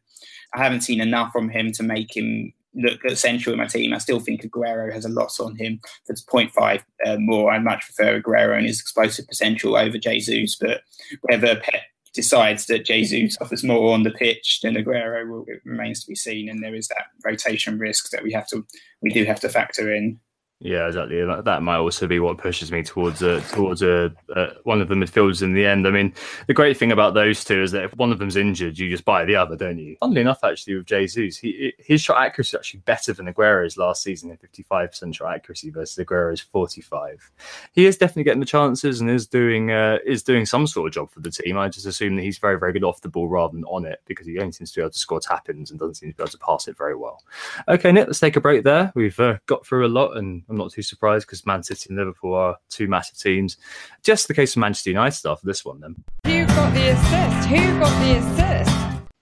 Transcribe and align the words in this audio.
I 0.53 0.63
haven't 0.63 0.81
seen 0.81 1.01
enough 1.01 1.31
from 1.31 1.49
him 1.49 1.71
to 1.73 1.83
make 1.83 2.15
him 2.15 2.53
look 2.73 3.03
essential 3.05 3.53
in 3.53 3.59
my 3.59 3.67
team. 3.67 3.93
I 3.93 3.97
still 3.97 4.19
think 4.19 4.41
Aguero 4.41 4.91
has 4.93 5.05
a 5.05 5.09
lot 5.09 5.39
on 5.39 5.55
him. 5.55 5.79
That's 6.07 6.23
0.5 6.23 6.83
uh, 7.05 7.17
more. 7.19 7.51
I 7.51 7.59
much 7.59 7.85
prefer 7.85 8.21
Aguero 8.21 8.57
and 8.57 8.65
his 8.65 8.79
explosive 8.79 9.27
potential 9.27 9.75
over 9.75 9.97
Jesus. 9.97 10.57
But 10.59 10.81
whether 11.21 11.57
Pep 11.57 11.81
decides 12.13 12.65
that 12.67 12.85
Jesus 12.85 13.37
offers 13.41 13.63
more 13.63 13.93
on 13.93 14.03
the 14.03 14.11
pitch 14.11 14.59
than 14.61 14.75
Aguero, 14.75 15.29
will, 15.29 15.45
it 15.47 15.61
remains 15.65 16.01
to 16.01 16.07
be 16.07 16.15
seen. 16.15 16.49
And 16.49 16.63
there 16.63 16.75
is 16.75 16.87
that 16.87 17.05
rotation 17.25 17.77
risk 17.77 18.09
that 18.11 18.23
we 18.23 18.31
have 18.33 18.47
to 18.47 18.65
we 19.01 19.11
do 19.11 19.25
have 19.25 19.39
to 19.41 19.49
factor 19.49 19.93
in. 19.93 20.19
Yeah, 20.63 20.85
exactly. 20.85 21.25
That, 21.25 21.45
that 21.45 21.63
might 21.63 21.77
also 21.77 22.05
be 22.05 22.19
what 22.19 22.37
pushes 22.37 22.71
me 22.71 22.83
towards 22.83 23.23
a, 23.23 23.41
towards 23.41 23.81
a, 23.81 24.13
uh, 24.35 24.51
one 24.63 24.79
of 24.79 24.89
the 24.89 24.95
midfielders 24.95 25.41
in 25.41 25.53
the 25.55 25.65
end. 25.65 25.87
I 25.87 25.89
mean, 25.89 26.13
the 26.45 26.53
great 26.53 26.77
thing 26.77 26.91
about 26.91 27.15
those 27.15 27.43
two 27.43 27.63
is 27.63 27.71
that 27.71 27.85
if 27.85 27.95
one 27.95 28.11
of 28.11 28.19
them's 28.19 28.35
injured, 28.35 28.77
you 28.77 28.87
just 28.87 29.03
buy 29.03 29.25
the 29.25 29.35
other, 29.35 29.55
don't 29.55 29.79
you? 29.79 29.97
Funnily 29.99 30.21
enough, 30.21 30.43
actually, 30.43 30.75
with 30.75 30.85
Jesus, 30.85 31.37
he, 31.37 31.73
his 31.79 31.99
shot 32.01 32.21
accuracy 32.21 32.49
is 32.49 32.59
actually 32.59 32.81
better 32.81 33.11
than 33.11 33.27
Aguero's 33.27 33.75
last 33.75 34.03
season 34.03 34.29
at 34.29 34.39
55% 34.39 35.15
shot 35.15 35.33
accuracy 35.33 35.71
versus 35.71 35.97
Aguero's 35.97 36.41
45. 36.41 37.31
He 37.73 37.87
is 37.87 37.97
definitely 37.97 38.25
getting 38.25 38.39
the 38.39 38.45
chances 38.45 39.01
and 39.01 39.09
is 39.09 39.25
doing 39.25 39.71
uh, 39.71 39.97
is 40.05 40.21
doing 40.21 40.45
some 40.45 40.67
sort 40.67 40.89
of 40.89 40.93
job 40.93 41.09
for 41.09 41.21
the 41.21 41.31
team. 41.31 41.57
I 41.57 41.69
just 41.69 41.87
assume 41.87 42.15
that 42.17 42.21
he's 42.21 42.37
very, 42.37 42.59
very 42.59 42.71
good 42.71 42.83
off 42.83 43.01
the 43.01 43.09
ball 43.09 43.27
rather 43.27 43.53
than 43.53 43.63
on 43.63 43.85
it 43.85 44.01
because 44.05 44.27
he 44.27 44.37
only 44.37 44.51
seems 44.51 44.71
to 44.73 44.79
be 44.79 44.83
able 44.83 44.91
to 44.91 44.99
score 44.99 45.19
tap 45.19 45.49
ins 45.49 45.71
and 45.71 45.79
doesn't 45.79 45.95
seem 45.95 46.11
to 46.11 46.17
be 46.17 46.21
able 46.21 46.31
to 46.31 46.37
pass 46.37 46.67
it 46.67 46.77
very 46.77 46.95
well. 46.95 47.23
Okay, 47.67 47.91
Nick, 47.91 48.05
let's 48.05 48.19
take 48.19 48.35
a 48.35 48.41
break 48.41 48.63
there. 48.63 48.91
We've 48.93 49.19
uh, 49.19 49.37
got 49.47 49.65
through 49.65 49.87
a 49.87 49.89
lot 49.89 50.17
and 50.17 50.43
I'm 50.51 50.57
not 50.57 50.71
too 50.71 50.81
surprised 50.81 51.27
because 51.27 51.45
Man 51.45 51.63
City 51.63 51.87
and 51.89 51.97
Liverpool 51.97 52.33
are 52.33 52.57
two 52.69 52.87
massive 52.87 53.17
teams. 53.17 53.55
Just 54.03 54.27
the 54.27 54.33
case 54.33 54.55
of 54.55 54.59
Manchester 54.59 54.89
United 54.89 55.25
after 55.25 55.47
this 55.47 55.63
one, 55.63 55.79
then. 55.79 55.95
Who 56.25 56.45
got 56.45 56.73
the 56.73 56.89
assist? 56.89 57.47
Who 57.47 57.79
got 57.79 58.03
the 58.03 58.17
assist? 58.17 58.71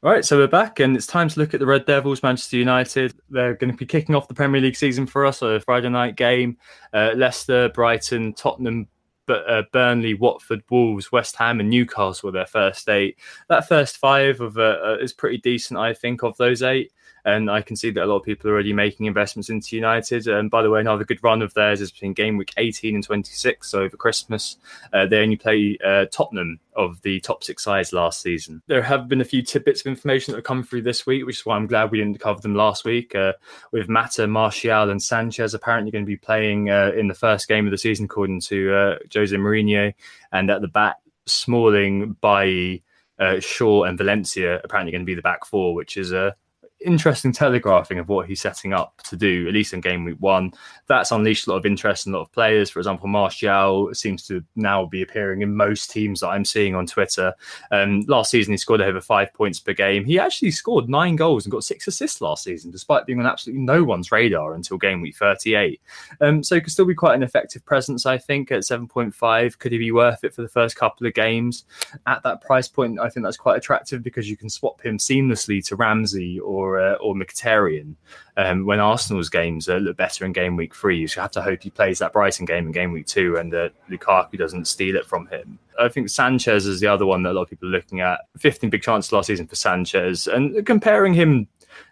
All 0.01 0.11
right, 0.11 0.25
so 0.25 0.37
we're 0.37 0.47
back, 0.47 0.79
and 0.79 0.95
it's 0.95 1.05
time 1.05 1.29
to 1.29 1.39
look 1.39 1.53
at 1.53 1.59
the 1.59 1.65
Red 1.67 1.85
Devils, 1.85 2.23
Manchester 2.23 2.57
United. 2.57 3.13
They're 3.29 3.53
going 3.53 3.71
to 3.71 3.77
be 3.77 3.85
kicking 3.85 4.15
off 4.15 4.27
the 4.27 4.33
Premier 4.33 4.59
League 4.59 4.75
season 4.75 5.05
for 5.05 5.25
us, 5.25 5.41
a 5.41 5.59
Friday 5.59 5.89
night 5.89 6.15
game. 6.15 6.57
Uh, 6.93 7.11
Leicester, 7.15 7.69
Brighton, 7.69 8.33
Tottenham, 8.33 8.87
uh, 9.27 9.63
Burnley, 9.71 10.15
Watford, 10.15 10.63
Wolves, 10.71 11.11
West 11.11 11.35
Ham, 11.35 11.59
and 11.59 11.69
Newcastle 11.69 12.27
were 12.27 12.31
their 12.31 12.47
first 12.47 12.89
eight. 12.89 13.19
That 13.49 13.67
first 13.67 13.97
five 13.97 14.41
of 14.41 14.57
uh, 14.57 14.79
uh, 14.83 14.97
is 14.99 15.13
pretty 15.13 15.37
decent, 15.37 15.79
I 15.79 15.93
think, 15.93 16.23
of 16.23 16.35
those 16.37 16.63
eight. 16.63 16.91
And 17.25 17.49
I 17.49 17.61
can 17.61 17.75
see 17.75 17.91
that 17.91 18.03
a 18.03 18.05
lot 18.05 18.17
of 18.17 18.23
people 18.23 18.49
are 18.49 18.53
already 18.53 18.73
making 18.73 19.05
investments 19.05 19.49
into 19.49 19.75
United. 19.75 20.27
And 20.27 20.49
by 20.49 20.61
the 20.61 20.69
way, 20.69 20.79
another 20.79 21.03
good 21.03 21.23
run 21.23 21.41
of 21.41 21.53
theirs 21.53 21.81
is 21.81 21.91
between 21.91 22.13
game 22.13 22.37
week 22.37 22.53
18 22.57 22.95
and 22.95 23.03
26. 23.03 23.69
So 23.69 23.81
over 23.81 23.97
Christmas, 23.97 24.57
uh, 24.93 25.05
they 25.05 25.21
only 25.21 25.35
play 25.35 25.77
uh, 25.83 26.05
Tottenham 26.11 26.59
of 26.75 27.01
the 27.01 27.19
top 27.19 27.43
six 27.43 27.63
sides 27.63 27.91
last 27.91 28.21
season. 28.21 28.61
There 28.67 28.81
have 28.81 29.09
been 29.09 29.21
a 29.21 29.25
few 29.25 29.41
tidbits 29.41 29.81
of 29.81 29.87
information 29.87 30.31
that 30.31 30.37
have 30.37 30.45
come 30.45 30.63
through 30.63 30.83
this 30.83 31.05
week, 31.05 31.25
which 31.25 31.39
is 31.39 31.45
why 31.45 31.55
I'm 31.55 31.67
glad 31.67 31.91
we 31.91 31.97
didn't 31.97 32.19
cover 32.19 32.39
them 32.39 32.55
last 32.55 32.85
week. 32.85 33.13
Uh, 33.13 33.33
with 33.71 33.89
Mata, 33.89 34.27
Martial, 34.27 34.89
and 34.89 35.01
Sanchez 35.01 35.53
apparently 35.53 35.91
going 35.91 36.05
to 36.05 36.09
be 36.09 36.17
playing 36.17 36.69
uh, 36.69 36.91
in 36.95 37.07
the 37.07 37.13
first 37.13 37.47
game 37.47 37.65
of 37.65 37.71
the 37.71 37.77
season, 37.77 38.05
according 38.05 38.39
to 38.41 38.73
uh, 38.73 38.95
Jose 39.13 39.35
Mourinho. 39.35 39.93
And 40.31 40.49
at 40.49 40.61
the 40.61 40.67
back, 40.67 40.95
Smalling, 41.25 42.15
Bailly, 42.21 42.83
uh, 43.19 43.39
Shaw, 43.39 43.83
and 43.83 43.97
Valencia 43.97 44.61
apparently 44.63 44.91
going 44.91 45.01
to 45.01 45.05
be 45.05 45.15
the 45.15 45.21
back 45.21 45.45
four, 45.45 45.73
which 45.73 45.97
is 45.97 46.11
a 46.11 46.35
interesting 46.81 47.31
telegraphing 47.31 47.99
of 47.99 48.07
what 48.07 48.27
he's 48.27 48.41
setting 48.41 48.73
up 48.73 49.01
to 49.03 49.15
do, 49.15 49.47
at 49.47 49.53
least 49.53 49.73
in 49.73 49.81
game 49.81 50.05
week 50.05 50.17
one. 50.19 50.53
That's 50.87 51.11
unleashed 51.11 51.47
a 51.47 51.51
lot 51.51 51.57
of 51.57 51.65
interest 51.65 52.07
in 52.07 52.13
a 52.13 52.17
lot 52.17 52.23
of 52.23 52.31
players. 52.31 52.69
For 52.69 52.79
example, 52.79 53.07
Martial 53.07 53.93
seems 53.93 54.25
to 54.27 54.43
now 54.55 54.85
be 54.85 55.01
appearing 55.01 55.41
in 55.41 55.55
most 55.55 55.91
teams 55.91 56.21
that 56.21 56.29
I'm 56.29 56.45
seeing 56.45 56.75
on 56.75 56.85
Twitter. 56.85 57.33
Um, 57.71 58.01
last 58.07 58.31
season, 58.31 58.53
he 58.53 58.57
scored 58.57 58.81
over 58.81 59.01
five 59.01 59.33
points 59.33 59.59
per 59.59 59.73
game. 59.73 60.05
He 60.05 60.19
actually 60.19 60.51
scored 60.51 60.89
nine 60.89 61.15
goals 61.15 61.45
and 61.45 61.51
got 61.51 61.63
six 61.63 61.87
assists 61.87 62.21
last 62.21 62.43
season, 62.43 62.71
despite 62.71 63.05
being 63.05 63.19
on 63.19 63.25
absolutely 63.25 63.63
no 63.63 63.83
one's 63.83 64.11
radar 64.11 64.53
until 64.53 64.77
game 64.77 65.01
week 65.01 65.17
38. 65.17 65.81
Um, 66.21 66.43
so 66.43 66.59
could 66.59 66.71
still 66.71 66.85
be 66.85 66.95
quite 66.95 67.15
an 67.15 67.23
effective 67.23 67.65
presence, 67.65 68.05
I 68.05 68.17
think, 68.17 68.51
at 68.51 68.61
7.5. 68.61 69.57
Could 69.57 69.71
he 69.71 69.77
be 69.77 69.91
worth 69.91 70.23
it 70.23 70.33
for 70.33 70.41
the 70.41 70.47
first 70.47 70.75
couple 70.75 71.07
of 71.07 71.13
games? 71.13 71.65
At 72.07 72.23
that 72.23 72.41
price 72.41 72.67
point, 72.67 72.99
I 72.99 73.09
think 73.09 73.25
that's 73.25 73.37
quite 73.37 73.57
attractive 73.57 74.03
because 74.03 74.29
you 74.29 74.37
can 74.37 74.49
swap 74.49 74.81
him 74.81 74.97
seamlessly 74.97 75.65
to 75.67 75.75
Ramsey 75.75 76.39
or 76.39 76.68
or 76.69 76.79
uh, 76.79 76.93
or 76.95 77.15
Mkhitaryan. 77.15 77.95
Um, 78.37 78.65
when 78.65 78.79
Arsenal's 78.79 79.29
games 79.29 79.67
uh, 79.67 79.77
look 79.77 79.97
better 79.97 80.25
in 80.25 80.31
game 80.31 80.55
week 80.55 80.75
three, 80.75 80.99
you 80.99 81.07
have 81.15 81.31
to 81.31 81.41
hope 81.41 81.63
he 81.63 81.69
plays 81.69 81.99
that 81.99 82.13
Brighton 82.13 82.45
game 82.45 82.67
in 82.67 82.71
game 82.71 82.91
week 82.91 83.05
two 83.05 83.37
and 83.37 83.53
uh, 83.53 83.69
Lukaku 83.89 84.37
doesn't 84.37 84.65
steal 84.65 84.95
it 84.95 85.05
from 85.05 85.27
him. 85.27 85.59
I 85.79 85.89
think 85.89 86.09
Sanchez 86.09 86.65
is 86.65 86.79
the 86.79 86.87
other 86.87 87.05
one 87.05 87.23
that 87.23 87.31
a 87.31 87.33
lot 87.33 87.43
of 87.43 87.49
people 87.49 87.69
are 87.69 87.71
looking 87.71 88.01
at. 88.01 88.21
15 88.37 88.69
big 88.69 88.81
chances 88.81 89.11
last 89.11 89.27
season 89.27 89.47
for 89.47 89.55
Sanchez, 89.55 90.27
and 90.27 90.65
comparing 90.65 91.13
him 91.13 91.47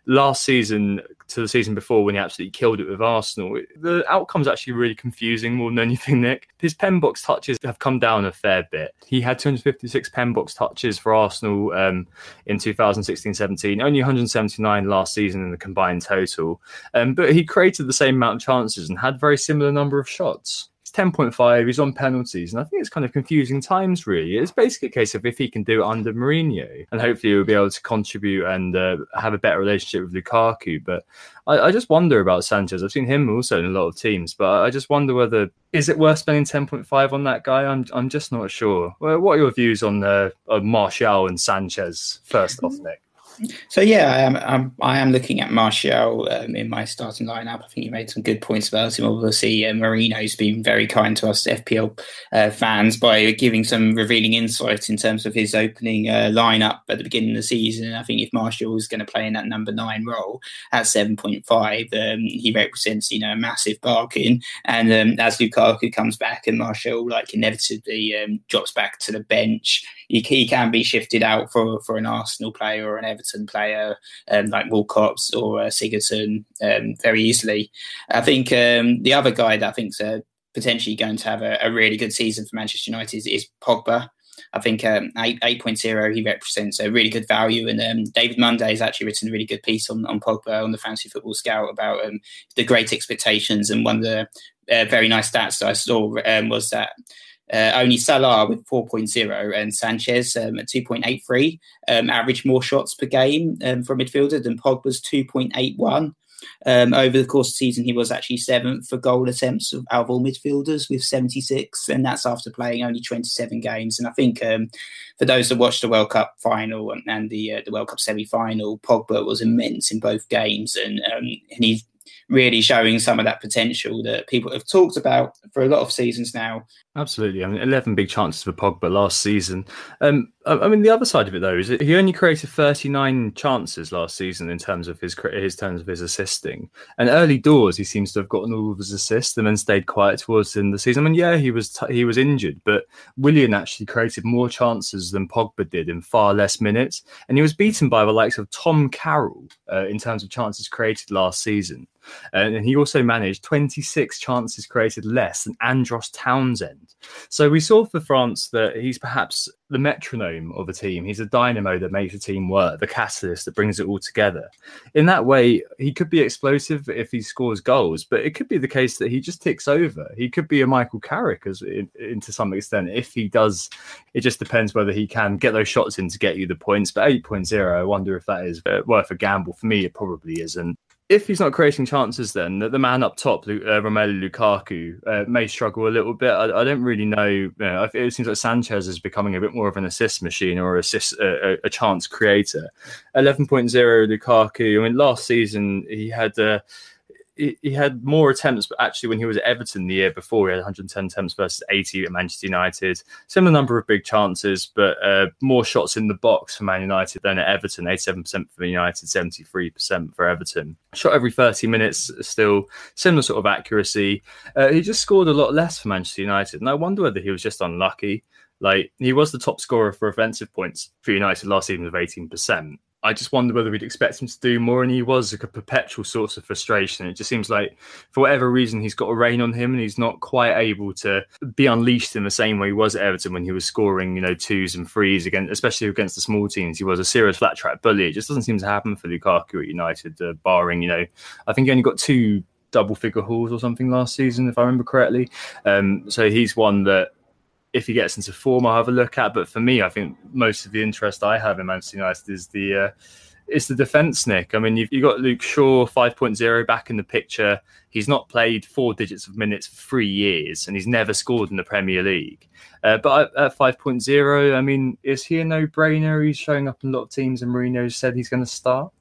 last 0.06 0.44
season 0.44 1.02
to 1.28 1.42
the 1.42 1.48
season 1.48 1.76
before 1.76 2.04
when 2.04 2.16
he 2.16 2.20
absolutely 2.20 2.52
killed 2.52 2.80
it 2.80 2.90
with 2.90 3.02
Arsenal. 3.02 3.60
The 3.76 4.04
outcome's 4.10 4.48
actually 4.48 4.74
really 4.74 4.96
confusing 4.96 5.54
more 5.56 5.70
than 5.70 5.80
anything, 5.80 6.22
Nick. 6.22 6.48
His 6.60 6.74
pen 6.74 7.00
box 7.00 7.22
touches 7.22 7.58
have 7.64 7.80
come 7.80 8.00
down 8.00 8.26
a 8.26 8.32
fair 8.32 8.68
bit. 8.72 8.96
He 9.06 9.22
had 9.22 9.40
256 9.40 10.10
pen 10.10 10.34
box 10.34 10.54
touches 10.54 10.98
for 10.98 11.14
Arsenal 11.14 11.74
um, 11.74 12.08
in 12.46 12.58
2016 12.58 13.34
17, 13.34 13.82
only 13.82 14.00
179 14.00 14.88
last 14.88 15.14
season 15.14 15.44
in 15.44 15.52
the 15.52 15.58
combined 15.58 16.02
total. 16.02 16.62
Um, 16.94 17.14
but 17.14 17.34
he 17.34 17.44
created 17.44 17.88
the 17.88 17.94
same 17.94 18.16
amount 18.16 18.38
of 18.38 18.46
chances 18.46 18.90
and 18.90 18.98
had 18.98 19.20
very 19.20 19.38
similar 19.38 19.72
number 19.72 20.00
of 20.00 20.10
shots. 20.10 20.70
10.5. 20.92 21.66
He's 21.66 21.80
on 21.80 21.94
penalties. 21.94 22.54
And 22.54 22.62
I 22.62 22.64
think 22.64 22.82
it's 22.82 22.90
kind 22.90 23.06
of 23.06 23.12
confusing 23.12 23.62
times, 23.62 24.08
really. 24.08 24.38
It's 24.38 24.52
basically 24.52 24.90
a 24.90 24.92
case 24.92 25.16
of 25.16 25.26
if 25.26 25.38
he 25.38 25.50
can 25.50 25.64
do 25.64 25.82
it 25.82 25.86
under 25.86 26.14
Mourinho, 26.14 26.86
and 26.92 27.02
hopefully 27.02 27.34
he'll 27.34 27.44
be 27.44 27.54
able 27.54 27.70
to 27.70 27.82
contribute 27.82 28.46
and 28.46 28.76
uh, 28.76 28.98
have 29.20 29.34
a 29.34 29.38
better 29.38 29.60
relationship 29.60 30.04
with 30.04 30.14
Lukaku. 30.14 30.84
But 30.84 31.06
I, 31.46 31.60
I, 31.60 31.72
just 31.72 31.90
wonder 31.90 32.20
about 32.20 32.46
Sanchez. 32.46 32.84
I've 32.84 32.92
seen 32.92 33.06
him 33.06 33.30
also 33.30 33.60
in 33.60 33.66
a 33.66 33.70
lot 33.70 33.88
of 33.88 33.96
teams, 33.96 34.34
but 34.34 34.62
I 34.64 34.70
just 34.70 34.90
wonder 34.90 35.14
whether 35.14 35.50
is 35.74 35.90
it 35.90 35.98
worth 35.98 36.20
spending 36.20 36.46
10.5 36.46 37.14
on 37.14 37.24
that 37.26 37.44
guy? 37.44 37.66
I'm 37.66 37.86
I'm 37.94 38.10
just 38.10 38.32
not 38.32 38.50
sure. 38.52 38.96
Well, 39.00 39.20
what 39.20 39.34
are 39.34 39.42
your 39.42 39.52
views 39.52 39.84
on 39.84 40.04
uh, 40.04 40.30
Martial 40.62 41.28
and 41.28 41.40
Sanchez 41.40 42.20
first 42.24 42.64
off, 42.64 42.74
Nick? 42.80 43.02
So 43.70 43.82
yeah, 43.82 44.14
I 44.14 44.20
am. 44.20 44.36
I'm, 44.38 44.76
I 44.82 45.00
am 45.00 45.12
looking 45.12 45.42
at 45.42 45.52
Martial 45.52 46.28
um, 46.32 46.56
in 46.56 46.70
my 46.70 46.86
starting 46.86 47.28
lineup. 47.28 47.64
I 47.64 47.68
think 47.68 47.86
you 47.86 47.92
made 47.92 48.10
some 48.10 48.24
good 48.24 48.42
points 48.42 48.68
about 48.68 48.98
him. 48.98 49.06
Obviously, 49.06 49.66
uh, 49.66 49.74
Mourinho's 49.74 50.36
been 50.36 50.64
very 50.64 50.88
kind 50.88 51.16
to 51.18 51.30
us 51.30 51.44
FPL 51.44 52.00
uh, 52.32 52.50
fans 52.50 52.98
by 52.98 53.32
giving 53.32 53.64
some 53.64 53.96
revealing 53.96 54.34
insight 54.34 54.90
in 54.90 54.98
terms 54.98 55.26
of 55.26 55.34
his 55.34 55.54
opening 55.54 56.10
uh, 56.10 56.32
lineup 56.34 56.80
at 56.90 56.98
the 56.98 57.04
beginning 57.04 57.32
of 57.32 57.38
the 57.38 57.44
season. 57.44 57.94
I 57.94 58.04
think 58.04 58.22
if 58.22 58.34
Martial 58.34 58.76
is 58.76 58.88
going 58.88 59.00
to 59.00 59.12
play 59.12 59.28
in 59.28 59.34
that 59.34 59.48
number 59.48 59.72
nine 59.72 60.06
role 60.06 60.42
at 60.72 60.88
seven 60.88 61.16
point 61.16 61.46
five, 61.46 61.86
um, 61.94 62.22
he 62.22 62.52
represents 62.54 63.12
you 63.12 63.20
know 63.20 63.32
a 63.32 63.38
massive 63.38 63.80
bargain. 63.82 64.42
And 64.66 64.92
um, 64.92 65.20
as 65.20 65.38
Lukaku 65.38 65.94
comes 65.94 66.18
back 66.18 66.48
and 66.48 66.58
Martial 66.58 67.08
like 67.08 67.34
inevitably 67.34 68.16
um, 68.18 68.40
drops 68.48 68.72
back 68.72 69.00
to 69.00 69.12
the 69.12 69.20
bench, 69.20 69.84
he, 70.08 70.22
he 70.22 70.47
can 70.47 70.72
be 70.72 70.84
shifted 70.84 71.24
out 71.24 71.51
for 71.51 71.82
for 71.82 71.97
an 71.97 72.05
Arsenal 72.05 72.51
player 72.51 72.88
or 72.88 72.97
an 72.97 73.05
Everton 73.05 73.45
player 73.45 73.97
um, 74.30 74.47
like 74.47 74.72
Walcott's 74.72 75.34
or 75.34 75.62
uh, 75.62 75.68
Sigurdsson 75.68 76.45
um, 76.62 76.95
very 77.01 77.22
easily. 77.22 77.72
I 78.10 78.22
think 78.22 78.51
um, 78.51 79.03
the 79.03 79.14
other 79.14 79.32
guy 79.32 79.58
that 79.58 79.70
I 79.70 79.72
think's 79.72 80.01
uh, 80.01 80.20
potentially 80.53 80.95
going 80.95 81.18
to 81.18 81.30
have 81.30 81.41
a, 81.41 81.58
a, 81.62 81.72
really 81.72 81.97
good 81.97 82.12
season 82.12 82.43
for 82.45 82.55
Manchester 82.55 82.89
United 82.89 83.16
is, 83.16 83.28
is 83.28 83.47
Pogba. 83.62 84.10
I 84.53 84.60
think 84.60 84.84
um, 84.84 85.12
8, 85.18 85.39
8.0, 85.41 86.16
he 86.16 86.24
represents 86.24 86.80
a 86.80 86.91
really 86.91 87.10
good 87.10 87.28
value. 87.28 87.68
And 87.68 87.80
um, 87.80 88.05
David 88.05 88.39
Monday 88.39 88.70
has 88.70 88.82
actually 88.82 89.05
written 89.05 89.30
a 89.30 89.32
really 89.32 89.45
good 89.45 89.62
piece 89.62 89.89
on, 89.89 90.05
on 90.05 90.20
Pogba 90.20 90.64
on 90.64 90.72
the 90.72 90.78
Fantasy 90.78 91.10
Football 91.10 91.34
Scout 91.34 91.70
about 91.70 92.03
um, 92.05 92.20
the 92.55 92.64
great 92.64 92.91
expectations. 92.91 93.70
And 93.70 93.86
one 93.86 93.97
of 93.97 94.03
the 94.03 94.28
uh, 94.72 94.86
very 94.86 95.08
nice 95.08 95.30
stats 95.30 95.60
that 95.60 95.70
I 95.70 95.74
saw 95.74 96.16
um, 96.26 96.49
was 96.49 96.70
that 96.70 96.93
uh, 97.54 97.72
only 97.76 97.98
Salah 97.98 98.48
with 98.48 98.66
4.0 98.66 99.56
and 99.56 99.74
Sanchez 99.74 100.36
um, 100.36 100.60
at 100.60 100.68
2.83 100.68 101.60
um, 101.88 102.10
average 102.10 102.45
more 102.45 102.62
shots 102.62 102.93
per 102.93 103.06
game 103.06 103.58
um, 103.64 103.84
for 103.84 103.93
a 103.93 103.98
midfielder 103.98 104.41
than 104.41 104.58
Pogba's 104.58 105.02
2.81. 105.02 106.14
Um, 106.66 106.93
over 106.93 107.18
the 107.18 107.26
course 107.26 107.50
of 107.50 107.54
the 107.54 107.58
season, 107.58 107.84
he 107.84 107.93
was 107.93 108.12
actually 108.12 108.38
seventh 108.38 108.88
for 108.88 108.98
goal 108.98 109.28
attempts 109.28 109.74
out 109.91 110.04
of 110.04 110.10
all 110.10 110.24
midfielders 110.24 110.89
with 110.89 111.02
76, 111.02 111.89
and 111.89 112.06
that's 112.06 112.26
after 112.26 112.52
playing 112.52 112.84
only 112.84 113.02
27 113.02 113.60
games. 113.60 113.98
And 113.98 114.08
I 114.08 114.12
think 114.12 114.43
um, 114.45 114.70
for 115.18 115.26
those 115.26 115.50
that 115.50 115.58
watched 115.58 115.82
the 115.82 115.89
World 115.89 116.12
Cup 116.12 116.36
final 116.38 116.91
and, 116.91 117.04
and 117.08 117.30
the 117.30 117.54
uh, 117.54 117.62
the 117.66 117.72
World 117.72 117.88
Cup 117.88 118.00
semi 118.00 118.26
final, 118.26 118.80
Pogba 118.80 119.26
was 119.26 119.41
immense 119.41 119.91
in 119.91 120.00
both 120.00 120.30
games, 120.30 120.76
and 120.76 121.02
um, 121.12 121.24
and 121.24 121.64
he 121.64 121.82
really 122.30 122.62
showing 122.62 122.99
some 122.99 123.20
of 123.20 123.26
that 123.26 123.41
potential 123.41 124.03
that 124.03 124.28
people 124.28 124.51
have 124.51 124.68
talked 124.68 124.97
about 124.97 125.34
for 125.51 125.64
a 125.64 125.68
lot 125.68 125.82
of 125.82 125.91
seasons 125.91 126.34
now. 126.34 126.64
Absolutely. 126.95 127.43
I 127.43 127.47
mean, 127.47 127.62
11 127.62 127.93
big 127.93 128.10
chances 128.10 128.41
for 128.41 128.51
Pogba 128.51 128.91
last 128.91 129.22
season. 129.22 129.66
Um, 130.01 130.34
I 130.47 130.68
mean, 130.68 130.82
the 130.82 130.89
other 130.89 131.05
side 131.05 131.28
of 131.28 131.36
it, 131.36 131.41
though, 131.41 131.58
is 131.58 131.68
that 131.68 131.82
he 131.82 131.95
only 131.95 132.14
created 132.14 132.49
39 132.49 133.34
chances 133.34 133.91
last 133.91 134.16
season 134.16 134.49
in 134.49 134.58
terms 134.58 134.88
of 134.88 134.99
his 134.99 135.16
his 135.34 135.55
terms 135.55 135.82
of 135.82 135.88
his 135.88 136.01
assisting. 136.01 136.70
And 136.97 137.10
early 137.10 137.38
doors, 137.38 137.78
he 137.78 137.84
seems 137.84 138.14
to 138.14 138.20
have 138.20 138.30
gotten 138.30 138.53
all 138.53 138.72
of 138.72 138.78
his 138.78 138.93
assists 138.93 139.38
and 139.38 139.45
then 139.45 139.58
stayed 139.58 139.86
quiet 139.86 140.20
towards 140.20 140.53
the 140.53 140.62
end 140.62 140.74
of 140.74 140.78
the 140.78 140.80
season. 140.80 141.05
I 141.05 141.10
mean, 141.10 141.20
yeah, 141.20 141.38
he 141.38 141.51
was 141.51 141.70
t- 141.70 141.93
he 141.93 142.05
was 142.05 142.18
injured, 142.18 142.62
but 142.64 142.86
Willian 143.18 143.53
actually 143.53 143.88
created 143.88 144.24
more 144.24 144.49
chances 144.49 145.12
than 145.12 145.28
Pogba 145.28 145.70
did 145.70 145.89
in 145.89 146.01
far 146.01 146.34
less 146.34 146.62
minutes. 146.62 147.03
And 147.28 147.38
he 147.38 147.41
was 147.41 147.53
beaten 147.53 147.89
by 147.89 148.05
the 148.05 148.14
likes 148.14 148.38
of 148.38 148.49
Tom 148.51 148.89
Carroll 148.89 149.47
uh, 149.72 149.86
in 149.88 149.99
terms 149.99 150.24
of 150.24 150.30
chances 150.30 150.68
created 150.68 151.12
last 151.12 151.43
season. 151.43 151.88
And 152.34 152.64
he 152.64 152.76
also 152.76 153.03
managed 153.03 153.43
26 153.43 154.20
chances 154.20 154.66
created 154.66 155.05
less 155.05 155.43
than 155.43 155.55
Andros 155.62 156.10
Townsend 156.10 156.95
so 157.30 157.49
we 157.49 157.60
saw 157.60 157.86
for 157.86 157.99
France 157.99 158.49
that 158.49 158.76
he's 158.76 158.97
perhaps 158.97 159.49
the 159.70 159.78
metronome 159.78 160.53
of 160.53 160.70
a 160.70 160.74
team. 160.74 161.03
He's 161.03 161.20
a 161.20 161.26
dynamo 161.26 161.78
that 161.80 161.91
makes 161.91 162.14
a 162.14 162.20
team 162.20 162.49
work, 162.49 162.80
the 162.80 162.88
catalyst 162.88 163.45
that 163.45 163.55
brings 163.55 163.80
it 163.80 163.88
all 163.88 163.99
together. 163.99 164.49
In 164.93 165.05
that 165.08 165.26
way, 165.26 165.64
he 165.78 165.91
could 165.91 166.10
be 166.10 166.22
explosive 166.22 166.88
if 166.89 167.12
he 167.12 167.22
scores 167.22 167.60
goals, 167.60 168.05
but 168.05 168.22
it 168.22 168.34
could 168.34 168.47
be 168.47 168.58
the 168.58 168.68
case 168.68 168.97
that 168.97 169.12
he 169.12 169.20
just 169.20 169.41
ticks 169.41 169.68
over. 169.68 170.10
He 170.18 170.30
could 170.30 170.47
be 170.47 170.62
a 170.62 170.68
Michael 170.68 170.99
Carrick 170.99 171.45
as 171.47 171.62
in, 171.62 171.89
in, 171.99 172.22
to 172.22 172.32
some 172.32 172.53
extent. 172.53 172.89
If 172.89 173.14
he 173.14 173.28
does, 173.28 173.70
it 174.14 174.22
just 174.22 174.39
depends 174.39 174.74
whether 174.74 174.93
he 174.93 175.05
can 175.05 175.38
get 175.38 175.51
those 175.51 175.68
shots 175.68 175.99
in 175.99 176.08
to 176.10 176.20
get 176.20 176.38
you 176.38 176.47
the 176.47 176.55
points. 176.55 176.91
But 176.91 177.10
8.0, 177.10 177.78
I 177.78 177.84
wonder 177.84 178.16
if 178.16 178.26
that 178.26 178.45
is 178.45 178.62
uh, 178.66 178.82
worth 178.86 179.12
a 179.12 179.16
gamble. 179.16 179.53
For 179.53 179.66
me, 179.66 179.86
it 179.86 179.93
probably 179.93 180.41
isn't 180.41 180.78
if 181.10 181.28
he's 181.28 181.39
not 181.39 181.53
creating 181.53 181.86
chances, 181.86 182.34
then 182.34 182.60
the, 182.60 182.68
the 182.68 182.80
man 182.80 183.01
up 183.01 183.16
top, 183.16 183.47
uh, 183.47 183.51
Romelu 183.51 184.30
Lukaku, 184.30 184.99
uh, 185.08 185.24
may 185.30 185.47
struggle 185.47 185.88
a 185.88 185.89
little 185.89 186.14
bit. 186.14 186.32
I, 186.32 186.45
I 186.45 186.64
don't 186.66 186.84
really 186.84 187.05
know. 187.05 187.26
You 187.26 187.53
know. 187.60 187.88
It 187.93 188.14
seems 188.14 188.28
like 188.28 188.36
Sanchez 188.36 188.88
is 188.88 188.99
becoming 188.99 189.36
a 189.36 189.39
bit 189.39 189.53
more 189.53 189.70
of 189.70 189.78
an 189.78 189.86
assist 189.86 190.22
machine 190.22 190.60
or 190.60 190.78
assist 190.78 191.16
uh, 191.20 191.26
a, 191.26 191.58
a 191.64 191.70
chance 191.70 192.08
creator. 192.08 192.70
11.0 193.16 193.47
Lukaku. 193.47 194.80
I 194.80 194.84
mean, 194.84 194.97
last 194.97 195.26
season 195.26 195.86
he 195.89 196.10
had. 196.10 196.38
Uh, 196.38 196.60
he, 197.38 197.74
had 197.74 198.04
more 198.04 198.30
attempts, 198.30 198.68
but 198.68 198.80
actually, 198.82 199.10
when 199.10 199.20
he 199.20 199.26
was 199.26 199.38
at 199.38 199.44
Everton 199.44 199.88
the 199.88 199.96
year 199.96 200.12
before, 200.12 200.48
he 200.48 200.52
had 200.52 200.60
110 200.60 201.06
attempts 201.06 201.34
versus 201.34 201.64
80 201.70 202.06
at 202.06 202.12
Manchester 202.12 202.48
United. 202.48 203.02
Similar 203.28 203.52
number 203.52 203.78
of 203.78 203.88
big 203.88 204.04
chances, 204.04 204.72
but 204.74 205.02
uh, 205.04 205.28
more 205.42 205.64
shots 205.64 205.98
in 205.98 206.08
the 206.08 206.14
box 206.16 206.58
for 206.58 206.64
Man 206.64 206.82
United 206.82 207.22
than 207.22 207.40
at 207.40 207.48
Everton. 207.48 207.86
87% 207.86 208.50
for 208.52 208.66
United, 208.66 209.06
73% 209.06 210.16
for 210.16 210.28
Everton. 210.28 210.76
Shot 210.94 211.14
every 211.14 211.32
30 211.32 211.68
minutes, 211.68 212.12
still 212.22 212.66
similar 212.96 213.22
sort 213.22 213.40
of 213.40 213.46
accuracy. 213.46 214.24
Uh, 214.56 214.70
he 214.70 214.82
just 214.82 215.02
scored 215.02 215.28
a 215.28 215.34
lot 215.34 215.54
less 215.54 215.80
for 215.80 215.90
Manchester 215.90 216.22
United, 216.22 216.62
and 216.62 216.70
I 216.70 216.74
wonder 216.74 217.04
whether 217.04 217.20
he 217.20 217.32
was 217.32 217.44
just 217.44 217.62
unlucky. 217.62 218.24
Like 218.60 218.92
he 218.98 219.14
was 219.14 219.32
the 219.32 219.40
top 219.40 219.62
scorer 219.62 219.94
for 219.94 220.08
offensive 220.08 220.52
points 220.52 220.92
for 221.02 221.12
United 221.12 221.48
last 221.48 221.68
season 221.68 221.86
with 221.86 221.94
18%. 221.94 222.78
I 223.08 223.14
just 223.14 223.32
wonder 223.32 223.53
whether 223.53 223.72
we'd 223.72 223.84
expect 223.84 224.22
him 224.22 224.28
to 224.28 224.39
do 224.39 224.60
more, 224.60 224.84
and 224.84 224.91
he 224.91 225.01
was 225.01 225.32
like 225.32 225.43
a 225.43 225.47
perpetual 225.47 226.03
source 226.03 226.36
of 226.36 226.43
frustration. 226.43 227.08
It 227.08 227.14
just 227.14 227.30
seems 227.30 227.49
like, 227.49 227.78
for 228.12 228.22
whatever 228.22 228.51
reason, 228.51 228.82
he's 228.82 228.93
got 228.93 229.10
a 229.10 229.16
rein 229.16 229.39
on 229.39 229.53
him, 229.53 229.72
and 229.72 229.80
he's 229.80 229.97
not 229.97 230.20
quite 230.20 230.58
able 230.58 230.93
to 230.95 231.24
be 231.55 231.68
unleashed 231.68 232.16
in 232.16 232.26
the 232.26 232.32
same 232.32 232.60
way 232.60 232.68
he 232.68 232.74
was 232.74 232.95
at 232.95 233.03
Everton 233.03 233.34
when 233.34 233.45
he 233.45 233.51
was 233.51 233.64
scoring, 233.64 234.16
you 234.16 234.22
know, 234.22 234.34
twos 234.34 234.76
and 234.76 234.89
threes 234.89 235.26
against, 235.26 235.51
especially 235.51 235.88
against 235.88 236.16
the 236.16 236.22
small 236.22 236.47
teams. 236.49 236.78
He 236.78 236.84
was 236.84 236.99
a 236.99 237.05
serious 237.05 237.38
flat 237.38 237.55
track 237.55 237.82
bully. 237.82 238.08
It 238.08 238.14
just 238.14 238.28
doesn't 238.28 238.43
seem 238.43 238.58
to 238.60 238.66
happen 238.66 238.95
for 238.97 239.08
Lukaku 239.08 239.62
at 239.62 239.68
United, 239.68 240.22
uh, 240.22 240.34
barring, 240.43 240.82
you 240.82 240.89
know, 240.89 241.05
I 241.47 241.53
think 241.53 241.68
he 241.68 241.72
only 241.72 241.84
got 241.84 241.97
two 241.97 242.43
double 242.72 242.95
figure 242.95 243.22
hauls 243.22 243.51
or 243.51 243.60
something 243.60 243.89
last 243.89 244.16
season, 244.16 244.49
if 244.49 244.58
I 244.58 244.62
remember 244.62 244.84
correctly. 244.84 245.30
Um, 245.66 246.10
so 246.12 246.30
he's 246.30 246.58
one 246.58 246.84
that 246.84 247.12
if 247.78 247.88
he 247.88 247.93
gets 247.93 248.17
into 248.17 248.34
form, 248.34 248.65
I'll 248.65 248.75
have 248.75 248.88
a 248.88 248.91
look 248.91 249.17
at. 249.17 249.34
But 249.34 249.47
for 249.47 249.59
me, 249.59 249.82
I 249.82 249.89
think 249.89 250.17
most 250.34 250.65
of 250.65 250.71
the 250.71 250.82
interest 250.82 251.23
I 251.23 251.38
have 251.38 251.59
in 251.59 251.67
Manchester 251.67 251.97
United 251.97 252.30
is 252.30 252.47
the 252.47 252.75
uh, 252.75 252.89
is 253.47 253.67
the 253.67 253.75
defence, 253.75 254.28
Nick. 254.28 254.53
I 254.55 254.59
mean, 254.59 254.75
you've, 254.75 254.91
you've 254.91 255.03
got 255.03 255.21
Luke 255.21 255.41
Shaw 255.41 255.86
5.0 255.86 256.67
back 256.67 256.89
in 256.89 256.97
the 256.97 257.03
picture. 257.03 257.61
He's 257.89 258.07
not 258.07 258.28
played 258.28 258.65
four 258.65 258.93
digits 258.93 259.28
of 259.28 259.38
minutes 259.38 259.67
for 259.67 259.75
three 259.75 260.07
years, 260.07 260.67
and 260.67 260.75
he's 260.75 260.88
never 260.88 261.13
scored 261.13 261.51
in 261.51 261.55
the 261.55 261.63
Premier 261.63 262.03
League. 262.03 262.49
Uh, 262.84 262.97
but 262.97 263.32
at, 263.38 263.45
at 263.45 263.57
5.0, 263.57 264.55
I 264.55 264.61
mean, 264.61 264.97
is 265.03 265.23
he 265.23 265.39
a 265.39 265.45
no-brainer? 265.45 266.25
He's 266.25 266.38
showing 266.38 266.67
up 266.67 266.84
in 266.84 266.89
a 266.89 266.97
lot 266.97 267.03
of 267.03 267.09
teams, 267.09 267.41
and 267.41 267.53
Mourinho 267.53 267.93
said 267.93 268.15
he's 268.15 268.30
going 268.30 268.43
to 268.43 268.49
start. 268.49 268.91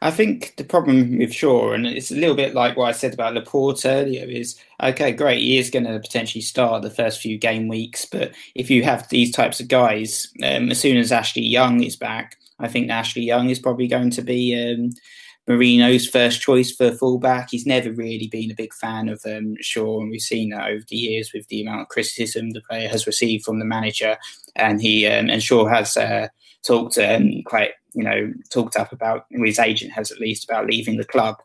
I 0.00 0.10
think 0.10 0.54
the 0.56 0.64
problem 0.64 1.18
with 1.18 1.32
Shaw, 1.32 1.72
and 1.72 1.86
it's 1.86 2.10
a 2.10 2.16
little 2.16 2.36
bit 2.36 2.54
like 2.54 2.76
what 2.76 2.88
I 2.88 2.92
said 2.92 3.14
about 3.14 3.34
Laporte 3.34 3.84
earlier, 3.84 4.24
is 4.24 4.58
okay, 4.82 5.12
great, 5.12 5.40
he 5.40 5.58
is 5.58 5.70
going 5.70 5.84
to 5.84 5.98
potentially 5.98 6.42
start 6.42 6.82
the 6.82 6.90
first 6.90 7.20
few 7.20 7.38
game 7.38 7.68
weeks, 7.68 8.04
but 8.04 8.32
if 8.54 8.70
you 8.70 8.82
have 8.82 9.08
these 9.08 9.32
types 9.32 9.60
of 9.60 9.68
guys, 9.68 10.28
um, 10.42 10.70
as 10.70 10.80
soon 10.80 10.96
as 10.96 11.12
Ashley 11.12 11.42
Young 11.42 11.82
is 11.82 11.96
back, 11.96 12.36
I 12.58 12.68
think 12.68 12.90
Ashley 12.90 13.22
Young 13.22 13.50
is 13.50 13.58
probably 13.58 13.88
going 13.88 14.10
to 14.10 14.22
be 14.22 14.54
um, 14.54 14.90
Mourinho's 15.48 16.08
first 16.08 16.40
choice 16.40 16.70
for 16.70 16.92
fullback. 16.92 17.48
He's 17.50 17.66
never 17.66 17.90
really 17.90 18.28
been 18.28 18.50
a 18.50 18.56
big 18.56 18.72
fan 18.72 19.08
of 19.08 19.20
um, 19.26 19.56
Shaw, 19.60 20.00
and 20.00 20.10
we've 20.10 20.20
seen 20.20 20.50
that 20.50 20.70
over 20.70 20.84
the 20.88 20.96
years 20.96 21.32
with 21.32 21.48
the 21.48 21.62
amount 21.62 21.82
of 21.82 21.88
criticism 21.88 22.50
the 22.50 22.60
player 22.60 22.88
has 22.88 23.06
received 23.06 23.44
from 23.44 23.58
the 23.58 23.64
manager. 23.64 24.16
And 24.56 24.80
he 24.80 25.06
um, 25.06 25.30
and 25.30 25.42
Shaw 25.42 25.66
has 25.66 25.96
uh, 25.96 26.28
talked 26.62 26.98
um, 26.98 27.42
quite 27.44 27.72
you 27.94 28.02
know, 28.02 28.32
talked 28.50 28.76
up 28.76 28.92
about, 28.92 29.26
his 29.30 29.58
agent 29.58 29.92
has 29.92 30.10
at 30.10 30.18
least, 30.18 30.44
about 30.44 30.66
leaving 30.66 30.96
the 30.96 31.04
club. 31.04 31.36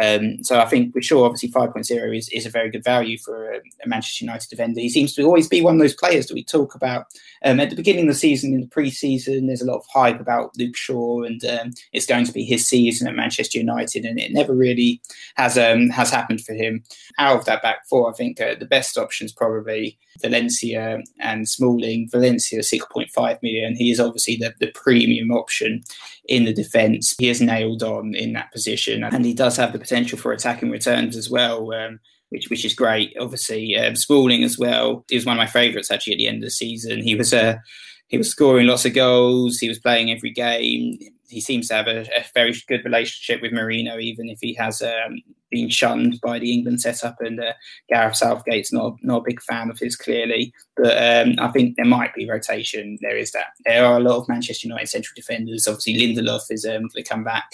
Um, 0.00 0.42
so 0.42 0.60
I 0.60 0.66
think 0.66 0.94
we're 0.94 1.02
sure, 1.02 1.24
obviously, 1.24 1.50
5.0 1.50 2.16
is, 2.16 2.28
is 2.28 2.46
a 2.46 2.50
very 2.50 2.70
good 2.70 2.84
value 2.84 3.18
for 3.18 3.52
a, 3.52 3.56
a, 3.84 3.88
Manchester 3.88 4.24
United 4.24 4.48
defender. 4.48 4.80
He 4.80 4.88
seems 4.88 5.14
to 5.14 5.22
always 5.22 5.48
be 5.48 5.62
one 5.62 5.74
of 5.74 5.80
those 5.80 5.94
players 5.94 6.26
that 6.26 6.34
we 6.34 6.44
talk 6.44 6.74
about. 6.74 7.06
Um, 7.44 7.60
at 7.60 7.70
the 7.70 7.76
beginning 7.76 8.08
of 8.08 8.14
the 8.14 8.18
season, 8.18 8.54
in 8.54 8.60
the 8.60 8.68
pre 8.68 8.90
season, 8.90 9.46
there's 9.46 9.62
a 9.62 9.66
lot 9.66 9.78
of 9.78 9.86
hype 9.92 10.20
about 10.20 10.56
Luke 10.56 10.76
Shaw, 10.76 11.22
and 11.22 11.44
um, 11.44 11.72
it's 11.92 12.06
going 12.06 12.24
to 12.24 12.32
be 12.32 12.44
his 12.44 12.66
season 12.66 13.08
at 13.08 13.14
Manchester 13.14 13.58
United, 13.58 14.04
and 14.04 14.18
it 14.18 14.32
never 14.32 14.54
really 14.54 15.00
has 15.36 15.58
um, 15.58 15.88
has 15.90 16.10
happened 16.10 16.42
for 16.42 16.54
him. 16.54 16.84
Out 17.18 17.38
of 17.38 17.44
that 17.46 17.62
back 17.62 17.86
four, 17.88 18.10
I 18.10 18.14
think 18.14 18.40
uh, 18.40 18.54
the 18.58 18.66
best 18.66 18.96
option 18.96 19.24
is 19.24 19.32
probably 19.32 19.98
Valencia 20.20 21.00
and 21.20 21.48
Smalling. 21.48 22.08
Valencia, 22.10 22.60
6.5 22.60 23.42
million. 23.42 23.76
He 23.76 23.90
is 23.90 24.00
obviously 24.00 24.36
the, 24.36 24.54
the 24.60 24.68
premium 24.72 25.30
option 25.30 25.82
in 26.28 26.44
the 26.44 26.52
defence. 26.52 27.14
He 27.18 27.28
is 27.28 27.40
nailed 27.40 27.82
on 27.82 28.14
in 28.14 28.32
that 28.34 28.52
position, 28.52 29.04
and 29.04 29.24
he 29.24 29.34
does 29.34 29.56
have 29.56 29.72
the 29.72 29.78
potential 29.78 30.18
for 30.18 30.32
attacking 30.32 30.70
returns 30.70 31.16
as 31.16 31.30
well. 31.30 31.72
Um, 31.72 32.00
which 32.30 32.50
which 32.50 32.64
is 32.64 32.74
great. 32.74 33.16
Obviously, 33.20 33.76
um, 33.76 33.94
Smalling 33.94 34.42
as 34.42 34.58
well. 34.58 35.04
He 35.08 35.14
was 35.16 35.26
one 35.26 35.36
of 35.36 35.38
my 35.38 35.46
favourites 35.46 35.90
actually 35.90 36.14
at 36.14 36.18
the 36.18 36.28
end 36.28 36.38
of 36.38 36.42
the 36.42 36.50
season. 36.50 37.02
He 37.02 37.14
was 37.14 37.32
uh, 37.32 37.56
he 38.08 38.18
was 38.18 38.30
scoring 38.30 38.66
lots 38.66 38.84
of 38.84 38.94
goals. 38.94 39.58
He 39.58 39.68
was 39.68 39.78
playing 39.78 40.10
every 40.10 40.30
game. 40.30 40.98
He 41.28 41.40
seems 41.40 41.68
to 41.68 41.74
have 41.74 41.86
a, 41.86 42.02
a 42.02 42.24
very 42.34 42.54
good 42.68 42.84
relationship 42.84 43.42
with 43.42 43.52
Mourinho, 43.52 44.00
even 44.00 44.28
if 44.28 44.38
he 44.40 44.54
has 44.54 44.82
um, 44.82 45.20
been 45.50 45.68
shunned 45.68 46.20
by 46.22 46.38
the 46.38 46.52
England 46.52 46.80
setup. 46.80 47.16
And 47.20 47.40
uh, 47.40 47.52
Gareth 47.88 48.16
Southgate's 48.16 48.72
not 48.72 48.96
not 49.02 49.22
a 49.22 49.24
big 49.24 49.42
fan 49.42 49.70
of 49.70 49.78
his, 49.78 49.96
clearly. 49.96 50.52
But 50.76 50.96
um, 50.96 51.34
I 51.38 51.48
think 51.48 51.76
there 51.76 51.84
might 51.84 52.14
be 52.14 52.28
rotation. 52.28 52.98
There 53.00 53.16
is 53.16 53.32
that. 53.32 53.48
There 53.64 53.84
are 53.84 53.96
a 53.96 54.02
lot 54.02 54.18
of 54.18 54.28
Manchester 54.28 54.68
United 54.68 54.88
central 54.88 55.14
defenders. 55.14 55.66
Obviously, 55.66 55.94
Lindelof 55.94 56.50
is 56.50 56.64
um, 56.64 56.82
going 56.82 56.90
to 56.90 57.02
come 57.02 57.24
back 57.24 57.50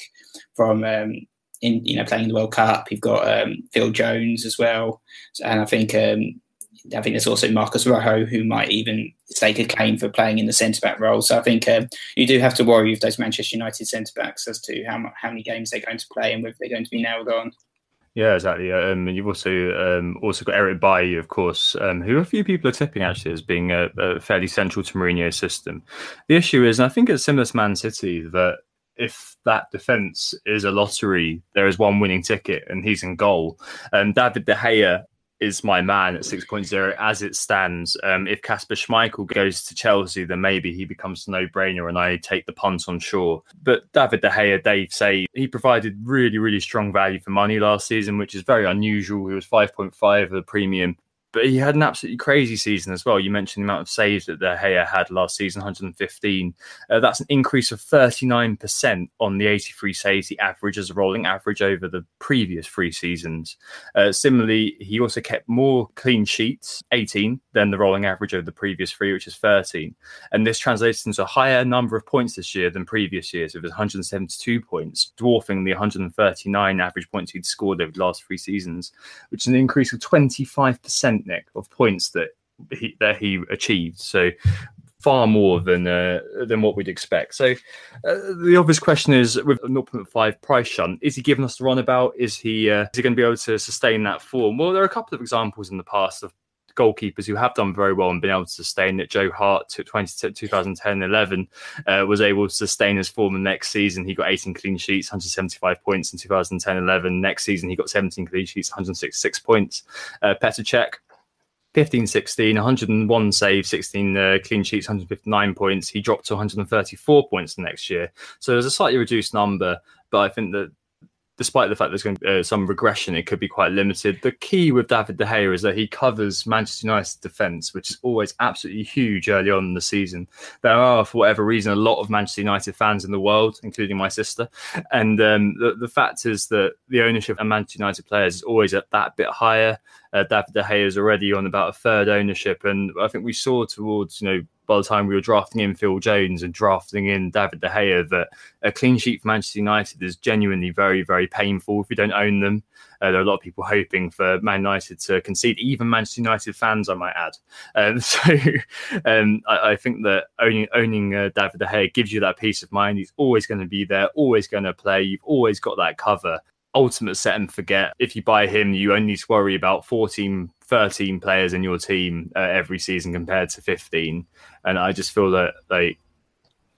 from 0.55 0.85
um, 0.85 1.14
in 1.61 1.85
you 1.85 1.97
know 1.97 2.05
playing 2.05 2.29
the 2.29 2.35
World 2.35 2.53
Cup. 2.53 2.91
You've 2.91 3.01
got 3.01 3.27
um, 3.27 3.62
Phil 3.73 3.91
Jones 3.91 4.45
as 4.45 4.59
well, 4.59 5.01
and 5.45 5.61
I 5.61 5.64
think 5.64 5.95
um, 5.95 6.41
I 6.87 7.01
think 7.01 7.14
there's 7.14 7.26
also 7.26 7.51
Marcos 7.51 7.87
Rojo 7.87 8.24
who 8.24 8.45
might 8.45 8.70
even 8.70 9.12
stake 9.26 9.59
a 9.59 9.64
claim 9.64 9.99
for 9.99 10.09
playing 10.09 10.39
in 10.39 10.47
the 10.47 10.53
centre 10.53 10.80
back 10.80 10.99
role. 10.99 11.22
So 11.22 11.39
I 11.39 11.43
think 11.43 11.68
um, 11.68 11.89
you 12.16 12.26
do 12.26 12.39
have 12.41 12.55
to 12.55 12.64
worry 12.64 12.91
with 12.91 13.01
those 13.01 13.18
Manchester 13.18 13.57
United 13.57 13.87
centre 13.87 14.12
backs 14.16 14.49
as 14.49 14.61
to 14.62 14.85
how 14.85 15.12
how 15.20 15.28
many 15.28 15.43
games 15.43 15.70
they're 15.70 15.80
going 15.80 15.99
to 15.99 16.07
play 16.12 16.33
and 16.33 16.43
whether 16.43 16.57
they're 16.59 16.68
going 16.68 16.85
to 16.85 16.91
be 16.91 17.03
nailed 17.03 17.28
on. 17.28 17.53
Yeah, 18.14 18.35
exactly. 18.35 18.70
Um, 18.70 19.09
and 19.09 19.16
you've 19.16 19.26
also 19.26 19.99
um, 19.99 20.18
also 20.22 20.45
got 20.45 20.55
Eric 20.55 20.80
Bailly, 20.80 21.16
of 21.16 21.28
course, 21.28 21.74
um, 21.80 22.03
who 22.03 22.18
a 22.18 22.24
few 22.24 22.45
people 22.45 22.68
are 22.68 22.72
tipping 22.72 23.03
actually 23.03 23.33
as 23.33 23.41
being 23.41 23.72
a, 23.72 23.89
a 23.97 24.20
fairly 24.20 24.49
central 24.49 24.85
to 24.85 24.93
Mourinho's 24.95 25.37
system. 25.37 25.83
The 26.28 26.37
issue 26.37 26.64
is, 26.64 26.78
and 26.78 26.87
I 26.87 26.91
think 26.91 27.09
it's 27.09 27.24
similar 27.24 27.47
to 27.47 27.57
Man 27.57 27.74
City, 27.74 28.20
that 28.28 28.59
if 28.97 29.37
that 29.47 29.70
defence 29.72 30.35
is 30.45 30.64
a 30.64 30.70
lottery, 30.70 31.43
there 31.55 31.66
is 31.66 31.78
one 31.78 32.01
winning 32.01 32.22
ticket 32.22 32.64
and 32.68 32.85
he's 32.85 33.03
in 33.03 33.16
goal. 33.16 33.59
And 33.93 34.14
David 34.14 34.45
De 34.45 34.55
Gea 34.55 35.05
is 35.43 35.64
my 35.64 35.82
man 35.82 36.14
at 36.14 36.22
6.0 36.22 36.95
as 36.99 37.22
it 37.22 37.34
stands. 37.34 37.97
Um, 38.03 38.26
if 38.28 38.43
Kasper 38.43 38.74
Schmeichel 38.74 39.26
goes 39.26 39.64
to 39.64 39.74
Chelsea, 39.74 40.24
then 40.24 40.40
maybe 40.40 40.72
he 40.72 40.84
becomes 40.84 41.26
a 41.26 41.32
no-brainer 41.32 41.88
and 41.88 41.99
I 41.99 42.16
take 42.16 42.47
the 42.47 42.53
punt 42.53 42.84
on 42.88 43.01
Shaw. 43.01 43.40
But 43.62 43.90
David 43.93 44.20
De 44.20 44.30
Gea, 44.30 44.62
Dave 44.62 44.93
say 44.93 45.26
he 45.34 45.49
provided 45.49 45.99
really, 46.05 46.38
really 46.38 46.61
strong 46.61 46.93
value 46.93 47.20
for 47.20 47.30
money 47.30 47.59
last 47.59 47.86
season, 47.86 48.18
which 48.18 48.34
is 48.34 48.43
very 48.43 48.64
unusual. 48.64 49.28
He 49.28 49.34
was 49.34 49.47
5.5 49.47 50.22
of 50.24 50.30
the 50.30 50.43
premium 50.43 50.97
but 51.33 51.47
he 51.47 51.57
had 51.57 51.74
an 51.74 51.83
absolutely 51.83 52.18
crazy 52.18 52.57
season 52.57 52.93
as 52.93 53.05
well. 53.05 53.18
You 53.18 53.30
mentioned 53.30 53.62
the 53.62 53.66
amount 53.66 53.83
of 53.83 53.89
saves 53.89 54.26
that 54.26 54.39
De 54.39 54.57
Gea 54.57 54.87
had 54.87 55.11
last 55.11 55.37
season, 55.37 55.61
115. 55.61 56.55
Uh, 56.91 57.01
that's 57.01 57.20
an 57.20 57.26
increase 57.28 57.72
of 57.72 57.80
39% 57.80 59.09
on 59.18 59.39
the 59.39 59.47
83 59.47 59.93
saves 59.93 60.28
he 60.28 60.39
averaged 60.39 60.78
as 60.78 60.91
a 60.91 60.95
rolling 60.95 61.26
average 61.26 61.62
over 61.62 61.89
the 61.89 62.05
previous 62.18 62.66
three 62.66 62.93
seasons. 62.93 63.57
Uh, 63.95 64.12
similarly, 64.12 64.76
he 64.80 65.01
also 65.01 65.20
kept 65.20 65.49
more 65.49 65.89
clean 65.95 66.24
sheets, 66.24 66.83
18, 66.93 67.41
than 67.53 67.70
the 67.70 67.78
rolling 67.78 68.05
average 68.05 68.35
over 68.35 68.45
the 68.45 68.53
previous 68.53 68.93
three, 68.93 69.12
which 69.12 69.26
is 69.26 69.37
13. 69.37 69.95
And 70.33 70.47
this 70.47 70.59
translates 70.59 71.07
into 71.07 71.22
a 71.22 71.26
higher 71.26 71.64
number 71.64 71.97
of 71.97 72.07
points 72.07 72.37
this 72.37 72.55
year 72.55 72.70
than 72.70 72.85
previous 72.85 73.33
years, 73.33 73.55
with 73.55 73.64
172 73.64 74.61
points, 74.61 75.12
dwarfing 75.16 75.64
the 75.64 75.72
139 75.72 76.80
average 76.80 77.11
points 77.11 77.33
he'd 77.33 77.47
scored 77.47 77.80
over 77.80 77.93
the 77.93 78.01
last 78.05 78.24
three 78.24 78.37
seasons, 78.37 78.93
which 79.30 79.45
is 79.45 79.49
an 79.49 79.55
increase 79.55 79.93
of 79.93 80.01
25% 80.01 81.22
Nick, 81.27 81.47
of 81.55 81.70
points 81.70 82.11
that 82.11 82.29
he 82.70 82.97
that 83.01 83.16
he 83.16 83.43
achieved. 83.51 84.01
So 84.01 84.31
far 85.03 85.27
more 85.27 85.61
than 85.61 85.87
uh, 85.87 86.20
than 86.47 86.62
what 86.62 86.77
we'd 86.77 86.89
expect. 86.89 87.35
So 87.35 87.53
uh, 87.53 88.14
the 88.37 88.57
obvious 88.57 88.79
question 88.79 89.12
is 89.12 89.43
with 89.43 89.61
0.5 89.62 90.41
price 90.43 90.68
shunt, 90.68 91.01
is 91.03 91.16
he 91.16 91.23
giving 91.23 91.45
us 91.45 91.57
the 91.57 91.64
runabout? 91.64 92.14
Is 92.16 92.37
he 92.37 92.70
uh, 92.70 92.83
is 92.83 92.89
he 92.95 93.03
going 93.03 93.14
to 93.14 93.16
be 93.16 93.25
able 93.25 93.37
to 93.37 93.59
sustain 93.59 94.05
that 94.05 94.23
form? 94.23 94.57
Well, 94.57 94.73
there 94.73 94.83
are 94.83 94.87
a 94.87 94.91
couple 94.91 95.14
of 95.14 95.20
examples 95.20 95.70
in 95.70 95.77
the 95.77 95.85
past 95.85 96.23
of 96.23 96.33
goalkeepers 96.75 97.27
who 97.27 97.35
have 97.35 97.55
done 97.55 97.75
very 97.75 97.93
well 97.93 98.11
and 98.11 98.20
been 98.20 98.31
able 98.31 98.47
to 98.47 98.51
sustain 98.51 98.99
it. 98.99 99.11
Joe 99.11 99.31
Hart, 99.31 99.68
20, 99.68 100.33
2010 100.33 101.03
11, 101.03 101.49
uh, 101.87 102.05
was 102.09 102.20
able 102.20 102.49
to 102.49 102.55
sustain 102.55 102.97
his 102.97 103.09
form 103.09 103.35
the 103.35 103.41
next 103.41 103.68
season. 103.68 104.07
He 104.07 104.14
got 104.14 104.31
18 104.31 104.55
clean 104.55 104.79
sheets, 104.79 105.11
175 105.11 105.83
points 105.83 106.12
in 106.12 106.18
2010 106.18 106.77
11. 106.79 107.20
Next 107.20 107.45
season, 107.45 107.68
he 107.68 107.77
got 107.77 107.91
17 107.91 108.27
clean 108.27 108.47
sheets, 108.47 108.70
166 108.70 109.39
points. 109.41 109.83
Uh, 110.23 110.35
Petr 110.43 110.64
Cech, 110.64 110.95
15 111.75 112.07
16, 112.07 112.57
101 112.57 113.33
saves, 113.33 113.68
16 113.68 114.16
uh, 114.16 114.39
clean 114.45 114.62
sheets, 114.62 114.89
159 114.89 115.55
points. 115.55 115.89
He 115.89 116.01
dropped 116.01 116.27
to 116.27 116.35
134 116.35 117.29
points 117.29 117.55
the 117.55 117.62
next 117.62 117.89
year. 117.89 118.12
So 118.41 118.53
there's 118.53 118.66
a 118.66 118.70
slightly 118.70 118.99
reduced 118.99 119.35
number, 119.35 119.79
but 120.11 120.20
I 120.20 120.29
think 120.29 120.53
that 120.53 120.73
despite 121.39 121.70
the 121.70 121.77
fact 121.77 121.91
there's 121.91 122.03
going 122.03 122.16
to 122.16 122.20
be 122.20 122.41
uh, 122.41 122.43
some 122.43 122.66
regression, 122.66 123.16
it 123.16 123.27
could 123.27 123.41
be 123.41 123.49
quite 123.49 123.73
limited. 123.73 124.18
The 124.23 124.33
key 124.33 124.70
with 124.70 124.89
David 124.89 125.16
De 125.16 125.25
Gea 125.25 125.53
is 125.53 125.62
that 125.62 125.77
he 125.77 125.89
covers 125.89 126.47
Manchester 126.47 126.87
United's 126.87 127.16
defence, 127.16 127.73
which 127.73 127.91
is 127.91 127.99
always 128.03 128.35
absolutely 128.39 128.85
huge 128.85 129.29
early 129.29 129.51
on 129.51 129.64
in 129.64 129.75
the 129.75 129.81
season. 129.81 130.29
There 130.61 130.73
are, 130.73 131.05
for 131.05 131.18
whatever 131.18 131.45
reason, 131.45 131.73
a 131.73 131.77
lot 131.77 132.01
of 132.01 132.11
Manchester 132.11 132.43
United 132.43 132.77
fans 132.77 133.05
in 133.05 133.11
the 133.11 133.18
world, 133.18 133.59
including 133.62 133.97
my 133.97 134.09
sister. 134.09 134.49
And 134.93 135.20
um, 135.20 135.55
the, 135.59 135.75
the 135.75 135.89
fact 135.89 136.27
is 136.27 136.47
that 136.49 136.75
the 136.89 137.03
ownership 137.03 137.41
of 137.41 137.47
Manchester 137.47 137.79
United 137.79 138.07
players 138.07 138.37
is 138.37 138.43
always 138.43 138.75
at 138.75 138.91
that 138.91 139.16
bit 139.16 139.29
higher. 139.29 139.79
Uh, 140.13 140.25
David 140.25 140.53
De 140.53 140.63
Gea 140.63 140.87
is 140.87 140.99
already 140.99 141.33
on 141.33 141.47
about 141.47 141.71
a 141.71 141.73
third 141.73 142.09
ownership, 142.09 142.65
and 142.65 142.93
I 143.01 143.09
think 143.09 143.25
we 143.25 143.33
saw 143.33 143.65
towards 143.65 144.21
you 144.21 144.29
know 144.29 144.43
by 144.67 144.77
the 144.77 144.85
time 144.85 145.07
we 145.07 145.15
were 145.15 145.21
drafting 145.21 145.61
in 145.61 145.75
Phil 145.75 145.99
Jones 145.99 146.43
and 146.43 146.55
drafting 146.55 147.07
in 147.09 147.31
David 147.31 147.61
De 147.61 147.69
Gea 147.69 148.09
that 148.11 148.29
a 148.63 148.71
clean 148.71 148.97
sheet 148.97 149.21
for 149.21 149.29
Manchester 149.29 149.59
United 149.59 150.03
is 150.03 150.17
genuinely 150.17 150.71
very, 150.71 151.03
very 151.03 151.27
painful 151.27 151.83
if 151.83 151.91
you 151.91 151.97
don't 151.97 152.13
own 152.13 152.41
them. 152.41 152.63
Uh, 153.01 153.11
there 153.11 153.21
are 153.21 153.25
a 153.25 153.27
lot 153.27 153.35
of 153.35 153.41
people 153.41 153.65
hoping 153.65 154.11
for 154.11 154.41
Man 154.43 154.61
United 154.61 155.01
to 155.01 155.21
concede, 155.23 155.59
even 155.59 155.91
Manchester 155.91 156.21
United 156.21 156.55
fans, 156.55 156.89
I 156.89 156.95
might 156.95 157.15
add. 157.17 157.37
Um, 157.75 158.01
so 158.01 158.21
um, 159.05 159.43
I, 159.49 159.73
I, 159.73 159.77
think 159.77 160.05
that 160.05 160.27
owning 160.39 160.69
owning 160.73 161.15
uh, 161.15 161.31
David 161.35 161.59
De 161.59 161.67
Gea 161.67 161.93
gives 161.93 162.13
you 162.13 162.21
that 162.21 162.39
peace 162.39 162.63
of 162.63 162.71
mind. 162.71 162.99
He's 162.99 163.13
always 163.17 163.47
going 163.47 163.61
to 163.61 163.67
be 163.67 163.85
there, 163.85 164.07
always 164.15 164.47
going 164.47 164.65
to 164.65 164.73
play. 164.73 165.03
You've 165.03 165.25
always 165.25 165.59
got 165.59 165.77
that 165.79 165.99
cover 165.99 166.39
ultimate 166.75 167.16
set 167.16 167.37
and 167.37 167.53
forget. 167.53 167.93
If 167.99 168.16
you 168.16 168.23
buy 168.23 168.47
him, 168.47 168.73
you 168.73 168.93
only 168.93 169.07
need 169.07 169.18
to 169.18 169.27
worry 169.29 169.55
about 169.55 169.87
14, 169.87 170.51
13 170.62 171.20
players 171.20 171.53
in 171.53 171.62
your 171.62 171.79
team 171.79 172.33
uh, 172.35 172.41
every 172.41 172.79
season 172.79 173.12
compared 173.12 173.51
to 173.51 173.62
15. 173.62 174.27
And 174.64 174.79
I 174.79 174.93
just 174.93 175.12
feel 175.12 175.31
that 175.33 175.55
like 175.70 175.99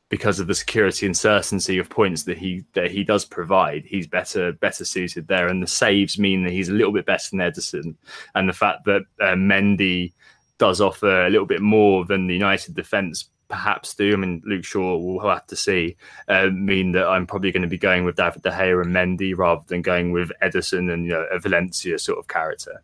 because 0.08 0.38
of 0.38 0.46
the 0.46 0.54
security 0.54 1.06
and 1.06 1.16
certainty 1.16 1.78
of 1.78 1.88
points 1.88 2.24
that 2.24 2.38
he 2.38 2.64
that 2.74 2.90
he 2.90 3.02
does 3.02 3.24
provide, 3.24 3.84
he's 3.84 4.06
better 4.06 4.52
better 4.52 4.84
suited 4.84 5.26
there. 5.28 5.48
And 5.48 5.62
the 5.62 5.66
saves 5.66 6.18
mean 6.18 6.44
that 6.44 6.52
he's 6.52 6.68
a 6.68 6.74
little 6.74 6.92
bit 6.92 7.06
better 7.06 7.28
than 7.30 7.40
Ederson. 7.40 7.94
And 8.34 8.48
the 8.48 8.52
fact 8.52 8.84
that 8.84 9.02
uh, 9.20 9.34
Mendy 9.34 10.12
does 10.58 10.80
offer 10.80 11.26
a 11.26 11.30
little 11.30 11.46
bit 11.46 11.60
more 11.60 12.04
than 12.04 12.26
the 12.26 12.34
United 12.34 12.74
defence 12.74 13.28
perhaps 13.48 13.94
do. 13.94 14.12
I 14.12 14.16
mean, 14.16 14.42
Luke 14.44 14.64
Shaw, 14.64 14.96
we'll 14.96 15.28
have 15.28 15.46
to 15.48 15.56
see, 15.56 15.96
uh, 16.28 16.46
mean 16.46 16.92
that 16.92 17.06
I'm 17.06 17.26
probably 17.26 17.52
going 17.52 17.62
to 17.62 17.68
be 17.68 17.78
going 17.78 18.04
with 18.04 18.16
David 18.16 18.42
De 18.42 18.50
Gea 18.50 18.82
and 18.82 18.94
Mendy 18.94 19.36
rather 19.36 19.62
than 19.66 19.82
going 19.82 20.12
with 20.12 20.30
Ederson 20.42 20.92
and 20.92 21.04
you 21.04 21.12
know, 21.12 21.26
a 21.30 21.38
Valencia 21.38 21.98
sort 21.98 22.18
of 22.18 22.28
character. 22.28 22.82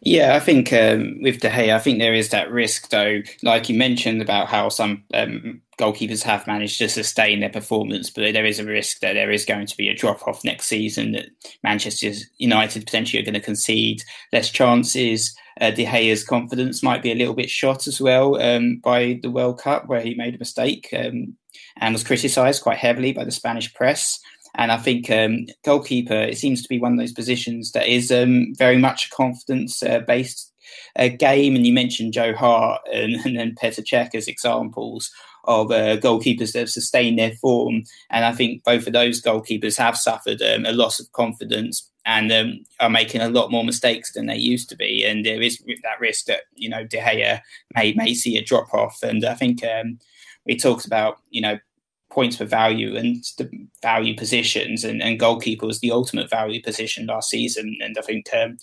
Yeah, 0.00 0.34
I 0.34 0.40
think 0.40 0.72
um, 0.72 1.20
with 1.22 1.40
De 1.40 1.50
Gea, 1.50 1.74
I 1.74 1.78
think 1.78 1.98
there 1.98 2.14
is 2.14 2.30
that 2.30 2.50
risk, 2.50 2.90
though, 2.90 3.20
like 3.42 3.68
you 3.68 3.76
mentioned 3.76 4.22
about 4.22 4.48
how 4.48 4.68
some 4.68 5.04
um, 5.14 5.60
goalkeepers 5.78 6.22
have 6.22 6.46
managed 6.46 6.78
to 6.78 6.88
sustain 6.88 7.40
their 7.40 7.50
performance, 7.50 8.10
but 8.10 8.32
there 8.32 8.46
is 8.46 8.58
a 8.58 8.64
risk 8.64 9.00
that 9.00 9.12
there 9.12 9.30
is 9.30 9.44
going 9.44 9.66
to 9.66 9.76
be 9.76 9.88
a 9.88 9.94
drop 9.94 10.26
off 10.26 10.44
next 10.44 10.66
season, 10.66 11.12
that 11.12 11.26
Manchester 11.62 12.12
United 12.38 12.84
potentially 12.86 13.22
are 13.22 13.24
going 13.24 13.34
to 13.34 13.40
concede 13.40 14.02
less 14.32 14.50
chances 14.50 15.36
uh, 15.60 15.70
De 15.70 15.86
Gea's 15.86 16.24
confidence 16.24 16.82
might 16.82 17.02
be 17.02 17.12
a 17.12 17.14
little 17.14 17.34
bit 17.34 17.48
shot 17.48 17.86
as 17.86 18.00
well 18.00 18.40
um, 18.40 18.78
by 18.82 19.18
the 19.22 19.30
World 19.30 19.58
Cup, 19.58 19.86
where 19.88 20.00
he 20.00 20.14
made 20.14 20.34
a 20.34 20.38
mistake 20.38 20.88
um, 20.96 21.34
and 21.78 21.94
was 21.94 22.04
criticised 22.04 22.62
quite 22.62 22.78
heavily 22.78 23.12
by 23.12 23.24
the 23.24 23.30
Spanish 23.30 23.72
press. 23.72 24.18
And 24.54 24.72
I 24.72 24.76
think 24.78 25.10
um, 25.10 25.46
goalkeeper, 25.64 26.14
it 26.14 26.38
seems 26.38 26.62
to 26.62 26.68
be 26.68 26.78
one 26.78 26.92
of 26.92 26.98
those 26.98 27.12
positions 27.12 27.72
that 27.72 27.86
is 27.86 28.10
um, 28.10 28.54
very 28.56 28.78
much 28.78 29.06
a 29.06 29.10
confidence 29.10 29.82
uh, 29.82 30.00
based 30.00 30.52
uh, 30.98 31.08
game. 31.08 31.56
And 31.56 31.66
you 31.66 31.72
mentioned 31.72 32.14
Joe 32.14 32.34
Hart 32.34 32.82
and, 32.92 33.14
and 33.24 33.38
then 33.38 33.54
Petr 33.54 33.84
Cech 33.84 34.14
as 34.14 34.28
examples 34.28 35.10
of 35.46 35.70
uh, 35.70 35.96
goalkeepers 35.98 36.52
that 36.52 36.60
have 36.60 36.70
sustained 36.70 37.18
their 37.18 37.32
form. 37.32 37.82
And 38.10 38.24
I 38.24 38.32
think 38.32 38.64
both 38.64 38.86
of 38.86 38.92
those 38.92 39.22
goalkeepers 39.22 39.76
have 39.78 39.96
suffered 39.96 40.42
um, 40.42 40.66
a 40.66 40.72
loss 40.72 41.00
of 41.00 41.10
confidence 41.12 41.90
and 42.04 42.32
um, 42.32 42.64
are 42.80 42.90
making 42.90 43.20
a 43.20 43.28
lot 43.28 43.50
more 43.50 43.64
mistakes 43.64 44.12
than 44.12 44.26
they 44.26 44.36
used 44.36 44.68
to 44.68 44.76
be. 44.76 45.04
And 45.04 45.24
there 45.24 45.42
is 45.42 45.58
that 45.82 46.00
risk 46.00 46.26
that, 46.26 46.42
you 46.54 46.68
know, 46.68 46.84
De 46.84 46.98
Gea 46.98 47.40
may, 47.74 47.92
may 47.94 48.14
see 48.14 48.36
a 48.36 48.44
drop 48.44 48.72
off. 48.72 49.02
And 49.02 49.24
I 49.24 49.34
think 49.34 49.64
um, 49.64 49.98
we 50.44 50.56
talked 50.56 50.86
about, 50.86 51.18
you 51.30 51.40
know, 51.40 51.58
points 52.10 52.36
for 52.36 52.44
value 52.44 52.96
and 52.96 53.24
the 53.38 53.50
value 53.82 54.16
positions 54.16 54.84
and, 54.84 55.02
and 55.02 55.20
goalkeeper 55.20 55.66
was 55.66 55.80
the 55.80 55.90
ultimate 55.90 56.30
value 56.30 56.62
position 56.62 57.06
last 57.06 57.28
season. 57.28 57.76
And 57.80 57.96
I 57.98 58.02
think, 58.02 58.30
um, 58.32 58.56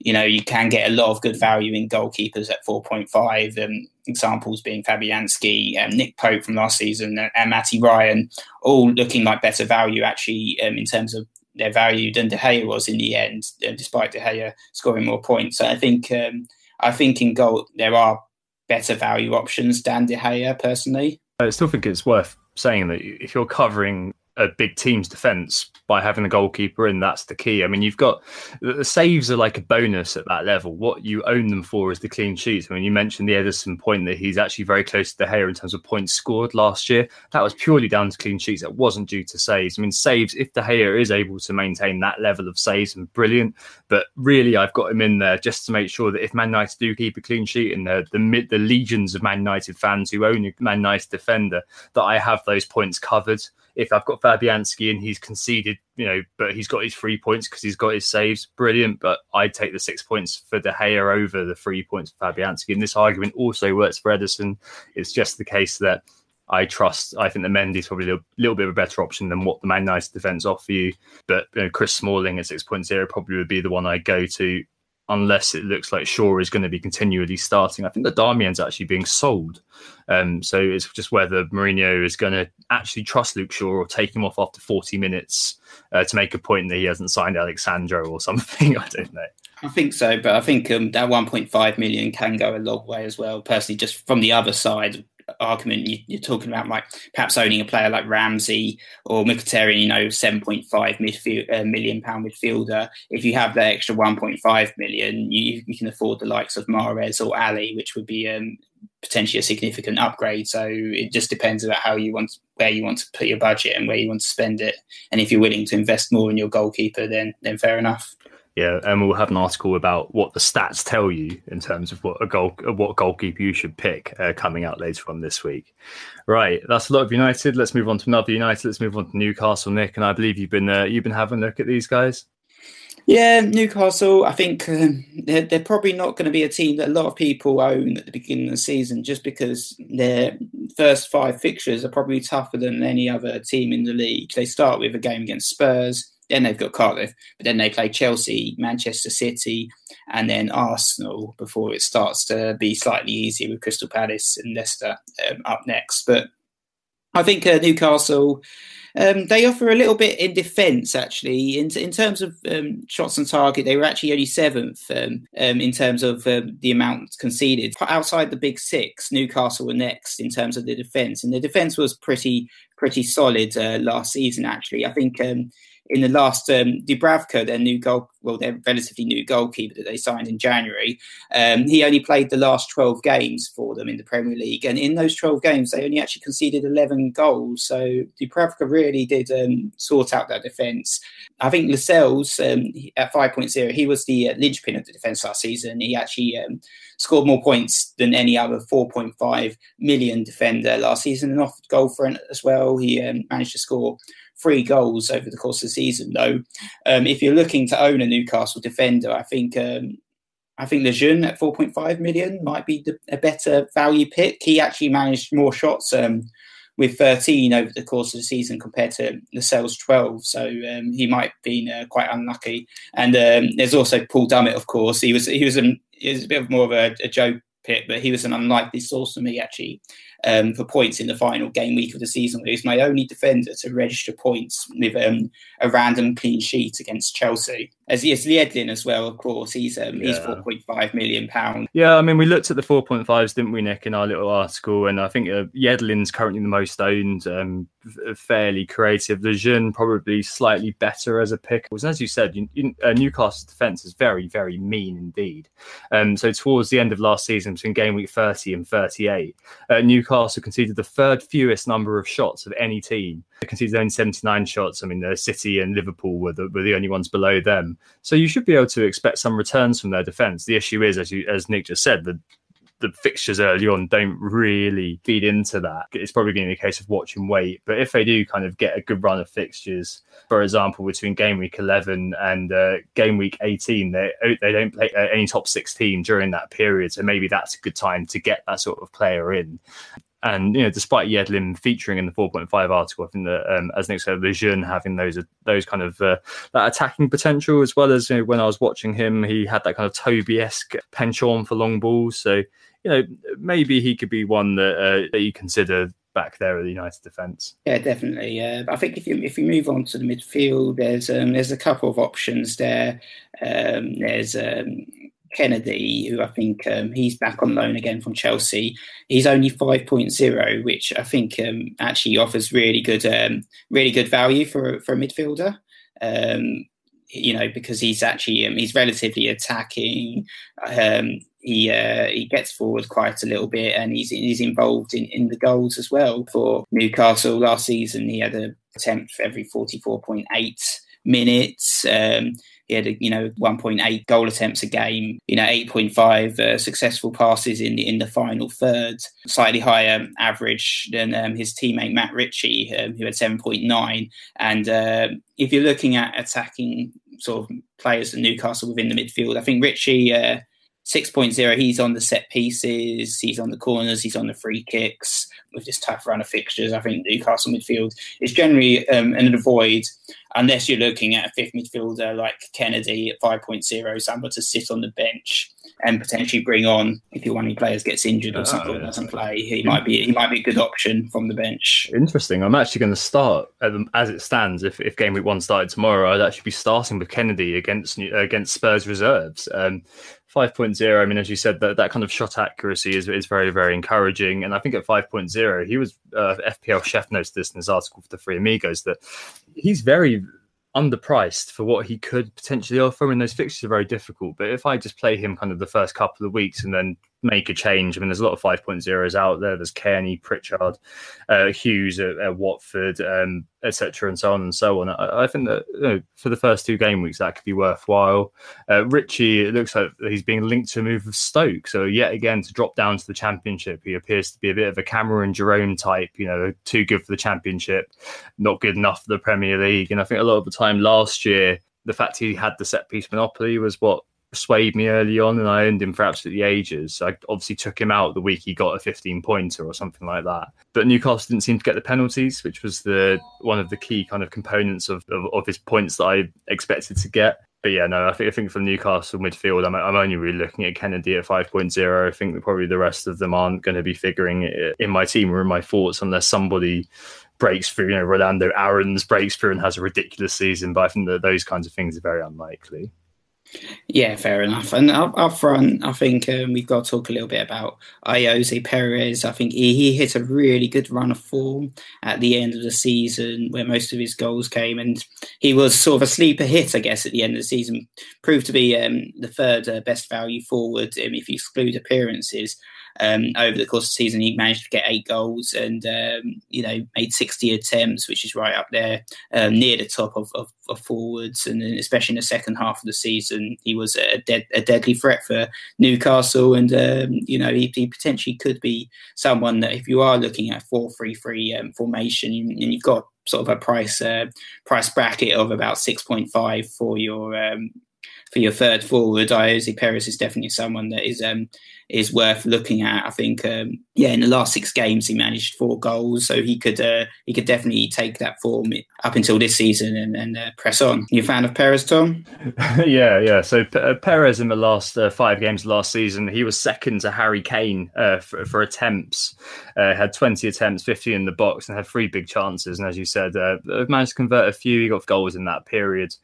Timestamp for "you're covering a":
23.34-24.48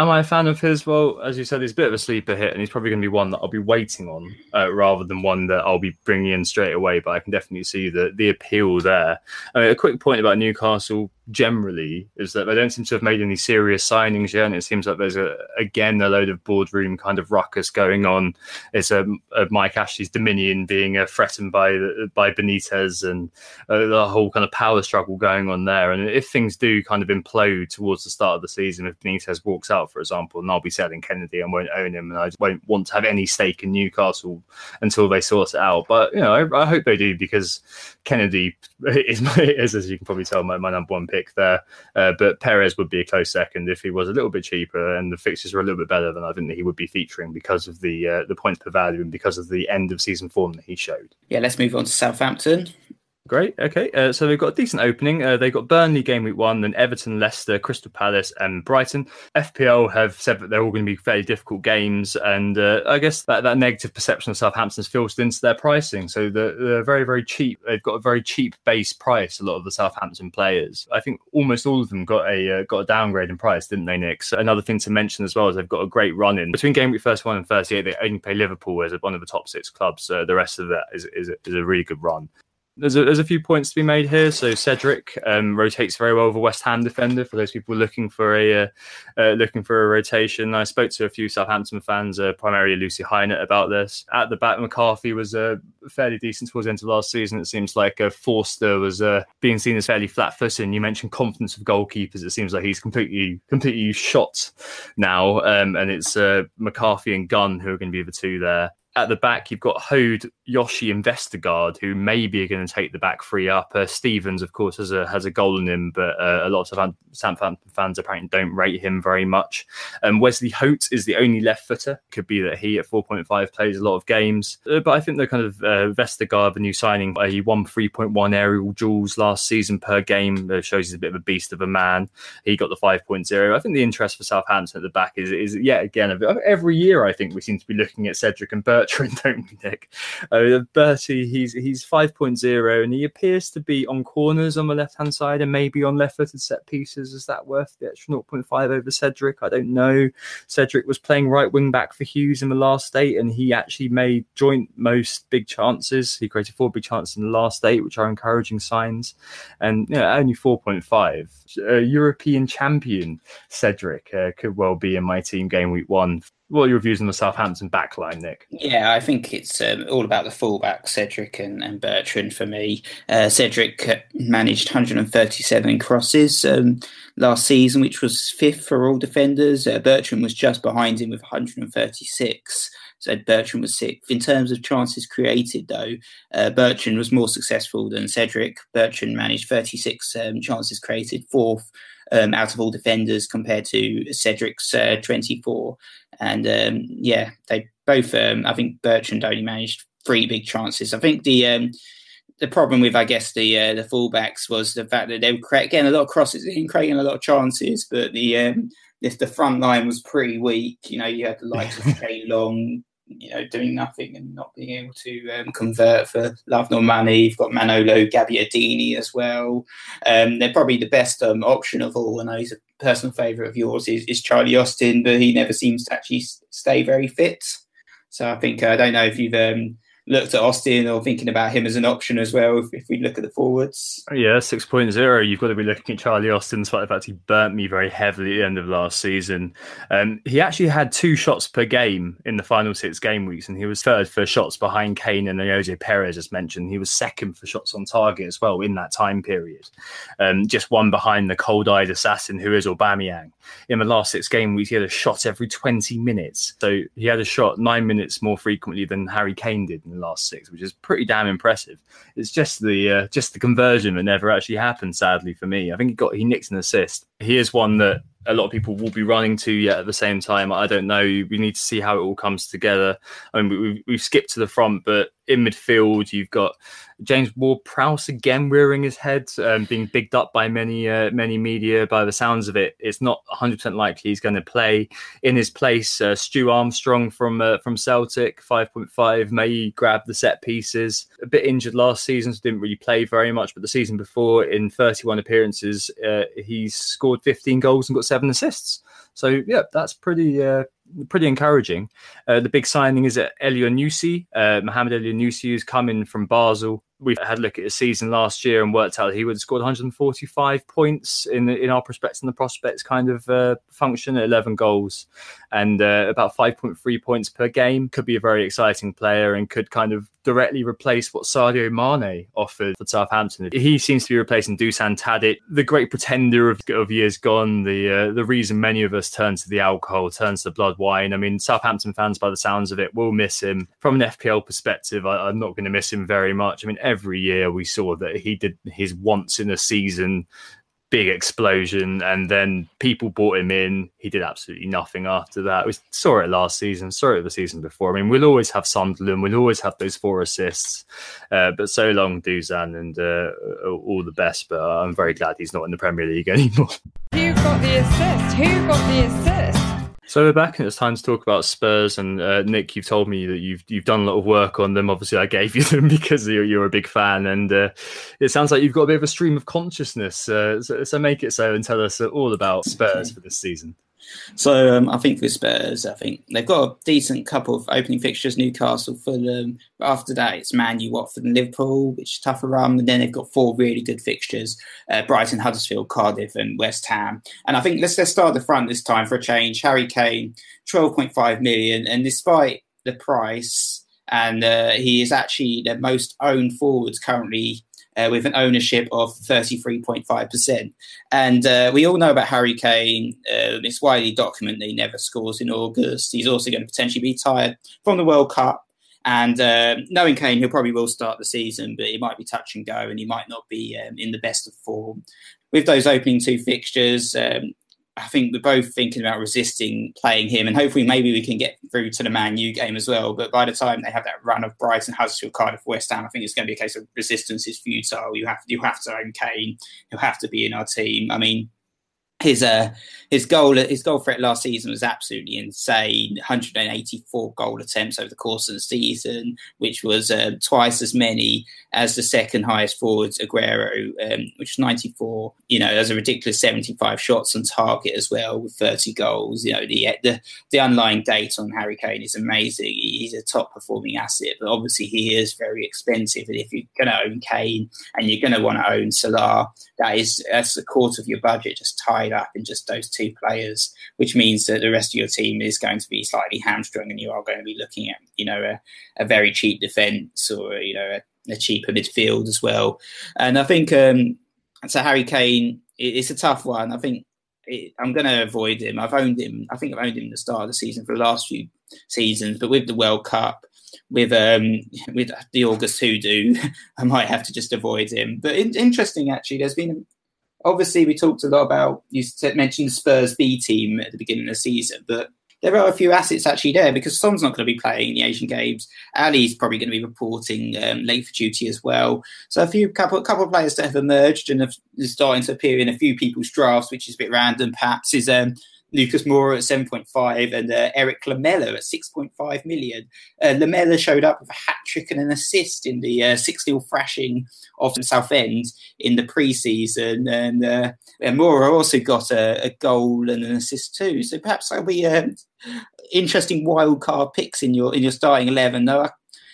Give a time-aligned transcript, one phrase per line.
[0.00, 0.86] Am I a fan of his?
[0.86, 3.02] Well, as you said, he's a bit of a sleeper hit, and he's probably going
[3.02, 5.94] to be one that I'll be waiting on uh, rather than one that I'll be
[6.06, 7.00] bringing in straight away.
[7.00, 9.20] But I can definitely see the the appeal there.
[9.54, 13.02] I mean, a quick point about Newcastle generally is that they don't seem to have
[13.02, 16.42] made any serious signings yet, and it seems like there's a, again a load of
[16.44, 18.34] boardroom kind of ruckus going on.
[18.72, 19.04] It's a,
[19.36, 21.72] a Mike Ashley's Dominion being uh, threatened by
[22.14, 23.30] by Benitez, and
[23.68, 25.92] uh, the whole kind of power struggle going on there.
[25.92, 29.44] And if things do kind of implode towards the start of the season, if Benitez
[29.44, 32.30] walks out, for example, and I'll be selling Kenedy and won't own him, and I
[32.38, 34.42] won't want to have any stake in Newcastle
[34.80, 35.86] until they sort it out.
[35.88, 37.60] But you know, I, I hope they do because
[38.04, 38.54] Kenedy
[38.86, 41.60] is, is, as you can probably tell, my, my number one pick there.
[41.94, 44.96] Uh, but Perez would be a close second if he was a little bit cheaper
[44.96, 46.12] and the fixtures were a little bit better.
[46.12, 48.70] Then I think that he would be featuring because of the uh, the points per
[48.70, 51.14] value and because of the end of season form that he showed.
[51.28, 52.68] Yeah, let's move on to Southampton.
[53.28, 53.54] Great.
[53.58, 53.90] Okay.
[53.92, 55.22] Uh, so they've got a decent opening.
[55.22, 59.06] Uh, they've got Burnley game week one, then Everton, Leicester, Crystal Palace, and Brighton.
[59.36, 62.98] FPL have said that they're all going to be fairly difficult games, and uh, I
[62.98, 66.08] guess that, that negative perception of Southampton's filtered into their pricing.
[66.08, 67.60] So they're, they're, very, very cheap.
[67.66, 69.38] They've got a very cheap base price.
[69.38, 70.88] A lot of the Southampton players.
[70.90, 73.84] I think almost all of them got a uh, got a downgrade in price, didn't
[73.84, 74.22] they, Nick?
[74.22, 76.72] So another thing to mention as well is they've got a great run in between
[76.72, 77.82] game week first one and thirty eight.
[77.82, 80.02] They only play Liverpool as one of the top six clubs.
[80.02, 82.30] So the rest of that is is, is a really good run
[82.76, 84.30] there's a, there's a few points to be made here.
[84.30, 88.08] So Cedric um, rotates very well with a West Ham defender for those people looking
[88.08, 88.66] for a uh,
[89.18, 90.54] uh, looking for a rotation.
[90.54, 94.04] I spoke to a few Southampton fans, uh, primarily Lucy Hynett, about this.
[94.12, 95.56] At the back, McCarthy was uh,
[95.88, 97.40] fairly decent towards the end of last season.
[97.40, 100.64] It seems like uh, Forster was uh, being seen as fairly flat-footed.
[100.64, 102.24] And you mentioned confidence of goalkeepers.
[102.24, 104.50] It seems like he's completely completely shot
[104.96, 106.16] now, um, and it's
[106.58, 109.60] McCarthy and Gunn who are going to be the two there at the back, you've
[109.60, 113.70] got Hoedt, Yoshi, and Vestergaard, who maybe are going to take the back three up.
[113.72, 116.72] Uh, Stevens, of course, has a has a goal in him, but uh, a lot
[116.72, 119.64] of Southampton fans apparently don't rate him very much.
[120.02, 122.00] Um, Wesley Hoedt is the only left footer.
[122.10, 125.18] Could be that he at 4.5 plays a lot of games, uh, but I think
[125.18, 129.46] the kind of uh, Vestergaard, the new signing, uh, he won 3.1 aerial duels last
[129.46, 130.50] season per game.
[130.50, 132.10] Uh, shows he's a bit of a beast of a man.
[132.44, 133.54] He got the 5.0.
[133.54, 137.06] I think the interest for Southampton at the back is is yet again every year.
[137.06, 139.92] I think we seem to be looking at Cedric and Bert Bertrand, don't we, Nick?
[140.30, 144.96] Uh, Bertie, he's he's 5.0 and he appears to be on corners on the left
[144.96, 147.12] hand side and maybe on left footed set pieces.
[147.14, 149.42] Is that worth the extra 0.5 over Cedric?
[149.42, 150.08] I don't know.
[150.46, 153.88] Cedric was playing right wing back for Hughes in the last eight and he actually
[153.88, 156.18] made joint most big chances.
[156.18, 159.14] He created four big chances in the last eight, which are encouraging signs.
[159.60, 161.28] And you know, only 4.5.
[161.58, 166.64] Uh, European champion Cedric uh, could well be in my team game week one what
[166.64, 168.46] are your views on the Southampton backline, Nick?
[168.50, 172.82] Yeah, I think it's um, all about the fullback, Cedric and, and Bertrand for me.
[173.08, 176.80] Uh, Cedric managed 137 crosses um,
[177.16, 179.66] last season, which was fifth for all defenders.
[179.66, 182.70] Uh, Bertrand was just behind him with 136.
[182.98, 184.10] So Bertrand was sixth.
[184.10, 185.94] In terms of chances created, though,
[186.34, 188.58] uh, Bertrand was more successful than Cedric.
[188.74, 191.70] Bertrand managed 36 um, chances created, fourth
[192.12, 195.76] um, out of all defenders compared to Cedric's uh, 24.
[196.20, 198.14] And um, yeah, they both.
[198.14, 200.92] Um, I think Bertrand only managed three big chances.
[200.92, 201.70] I think the um,
[202.40, 205.38] the problem with I guess the uh, the fullbacks was the fact that they were
[205.38, 209.18] getting a lot of crosses in, creating a lot of chances, but the um, if
[209.18, 212.84] the front line was pretty weak, you know, you had the likes of Jay Long,
[213.18, 217.24] you know, doing nothing and not being able to um, convert for love nor money.
[217.24, 219.66] You've got Manolo Gabbiadini as well.
[220.06, 222.20] Um, they're probably the best um, option of all.
[222.20, 225.52] I know he's a personal favourite of yours is, is Charlie Austin, but he never
[225.52, 227.44] seems to actually stay very fit.
[228.10, 229.76] So I think I don't know if you've um,
[230.10, 232.98] looked at Austin or thinking about him as an option as well if, if we
[232.98, 234.04] look at the forwards.
[234.10, 235.28] Yeah, 6.0.
[235.28, 237.88] You've got to be looking at Charlie Austin, despite the fact he burnt me very
[237.88, 239.54] heavily at the end of last season.
[239.90, 243.56] Um, he actually had two shots per game in the final six game weeks, and
[243.56, 246.70] he was third for shots behind Kane and Ayoze Perez, as mentioned.
[246.70, 249.70] He was second for shots on target as well in that time period.
[250.18, 253.30] Um, just one behind the cold eyed assassin who is Aubameyang.
[253.68, 256.54] In the last six game weeks, he had a shot every 20 minutes.
[256.60, 260.28] So he had a shot nine minutes more frequently than Harry Kane did in last
[260.28, 261.82] six, which is pretty damn impressive.
[262.16, 264.96] It's just the uh, just the conversion that never actually happened.
[264.96, 267.06] Sadly for me, I think he got he nicked an assist.
[267.18, 269.92] He is one that a lot of people will be running to yet at the
[269.92, 270.52] same time.
[270.52, 271.02] I don't know.
[271.02, 272.98] We need to see how it all comes together.
[273.32, 276.56] I mean, we've, we've skipped to the front, but in midfield, you've got
[277.02, 281.86] James Ward-Prowse again rearing his head, um, being bigged up by many uh, many media.
[281.86, 284.88] By the sounds of it, it's not 100 percent likely he's going to play.
[285.22, 290.42] In his place, uh, Stu Armstrong from uh, from Celtic, 5.5, may grab the set
[290.42, 291.06] pieces.
[291.22, 293.54] A bit injured last season, so didn't really play very much.
[293.54, 298.28] But the season before, in 31 appearances, uh, he's scored 15 goals and got seven
[298.28, 298.82] assists.
[299.14, 300.64] So yeah, that's pretty uh,
[301.08, 301.88] pretty encouraging.
[302.26, 306.82] Uh, the big signing is Elyounoussi, uh, Mohamed Elyounoussi, who's coming from Basel.
[306.98, 309.40] We've had a look at his season last year and worked out he would have
[309.40, 314.24] scored 145 points in in our prospects and the prospects kind of uh, function at
[314.24, 315.06] 11 goals
[315.52, 317.88] and uh, about 5.3 points per game.
[317.88, 322.26] Could be a very exciting player and could kind of directly replace what Sadio Mane
[322.36, 323.50] offered for Southampton.
[323.52, 327.90] He seems to be replacing Dusan Tadic, the great pretender of, of years gone, the
[327.90, 331.12] uh, the reason many of us turn to the alcohol, turns to the blood wine.
[331.12, 333.68] I mean, Southampton fans, by the sounds of it, will miss him.
[333.78, 336.64] From an FPL perspective, I, I'm not going to miss him very much.
[336.64, 340.26] I mean, every year we saw that he did his once in a season
[340.90, 343.88] big explosion and then people bought him in.
[343.98, 345.66] He did absolutely nothing after that.
[345.66, 347.96] We saw it last season saw it the season before.
[347.96, 350.84] I mean we'll always have sunderland we'll always have those four assists
[351.30, 353.30] uh, but so long Dusan and uh,
[353.68, 356.68] all the best but i'm very glad he's not in the premier league anymore.
[357.14, 358.36] Who got the assist?
[358.36, 359.69] Who got the assist
[360.10, 361.96] so we're back, and it's time to talk about Spurs.
[361.96, 364.74] And uh, Nick, you've told me that you've you've done a lot of work on
[364.74, 364.90] them.
[364.90, 367.68] Obviously, I gave you them because you're, you're a big fan, and uh,
[368.18, 370.28] it sounds like you've got a bit of a stream of consciousness.
[370.28, 373.76] Uh, so, so, make it so and tell us all about Spurs for this season.
[374.34, 378.00] So um, I think with Spurs, I think they've got a decent couple of opening
[378.00, 379.58] fixtures: Newcastle, Fulham.
[379.78, 382.78] But after that, it's Man U, Watford, and Liverpool, which is tougher run.
[382.78, 384.58] And then they've got four really good fixtures:
[384.90, 387.22] uh, Brighton, Huddersfield, Cardiff, and West Ham.
[387.46, 389.60] And I think let's let's start the front this time for a change.
[389.62, 390.34] Harry Kane,
[390.68, 396.16] twelve point five million, and despite the price, and uh, he is actually the most
[396.20, 397.64] owned forwards currently
[397.96, 400.72] uh, with an ownership of 33.5%.
[401.12, 403.14] And uh, we all know about Harry Kane.
[403.28, 406.12] Uh, it's widely documented he never scores in August.
[406.12, 408.66] He's also going to potentially be tired from the World Cup.
[409.04, 412.54] And uh, knowing Kane, he'll probably will start the season, but he might be touch
[412.54, 415.04] and go and he might not be um, in the best of form.
[415.52, 417.54] With those opening two fixtures, um,
[417.96, 421.58] I think we're both thinking about resisting playing him, and hopefully maybe we can get
[421.70, 423.14] through to the Man U game as well.
[423.14, 426.08] But by the time they have that run of Brighton, Huddersfield, Cardiff, West Ham, I
[426.08, 428.16] think it's going to be a case of resistance is futile.
[428.16, 429.58] You have you have to own Kane.
[429.92, 431.10] You have to be in our team.
[431.10, 431.50] I mean,
[432.22, 432.70] his uh
[433.10, 436.14] his goal his goal threat last season was absolutely insane.
[436.16, 441.44] 184 goal attempts over the course of the season which was uh, twice as many
[441.72, 446.40] as the second highest forwards Aguero um, which is 94 you know there's a ridiculous
[446.40, 449.44] 75 shots on target as well with 30 goals.
[449.44, 452.66] You know the the, the underlying data on Harry Kane is amazing.
[452.66, 456.28] He's a top performing asset but obviously he is very expensive.
[456.28, 459.50] And if you're going to own Kane and you're going to want to own Salah
[459.80, 463.12] that is that's a quarter of your budget just tied up in just those two
[463.22, 466.90] players, which means that the rest of your team is going to be slightly hamstrung,
[466.90, 468.60] and you are going to be looking at you know a,
[469.02, 472.78] a very cheap defence or you know a, a, cheaper midfield as well.
[473.18, 474.18] And I think um,
[474.68, 474.82] so.
[474.82, 476.72] Harry Kane, it, it's a tough one.
[476.72, 477.06] I think
[477.46, 478.78] it, I'm going to avoid him.
[478.78, 479.46] I've owned him.
[479.50, 481.48] I think I've owned him at the start of the season for the last few
[481.88, 483.46] seasons, but with the World Cup
[483.90, 484.60] with um
[484.94, 486.34] with the August hoodoo,
[486.78, 488.18] I might have to just avoid him.
[488.20, 489.86] But in, interesting, actually, there's been
[490.44, 492.02] obviously we talked a lot about you
[492.34, 495.10] mentioned Spurs B team at the beginning of the season, but
[495.42, 497.94] there are a few assets actually there because Son's not going to be playing in
[497.94, 498.68] the Asian Games.
[498.94, 502.02] Ali's probably going to be reporting um, late for duty as well.
[502.28, 505.58] So a few couple couple of players that have emerged and have starting to appear
[505.58, 507.52] in a few people's drafts, which is a bit random.
[507.52, 508.34] Perhaps is um,
[508.72, 512.88] Lucas Moura at 7.5 and uh, Erik Lamela at 6.5 million.
[513.22, 516.44] Uh, Lamela showed up with a hat trick and an assist in the uh, 6
[516.44, 517.26] 0 thrashing
[517.58, 518.46] of Southend
[518.78, 520.08] in the pre-season.
[520.08, 524.02] And, uh, and Moura also got a, a, goal and an assist too.
[524.02, 525.16] So perhaps there'll be um,
[525.92, 528.64] interesting wild card picks in your in your starting 11.
[528.64, 528.90] Though, I,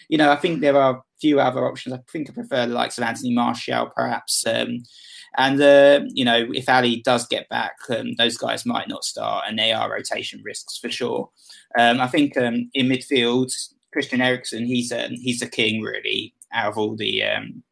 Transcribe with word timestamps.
you 0.08 0.18
know, 0.18 0.30
I 0.30 0.36
think 0.36 0.60
there 0.60 0.80
are 0.80 0.96
a 0.96 1.02
few 1.20 1.40
other 1.40 1.66
options. 1.66 1.94
I 1.94 1.98
think 2.10 2.30
I 2.30 2.32
prefer 2.32 2.66
the 2.66 2.74
likes 2.74 2.98
of 2.98 3.04
Anthony 3.04 3.34
Martial, 3.34 3.90
perhaps. 3.94 4.46
Um, 4.46 4.82
and 5.36 5.60
uh, 5.60 6.00
you 6.08 6.24
know, 6.24 6.46
if 6.52 6.68
Ali 6.68 7.02
does 7.02 7.26
get 7.26 7.48
back, 7.48 7.76
um, 7.90 8.14
those 8.16 8.36
guys 8.36 8.64
might 8.64 8.88
not 8.88 9.04
start, 9.04 9.44
and 9.46 9.58
they 9.58 9.72
are 9.72 9.90
rotation 9.90 10.42
risks 10.44 10.78
for 10.78 10.90
sure. 10.90 11.30
Um, 11.78 12.00
I 12.00 12.06
think 12.06 12.36
um, 12.36 12.70
in 12.74 12.86
midfield, 12.86 13.52
Christian 13.92 14.20
Eriksen, 14.20 14.66
he's 14.66 14.92
um, 14.92 15.12
he's 15.12 15.40
the 15.40 15.48
king 15.48 15.82
really 15.82 16.34
out 16.52 16.72
of 16.72 16.78
all 16.78 16.96
the 16.96 17.22
um, 17.22 17.62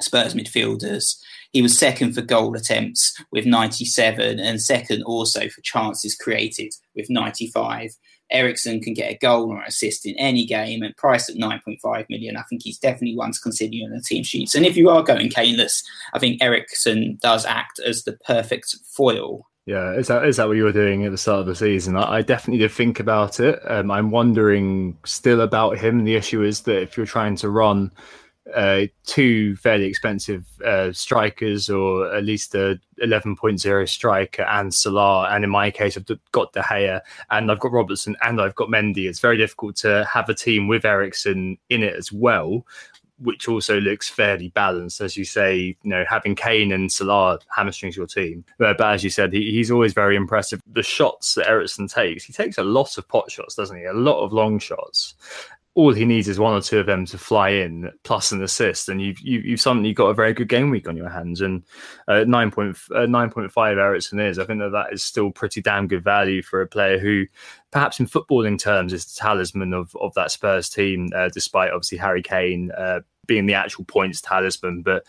Spurs 0.00 0.34
midfielders. 0.34 1.16
He 1.52 1.62
was 1.62 1.78
second 1.78 2.14
for 2.14 2.22
goal 2.22 2.56
attempts 2.56 3.14
with 3.30 3.46
97, 3.46 4.40
and 4.40 4.60
second 4.60 5.02
also 5.04 5.48
for 5.48 5.60
chances 5.60 6.16
created 6.16 6.72
with 6.96 7.08
95. 7.08 7.90
Eriksen 8.34 8.80
can 8.80 8.92
get 8.92 9.12
a 9.12 9.18
goal 9.18 9.50
or 9.50 9.58
an 9.58 9.66
assist 9.66 10.04
in 10.04 10.14
any 10.18 10.44
game 10.44 10.82
and 10.82 10.96
priced 10.96 11.30
at 11.30 11.36
9.5 11.36 12.06
million. 12.10 12.36
I 12.36 12.42
think 12.42 12.62
he's 12.62 12.78
definitely 12.78 13.16
one 13.16 13.32
to 13.32 13.40
consider 13.40 13.76
on 13.84 13.90
the 13.90 14.02
team 14.02 14.24
sheets. 14.24 14.54
And 14.54 14.66
if 14.66 14.76
you 14.76 14.90
are 14.90 15.02
going 15.02 15.30
Kaneless, 15.30 15.84
I 16.12 16.18
think 16.18 16.42
Eriksen 16.42 17.18
does 17.22 17.46
act 17.46 17.78
as 17.78 18.04
the 18.04 18.18
perfect 18.26 18.76
foil. 18.84 19.46
Yeah, 19.66 19.92
is 19.92 20.08
that 20.08 20.26
is 20.26 20.36
that 20.36 20.46
what 20.46 20.58
you 20.58 20.64
were 20.64 20.72
doing 20.72 21.06
at 21.06 21.10
the 21.10 21.16
start 21.16 21.40
of 21.40 21.46
the 21.46 21.54
season? 21.54 21.96
I, 21.96 22.16
I 22.16 22.22
definitely 22.22 22.58
did 22.58 22.72
think 22.72 23.00
about 23.00 23.40
it. 23.40 23.58
Um, 23.64 23.90
I'm 23.90 24.10
wondering 24.10 24.98
still 25.06 25.40
about 25.40 25.78
him. 25.78 26.04
The 26.04 26.16
issue 26.16 26.42
is 26.42 26.62
that 26.62 26.82
if 26.82 26.98
you're 26.98 27.06
trying 27.06 27.36
to 27.36 27.48
run 27.48 27.90
uh, 28.52 28.82
two 29.06 29.56
fairly 29.56 29.86
expensive 29.86 30.44
uh, 30.64 30.92
strikers, 30.92 31.70
or 31.70 32.14
at 32.14 32.24
least 32.24 32.54
a 32.54 32.78
11.0 33.02 33.88
striker 33.88 34.42
and 34.42 34.72
Salah. 34.72 35.28
And 35.30 35.44
in 35.44 35.50
my 35.50 35.70
case, 35.70 35.96
I've 35.96 36.06
got 36.32 36.52
De 36.52 36.60
Gea 36.60 37.00
and 37.30 37.50
I've 37.50 37.60
got 37.60 37.72
Robertson 37.72 38.16
and 38.22 38.40
I've 38.40 38.54
got 38.54 38.68
Mendy. 38.68 39.08
It's 39.08 39.20
very 39.20 39.36
difficult 39.36 39.76
to 39.76 40.04
have 40.04 40.28
a 40.28 40.34
team 40.34 40.68
with 40.68 40.84
Eriksen 40.84 41.58
in 41.70 41.82
it 41.82 41.94
as 41.94 42.12
well. 42.12 42.66
which 43.18 43.46
also 43.48 43.80
looks 43.80 44.08
fairly 44.08 44.48
balanced, 44.48 45.00
as 45.00 45.16
you 45.16 45.24
say. 45.24 45.76
You 45.82 45.90
know, 45.90 46.04
having 46.08 46.34
Kane 46.34 46.72
and 46.72 46.90
Salah 46.90 47.38
hamstrings 47.54 47.96
your 47.96 48.08
team, 48.08 48.44
but, 48.58 48.76
but 48.76 48.92
as 48.92 49.04
you 49.04 49.10
said, 49.10 49.32
he, 49.32 49.52
he's 49.52 49.70
always 49.70 49.92
very 49.92 50.16
impressive. 50.16 50.60
The 50.66 50.82
shots 50.82 51.34
that 51.34 51.48
Eriksen 51.48 51.86
takes, 51.86 52.24
he 52.24 52.32
takes 52.32 52.58
a 52.58 52.64
lot 52.64 52.98
of 52.98 53.06
pot 53.08 53.30
shots, 53.30 53.54
doesn't 53.54 53.76
he? 53.76 53.84
A 53.84 53.92
lot 53.92 54.22
of 54.22 54.32
long 54.32 54.58
shots, 54.58 55.14
all 55.76 55.92
he 55.92 56.04
needs 56.04 56.28
is 56.28 56.38
one 56.38 56.54
or 56.54 56.60
two 56.60 56.78
of 56.78 56.86
them 56.86 57.04
to 57.04 57.18
fly 57.18 57.48
in 57.48 57.90
plus 58.04 58.30
an 58.30 58.42
assist, 58.42 58.88
and 58.88 59.02
you've 59.02 59.18
you, 59.20 59.40
you've 59.40 59.60
suddenly 59.60 59.92
got 59.92 60.06
a 60.06 60.14
very 60.14 60.32
good 60.32 60.48
game 60.48 60.70
week 60.70 60.88
on 60.88 60.96
your 60.96 61.08
hands. 61.08 61.40
And 61.40 61.64
uh, 62.06 62.24
nine 62.24 62.50
point 62.52 62.76
uh, 62.94 63.06
nine 63.06 63.30
point 63.30 63.50
five 63.50 63.76
Eriksen 63.76 64.20
is, 64.20 64.38
I 64.38 64.44
think 64.44 64.60
that 64.60 64.70
that 64.70 64.92
is 64.92 65.02
still 65.02 65.30
pretty 65.32 65.60
damn 65.60 65.88
good 65.88 66.04
value 66.04 66.42
for 66.42 66.60
a 66.60 66.66
player 66.66 66.98
who, 66.98 67.26
perhaps 67.72 67.98
in 67.98 68.06
footballing 68.06 68.58
terms, 68.58 68.92
is 68.92 69.04
the 69.04 69.18
talisman 69.20 69.74
of 69.74 69.96
of 69.96 70.14
that 70.14 70.30
Spurs 70.30 70.68
team, 70.68 71.10
uh, 71.14 71.28
despite 71.28 71.72
obviously 71.72 71.98
Harry 71.98 72.22
Kane 72.22 72.70
uh, 72.70 73.00
being 73.26 73.46
the 73.46 73.54
actual 73.54 73.84
points 73.84 74.20
talisman. 74.20 74.82
But 74.82 75.04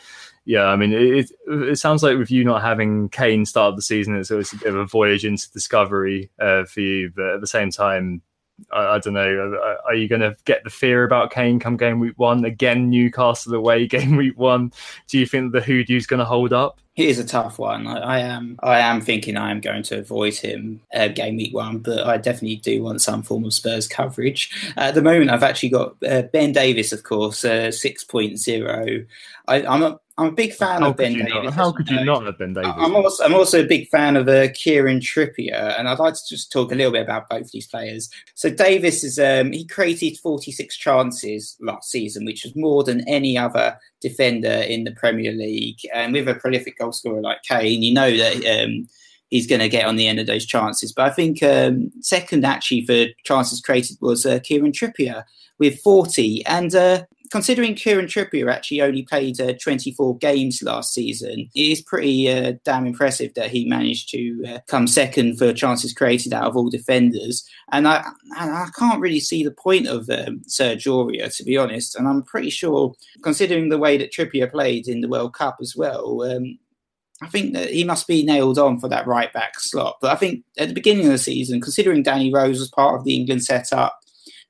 yeah, 0.46 0.66
I 0.66 0.76
mean, 0.76 0.94
it, 0.94 1.32
it 1.48 1.78
sounds 1.78 2.02
like 2.02 2.18
with 2.18 2.32
you 2.32 2.44
not 2.44 2.62
having 2.62 3.10
Kane 3.10 3.46
start 3.46 3.76
the 3.76 3.82
season, 3.82 4.16
it's, 4.16 4.32
it's 4.32 4.54
a 4.54 4.58
bit 4.58 4.68
of 4.68 4.78
a 4.78 4.86
voyage 4.86 5.26
into 5.26 5.52
discovery 5.52 6.32
uh, 6.40 6.66
for 6.66 6.82
you. 6.82 7.12
But 7.16 7.36
at 7.36 7.42
the 7.42 7.48
same 7.48 7.72
time, 7.72 8.22
I, 8.72 8.96
I, 8.96 9.00
don't 9.00 9.14
know. 9.14 9.78
Are 9.86 9.96
you 9.96 10.08
going 10.08 10.22
to 10.22 10.36
get 10.46 10.64
the 10.64 10.70
fear 10.70 11.04
about 11.04 11.32
Kane 11.32 11.60
come 11.60 11.78
game 11.78 12.00
week 12.00 12.18
one 12.18 12.46
again? 12.46 12.90
Newcastle 12.90 13.54
away 13.54 13.88
game 13.88 14.16
week 14.16 14.38
one. 14.38 14.72
Do 15.08 15.18
you 15.18 15.26
think 15.26 15.52
the 15.52 15.62
hoodoo's 15.62 16.08
going 16.08 16.20
to 16.20 16.26
hold 16.26 16.54
up? 16.54 16.80
He 16.94 17.08
is 17.08 17.20
a 17.20 17.26
tough 17.26 17.60
one. 17.60 17.88
I, 17.88 17.98
I, 18.00 18.20
am. 18.20 18.58
I 18.64 18.80
am 18.80 19.02
thinking 19.02 19.36
I 19.36 19.52
am 19.52 19.60
going 19.60 19.84
to 19.84 20.00
avoid 20.00 20.36
him 20.36 20.80
uh, 20.94 21.10
game 21.10 21.36
week 21.36 21.54
one, 21.54 21.80
but 21.80 22.08
I 22.08 22.16
definitely 22.16 22.56
do 22.56 22.82
want 22.82 23.02
some 23.02 23.22
form 23.22 23.44
of 23.44 23.54
Spurs 23.54 23.88
coverage. 23.88 24.50
Uh, 24.78 24.82
at 24.82 24.96
the 24.96 25.02
moment, 25.02 25.30
I've 25.30 25.44
actually 25.44 25.70
got 25.70 25.98
uh, 26.08 26.22
Ben 26.22 26.54
Davies, 26.54 26.94
of 26.94 27.04
course, 27.04 27.44
uh, 27.44 27.72
six 27.72 28.06
point 28.06 28.40
zero. 28.40 29.06
I'm 29.48 29.84
a, 29.84 30.00
I'm 30.18 30.28
a 30.28 30.32
big 30.32 30.54
fan 30.54 30.82
how 30.82 30.92
of 30.92 30.98
Ben 30.98 31.14
Davies. 31.14 31.34
Not, 31.34 31.54
how 31.54 31.72
could 31.74 31.90
you 31.90 32.04
not 32.06 32.26
have 32.26 32.38
Ben 32.38 32.54
Davies? 32.54 32.72
I'm 32.78 32.96
also, 32.96 33.24
I'm 33.24 33.34
also 33.34 33.64
a 33.64 33.68
big 33.68 33.90
fan 33.90 34.16
of 34.16 34.30
uh, 34.30 34.48
Kieran 34.54 35.00
Trippier, 35.00 35.78
and 35.78 35.90
I'd 35.90 36.00
like 36.00 36.14
to 36.14 36.22
just 36.30 36.54
talk 36.54 36.72
a 36.72 36.76
little 36.76 36.94
bit 36.94 37.02
about 37.02 37.30
both 37.30 37.52
these 37.52 37.68
players. 37.68 38.10
So 38.34 38.50
Davies 38.50 39.04
is 39.04 39.20
um, 39.20 39.52
he 39.52 39.66
created 39.66 40.18
46 40.18 40.78
chances 40.78 41.58
last 41.60 41.92
season, 41.92 42.24
which 42.24 42.46
was 42.46 42.56
more 42.56 42.84
than 42.84 43.08
any 43.10 43.38
other 43.38 43.78
defender 44.02 44.48
in 44.48 44.86
the 44.86 44.92
Premier 44.92 45.34
League. 45.34 45.80
And 45.94 46.14
with 46.14 46.30
a 46.30 46.36
prolific 46.36 46.78
goal 46.78 46.94
scorer 46.94 47.22
like 47.22 47.44
Kane, 47.44 47.82
you 47.82 47.94
know 47.94 48.16
that 48.16 48.64
um, 48.64 48.88
he's 49.30 49.48
going 49.48 49.62
to 49.62 49.70
get 49.70 49.86
on 49.86 49.98
the 49.98 50.08
end 50.08 50.20
of 50.20 50.28
those 50.28 50.46
chances. 50.46 50.94
But 50.94 51.08
I 51.08 51.10
think 51.10 51.44
um, 51.44 51.92
second 52.00 52.46
actually 52.46 52.86
for 52.86 53.08
chances 53.26 53.60
created 53.60 53.98
was 54.00 54.26
uh, 54.26 54.40
Kieran 54.40 54.72
Trippier 54.72 55.26
with 55.60 55.80
40. 55.82 56.46
And 56.46 56.74
uh, 56.74 57.04
considering 57.36 57.76
Kieran 57.76 58.06
Trippier 58.06 58.50
actually 58.50 58.80
only 58.80 59.04
played 59.04 59.42
uh, 59.42 59.56
24 59.62 60.18
games 60.20 60.62
last 60.64 60.94
season, 60.94 61.50
it 61.54 61.60
is 61.60 61.82
pretty 61.82 62.32
uh, 62.32 62.54
damn 62.64 62.86
impressive 62.86 63.34
that 63.34 63.52
he 63.52 63.68
managed 63.68 64.08
to 64.12 64.42
uh, 64.48 64.60
come 64.70 64.88
second 64.88 65.38
for 65.38 65.52
chances 65.52 65.92
created 65.92 66.32
out 66.32 66.46
of 66.46 66.56
all 66.56 66.70
defenders. 66.70 67.46
And 67.74 67.90
I, 67.90 68.06
and 68.40 68.52
I 68.54 68.70
can't 68.80 69.02
really 69.02 69.20
see 69.20 69.44
the 69.44 69.52
point 69.52 69.86
of 69.86 70.10
um, 70.10 70.44
Serge 70.48 70.86
Aurier, 70.86 71.36
to 71.36 71.44
be 71.44 71.58
honest. 71.58 71.98
And 71.98 72.08
I'm 72.08 72.24
pretty 72.24 72.50
sure, 72.50 72.94
considering 73.22 73.68
the 73.68 73.78
way 73.78 73.98
that 73.98 74.14
Trippier 74.14 74.50
played 74.50 74.88
in 74.88 75.02
the 75.02 75.10
World 75.10 75.34
Cup 75.34 75.58
as 75.60 75.76
well, 75.76 76.22
um, 76.22 76.58
I 77.22 77.28
think 77.28 77.54
that 77.54 77.70
he 77.70 77.84
must 77.84 78.08
be 78.08 78.24
nailed 78.24 78.58
on 78.58 78.80
for 78.80 78.88
that 78.88 79.08
right 79.08 79.34
back 79.34 79.60
slot. 79.60 79.98
But 80.02 80.12
I 80.14 80.16
think 80.16 80.46
at 80.58 80.70
the 80.70 80.74
beginning 80.74 81.08
of 81.08 81.12
the 81.12 81.18
season, 81.18 81.60
considering 81.60 82.02
Danny 82.02 82.32
Rose 82.34 82.62
was 82.62 82.70
part 82.70 82.98
of 82.98 83.04
the 83.04 83.14
England 83.14 83.44
setup, 83.44 84.00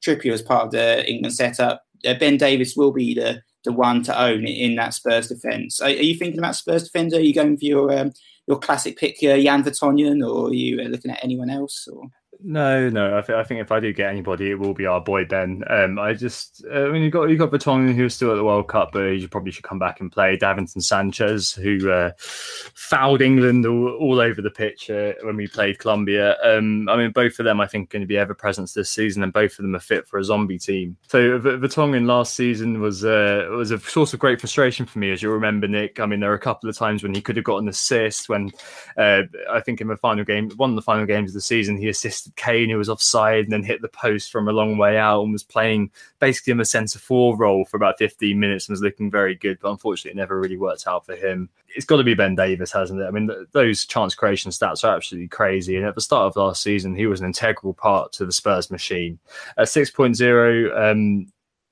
Trippier 0.05 0.31
was 0.31 0.43
part 0.43 0.65
of 0.65 0.71
the 0.71 1.03
England 1.09 1.33
setup, 1.33 1.81
Ben 2.13 2.37
Davies 2.37 2.77
will 2.77 2.91
be 2.91 3.13
the 3.13 3.41
the 3.63 3.71
one 3.71 4.03
to 4.03 4.21
own 4.21 4.45
in 4.45 4.75
that 4.75 4.93
Spurs 4.93 5.27
defence. 5.27 5.81
Are, 5.81 5.87
are, 5.87 5.89
you 5.89 6.15
thinking 6.15 6.37
about 6.37 6.55
Spurs 6.55 6.83
defender? 6.83 7.17
Are 7.17 7.21
you 7.21 7.33
going 7.33 7.57
for 7.57 7.65
your 7.65 7.97
um, 7.97 8.13
your 8.47 8.59
classic 8.59 8.97
pick, 8.97 9.15
uh, 9.23 9.37
Jan 9.37 9.63
Vertonghen, 9.63 10.25
or 10.25 10.49
are 10.49 10.53
you 10.53 10.79
uh, 10.79 10.85
looking 10.85 11.11
at 11.11 11.23
anyone 11.23 11.49
else? 11.49 11.87
Or? 11.91 12.03
No, 12.43 12.89
no. 12.89 13.17
I, 13.17 13.21
th- 13.21 13.37
I, 13.37 13.43
think 13.43 13.61
if 13.61 13.71
I 13.71 13.79
do 13.79 13.93
get 13.93 14.09
anybody, 14.09 14.51
it 14.51 14.59
will 14.59 14.73
be 14.73 14.85
our 14.85 15.01
boy 15.01 15.25
Ben. 15.25 15.63
Um, 15.67 15.97
I 15.97 16.13
just, 16.13 16.63
uh, 16.71 16.85
I 16.85 16.91
mean, 16.91 17.03
you 17.03 17.09
got 17.09 17.29
you 17.29 17.37
got 17.37 17.51
Vertonghen, 17.51 17.93
who's 17.95 18.13
still 18.13 18.31
at 18.31 18.35
the 18.35 18.43
World 18.43 18.67
Cup, 18.67 18.91
but 18.91 19.13
he 19.13 19.27
probably 19.27 19.51
should 19.51 19.63
come 19.63 19.79
back 19.79 20.01
and 20.01 20.11
play. 20.11 20.37
Davinson 20.37 20.83
Sanchez, 20.83 21.53
who 21.53 21.89
uh, 21.89 22.11
fouled 22.17 23.21
England 23.21 23.65
all, 23.65 23.89
all, 23.89 24.19
over 24.19 24.41
the 24.41 24.49
pitch 24.49 24.89
uh, 24.89 25.13
when 25.23 25.35
we 25.35 25.47
played 25.47 25.79
Colombia. 25.79 26.37
Um, 26.43 26.89
I 26.89 26.97
mean, 26.97 27.11
both 27.11 27.39
of 27.39 27.45
them, 27.45 27.61
I 27.61 27.67
think, 27.67 27.89
are 27.89 27.93
going 27.93 28.01
to 28.01 28.07
be 28.07 28.17
ever 28.17 28.33
presence 28.33 28.73
this 28.73 28.89
season, 28.89 29.23
and 29.23 29.33
both 29.33 29.51
of 29.51 29.57
them 29.57 29.75
are 29.75 29.79
fit 29.79 30.07
for 30.07 30.17
a 30.17 30.23
zombie 30.23 30.59
team. 30.59 30.97
So 31.07 31.39
Vertonghen 31.39 32.05
last 32.05 32.35
season 32.35 32.81
was 32.81 33.05
uh, 33.05 33.47
was 33.51 33.71
a 33.71 33.79
source 33.79 34.13
of 34.13 34.19
great 34.19 34.39
frustration 34.39 34.85
for 34.85 34.99
me, 34.99 35.11
as 35.11 35.21
you'll 35.21 35.33
remember, 35.33 35.67
Nick. 35.67 35.99
I 35.99 36.05
mean, 36.05 36.19
there 36.19 36.29
were 36.29 36.35
a 36.35 36.39
couple 36.39 36.69
of 36.69 36.77
times 36.77 37.03
when 37.03 37.13
he 37.13 37.21
could 37.21 37.37
have 37.37 37.45
got 37.45 37.57
an 37.57 37.69
assist. 37.69 38.29
When 38.29 38.51
uh, 38.97 39.21
I 39.49 39.61
think 39.61 39.81
in 39.81 39.87
the 39.87 39.97
final 39.97 40.23
game, 40.23 40.51
one 40.51 40.71
of 40.71 40.75
the 40.75 40.81
final 40.81 41.05
games 41.05 41.31
of 41.31 41.35
the 41.35 41.41
season, 41.41 41.77
he 41.77 41.89
assisted 41.89 42.24
Kane, 42.35 42.69
who 42.69 42.77
was 42.77 42.89
offside 42.89 43.43
and 43.45 43.53
then 43.53 43.63
hit 43.63 43.81
the 43.81 43.87
post 43.87 44.31
from 44.31 44.47
a 44.47 44.53
long 44.53 44.77
way 44.77 44.97
out 44.97 45.23
and 45.23 45.31
was 45.31 45.43
playing 45.43 45.91
basically 46.19 46.51
in 46.51 46.57
the 46.57 46.65
centre 46.65 46.99
four 46.99 47.35
role 47.37 47.65
for 47.65 47.77
about 47.77 47.97
15 47.97 48.39
minutes 48.39 48.67
and 48.67 48.73
was 48.73 48.81
looking 48.81 49.11
very 49.11 49.35
good. 49.35 49.59
But 49.61 49.71
unfortunately, 49.71 50.11
it 50.11 50.21
never 50.21 50.39
really 50.39 50.57
worked 50.57 50.87
out 50.87 51.05
for 51.05 51.15
him. 51.15 51.49
It's 51.75 51.85
got 51.85 51.97
to 51.97 52.03
be 52.03 52.13
Ben 52.13 52.35
Davies, 52.35 52.71
hasn't 52.71 53.01
it? 53.01 53.05
I 53.05 53.11
mean, 53.11 53.27
th- 53.27 53.47
those 53.51 53.85
chance 53.85 54.15
creation 54.15 54.51
stats 54.51 54.83
are 54.83 54.95
absolutely 54.95 55.27
crazy. 55.27 55.75
And 55.75 55.85
at 55.85 55.95
the 55.95 56.01
start 56.01 56.27
of 56.27 56.35
last 56.35 56.63
season, 56.63 56.95
he 56.95 57.07
was 57.07 57.19
an 57.19 57.27
integral 57.27 57.73
part 57.73 58.11
to 58.13 58.25
the 58.25 58.31
Spurs 58.31 58.71
machine. 58.71 59.19
At 59.57 59.67
6.0, 59.67 60.91
um, 60.91 61.27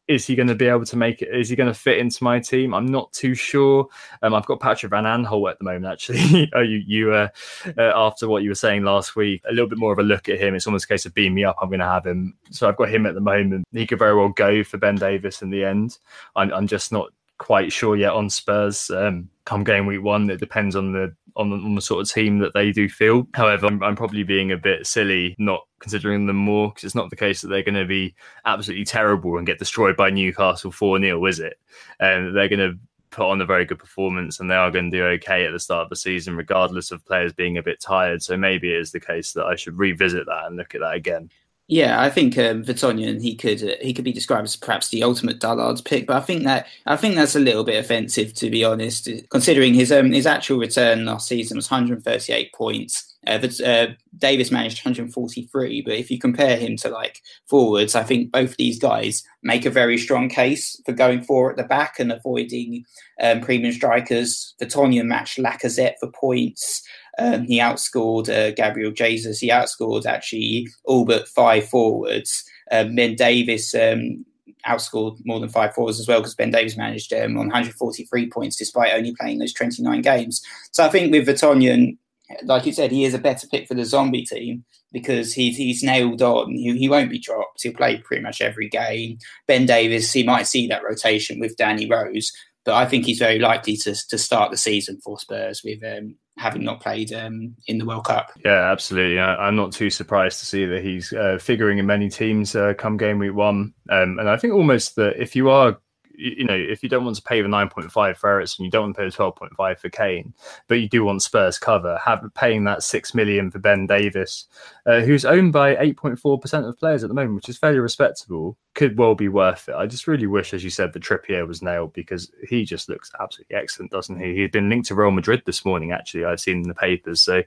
is 0.07 0.25
he 0.25 0.35
going 0.35 0.47
to 0.47 0.55
be 0.55 0.65
able 0.65 0.85
to 0.85 0.97
make 0.97 1.21
it? 1.21 1.29
Is 1.33 1.49
he 1.49 1.55
going 1.55 1.71
to 1.71 1.79
fit 1.79 1.97
into 1.97 2.23
my 2.23 2.39
team? 2.39 2.73
I'm 2.73 2.85
not 2.85 3.11
too 3.13 3.33
sure. 3.35 3.87
Um, 4.21 4.33
I've 4.33 4.45
got 4.45 4.59
Patrick 4.59 4.89
Van 4.89 5.05
Aanholt 5.05 5.51
at 5.51 5.59
the 5.59 5.65
moment. 5.65 5.85
Actually, 5.85 6.51
oh, 6.55 6.61
you, 6.61 6.83
you 6.85 7.13
uh, 7.13 7.29
uh, 7.77 7.93
after 7.95 8.27
what 8.27 8.43
you 8.43 8.49
were 8.49 8.55
saying 8.55 8.83
last 8.83 9.15
week, 9.15 9.41
a 9.47 9.51
little 9.51 9.67
bit 9.67 9.77
more 9.77 9.93
of 9.93 9.99
a 9.99 10.03
look 10.03 10.27
at 10.27 10.39
him. 10.39 10.55
It's 10.55 10.67
almost 10.67 10.85
a 10.85 10.89
case 10.89 11.05
of 11.05 11.13
beam 11.13 11.33
me 11.33 11.45
up. 11.45 11.57
I'm 11.61 11.69
going 11.69 11.79
to 11.79 11.85
have 11.85 12.05
him. 12.05 12.35
So 12.51 12.67
I've 12.67 12.77
got 12.77 12.89
him 12.89 13.05
at 13.05 13.13
the 13.13 13.21
moment. 13.21 13.65
He 13.71 13.87
could 13.87 13.99
very 13.99 14.15
well 14.15 14.29
go 14.29 14.63
for 14.63 14.77
Ben 14.77 14.95
Davies 14.95 15.41
in 15.41 15.49
the 15.49 15.63
end. 15.63 15.97
I'm, 16.35 16.53
I'm 16.53 16.67
just 16.67 16.91
not 16.91 17.11
quite 17.43 17.73
sure 17.73 17.97
yet 17.97 18.13
on 18.13 18.29
Spurs. 18.29 18.89
Um, 18.89 19.29
come 19.43 19.65
game 19.65 19.85
week 19.85 20.01
one, 20.01 20.29
it 20.29 20.39
depends 20.39 20.77
on 20.77 20.93
the 20.93 21.13
on 21.35 21.49
the, 21.49 21.57
on 21.57 21.75
the 21.75 21.81
sort 21.81 22.01
of 22.01 22.09
team 22.09 22.39
that 22.39 22.53
they 22.53 22.71
do 22.71 22.87
feel. 22.87 23.27
However, 23.33 23.65
I'm, 23.67 23.83
I'm 23.83 23.97
probably 23.97 24.23
being 24.23 24.53
a 24.53 24.57
bit 24.57 24.87
silly 24.87 25.35
not 25.37 25.65
considering 25.79 26.25
them 26.25 26.37
more 26.37 26.69
because 26.69 26.85
it's 26.85 26.95
not 26.95 27.09
the 27.09 27.17
case 27.17 27.41
that 27.41 27.49
they're 27.49 27.63
going 27.63 27.73
to 27.75 27.85
be 27.85 28.15
absolutely 28.45 28.85
terrible 28.85 29.37
and 29.37 29.45
get 29.45 29.59
destroyed 29.59 29.97
by 29.97 30.09
Newcastle 30.09 30.71
4 30.71 31.01
0, 31.01 31.25
is 31.25 31.39
it? 31.39 31.59
And 31.99 32.27
um, 32.27 32.33
they're 32.33 32.47
going 32.47 32.71
to 32.71 32.79
put 33.09 33.29
on 33.29 33.41
a 33.41 33.45
very 33.45 33.65
good 33.65 33.79
performance 33.79 34.39
and 34.39 34.49
they 34.49 34.55
are 34.55 34.71
going 34.71 34.89
to 34.89 34.97
do 34.97 35.05
okay 35.05 35.45
at 35.45 35.51
the 35.51 35.59
start 35.59 35.83
of 35.83 35.89
the 35.89 35.95
season, 35.97 36.37
regardless 36.37 36.91
of 36.91 37.05
players 37.05 37.33
being 37.33 37.57
a 37.57 37.63
bit 37.63 37.81
tired. 37.81 38.21
So 38.23 38.37
maybe 38.37 38.71
it 38.71 38.79
is 38.79 38.91
the 38.91 39.01
case 39.01 39.33
that 39.33 39.45
I 39.45 39.55
should 39.55 39.77
revisit 39.77 40.27
that 40.27 40.45
and 40.45 40.55
look 40.55 40.75
at 40.75 40.81
that 40.81 40.95
again. 40.95 41.29
Yeah, 41.73 41.99
I 41.99 42.11
think 42.11 42.37
um, 42.37 42.63
Vertonghen 42.63 43.19
he 43.19 43.33
could 43.33 43.63
uh, 43.63 43.73
he 43.81 43.95
could 43.95 44.05
be 44.05 44.13
described 44.13 44.45
as 44.45 44.55
perhaps 44.55 44.89
the 44.89 45.01
ultimate 45.01 45.39
Dullards 45.39 45.81
pick, 45.81 46.05
but 46.05 46.17
I 46.17 46.19
think 46.19 46.43
that 46.43 46.67
I 46.85 46.95
think 46.95 47.15
that's 47.15 47.35
a 47.35 47.39
little 47.39 47.63
bit 47.63 47.83
offensive 47.83 48.31
to 48.35 48.51
be 48.51 48.63
honest, 48.63 49.09
considering 49.31 49.73
his 49.73 49.91
um, 49.91 50.11
his 50.11 50.27
actual 50.27 50.59
return 50.59 51.05
last 51.05 51.27
season 51.27 51.57
was 51.57 51.71
138 51.71 52.53
points. 52.53 53.15
Uh, 53.25 53.39
uh, 53.65 53.87
Davies 54.15 54.51
managed 54.51 54.85
143, 54.85 55.81
but 55.81 55.95
if 55.95 56.11
you 56.11 56.19
compare 56.19 56.57
him 56.57 56.77
to 56.77 56.89
like 56.89 57.23
forwards, 57.47 57.95
I 57.95 58.03
think 58.03 58.31
both 58.31 58.55
these 58.57 58.77
guys 58.77 59.23
make 59.41 59.65
a 59.65 59.71
very 59.71 59.97
strong 59.97 60.29
case 60.29 60.79
for 60.85 60.91
going 60.91 61.23
forward 61.23 61.51
at 61.51 61.57
the 61.57 61.63
back 61.63 61.99
and 61.99 62.11
avoiding 62.11 62.85
um, 63.19 63.41
premium 63.41 63.73
strikers. 63.73 64.53
Vertonghen 64.61 65.05
matched 65.05 65.39
Lacazette 65.39 65.97
for 65.99 66.11
points. 66.11 66.83
Um, 67.19 67.43
he 67.43 67.59
outscored 67.59 68.29
uh, 68.29 68.51
Gabriel 68.51 68.91
Jesus. 68.91 69.39
He 69.39 69.49
outscored 69.49 70.05
actually 70.05 70.67
all 70.83 71.05
but 71.05 71.27
five 71.27 71.67
forwards. 71.67 72.43
Um, 72.71 72.95
ben 72.95 73.15
Davies 73.15 73.75
um, 73.75 74.25
outscored 74.67 75.19
more 75.25 75.39
than 75.39 75.49
five 75.49 75.73
forwards 75.73 75.99
as 75.99 76.07
well 76.07 76.19
because 76.19 76.35
Ben 76.35 76.51
Davies 76.51 76.77
managed 76.77 77.13
um, 77.13 77.37
on 77.37 77.47
143 77.47 78.29
points 78.29 78.55
despite 78.55 78.93
only 78.93 79.13
playing 79.19 79.39
those 79.39 79.53
29 79.53 80.01
games. 80.01 80.41
So 80.71 80.85
I 80.85 80.89
think 80.89 81.11
with 81.11 81.27
Vertonghen, 81.27 81.97
like 82.43 82.65
you 82.65 82.73
said, 82.73 82.91
he 82.91 83.03
is 83.03 83.13
a 83.13 83.19
better 83.19 83.47
pick 83.47 83.67
for 83.67 83.73
the 83.73 83.85
zombie 83.85 84.25
team 84.25 84.63
because 84.91 85.33
he's 85.33 85.57
he's 85.57 85.83
nailed 85.83 86.21
on. 86.21 86.51
He, 86.51 86.77
he 86.77 86.89
won't 86.89 87.11
be 87.11 87.19
dropped. 87.19 87.61
He'll 87.61 87.73
play 87.73 87.97
pretty 87.97 88.23
much 88.23 88.41
every 88.41 88.69
game. 88.69 89.17
Ben 89.47 89.65
Davies, 89.65 90.11
he 90.11 90.23
might 90.23 90.47
see 90.47 90.67
that 90.67 90.83
rotation 90.83 91.39
with 91.39 91.57
Danny 91.57 91.87
Rose, 91.87 92.31
but 92.63 92.75
I 92.75 92.85
think 92.85 93.05
he's 93.05 93.19
very 93.19 93.39
likely 93.39 93.75
to 93.77 93.95
to 94.09 94.17
start 94.17 94.51
the 94.51 94.57
season 94.57 94.99
for 95.03 95.19
Spurs 95.19 95.63
with 95.63 95.83
um, 95.83 96.15
having 96.37 96.63
not 96.63 96.81
played 96.81 97.13
um, 97.13 97.55
in 97.67 97.77
the 97.77 97.85
World 97.85 98.05
Cup. 98.05 98.31
Yeah, 98.43 98.71
absolutely. 98.71 99.19
I, 99.19 99.47
am 99.47 99.55
not 99.55 99.71
too 99.71 99.89
surprised 99.89 100.39
to 100.39 100.45
see 100.45 100.65
that 100.65 100.83
he's 100.83 101.13
uh, 101.13 101.37
figuring 101.39 101.77
in 101.77 101.85
many 101.85 102.09
teams 102.09 102.55
uh, 102.55 102.73
come 102.77 102.97
game 102.97 103.19
week 103.19 103.33
one. 103.33 103.73
Um, 103.89 104.19
and 104.19 104.29
I 104.29 104.37
think 104.37 104.53
almost 104.53 104.95
that 104.95 105.21
if 105.21 105.35
you 105.35 105.49
are 105.49 105.77
you 106.15 106.45
know, 106.45 106.53
if 106.53 106.83
you 106.83 106.89
don't 106.89 107.03
want 107.03 107.15
to 107.15 107.21
pay 107.21 107.41
the 107.41 107.47
9.5 107.47 108.17
for 108.17 108.29
Eriksen, 108.29 108.65
you 108.65 108.71
don't 108.71 108.83
want 108.83 108.95
to 108.95 109.01
pay 109.01 109.09
the 109.09 109.15
12.5 109.15 109.79
for 109.79 109.89
Kane, 109.89 110.33
but 110.67 110.75
you 110.75 110.87
do 110.87 111.03
want 111.03 111.21
Spurs 111.21 111.57
cover, 111.57 111.99
have 112.03 112.23
paying 112.35 112.63
that 112.65 112.83
6 112.83 113.13
million 113.13 113.49
for 113.49 113.59
Ben 113.59 113.87
Davies, 113.87 114.45
uh, 114.85 115.01
who's 115.01 115.25
owned 115.25 115.53
by 115.53 115.75
8.4% 115.75 116.67
of 116.67 116.79
players 116.79 117.03
at 117.03 117.07
the 117.07 117.15
moment, 117.15 117.35
which 117.35 117.49
is 117.49 117.57
fairly 117.57 117.79
respectable, 117.79 118.57
could 118.73 118.97
well 118.97 119.15
be 119.15 119.27
worth 119.27 119.69
it. 119.69 119.75
I 119.75 119.85
just 119.85 120.07
really 120.07 120.27
wish, 120.27 120.53
as 120.53 120.63
you 120.63 120.69
said, 120.69 120.93
that 120.93 121.03
Trippier 121.03 121.47
was 121.47 121.61
nailed 121.61 121.93
because 121.93 122.31
he 122.47 122.65
just 122.65 122.89
looks 122.89 123.11
absolutely 123.19 123.55
excellent, 123.55 123.91
doesn't 123.91 124.19
he? 124.19 124.35
He'd 124.35 124.51
been 124.51 124.69
linked 124.69 124.87
to 124.87 124.95
Real 124.95 125.11
Madrid 125.11 125.43
this 125.45 125.63
morning, 125.63 125.91
actually, 125.91 126.25
I've 126.25 126.39
seen 126.39 126.57
in 126.57 126.67
the 126.67 126.73
papers. 126.73 127.21
So 127.21 127.43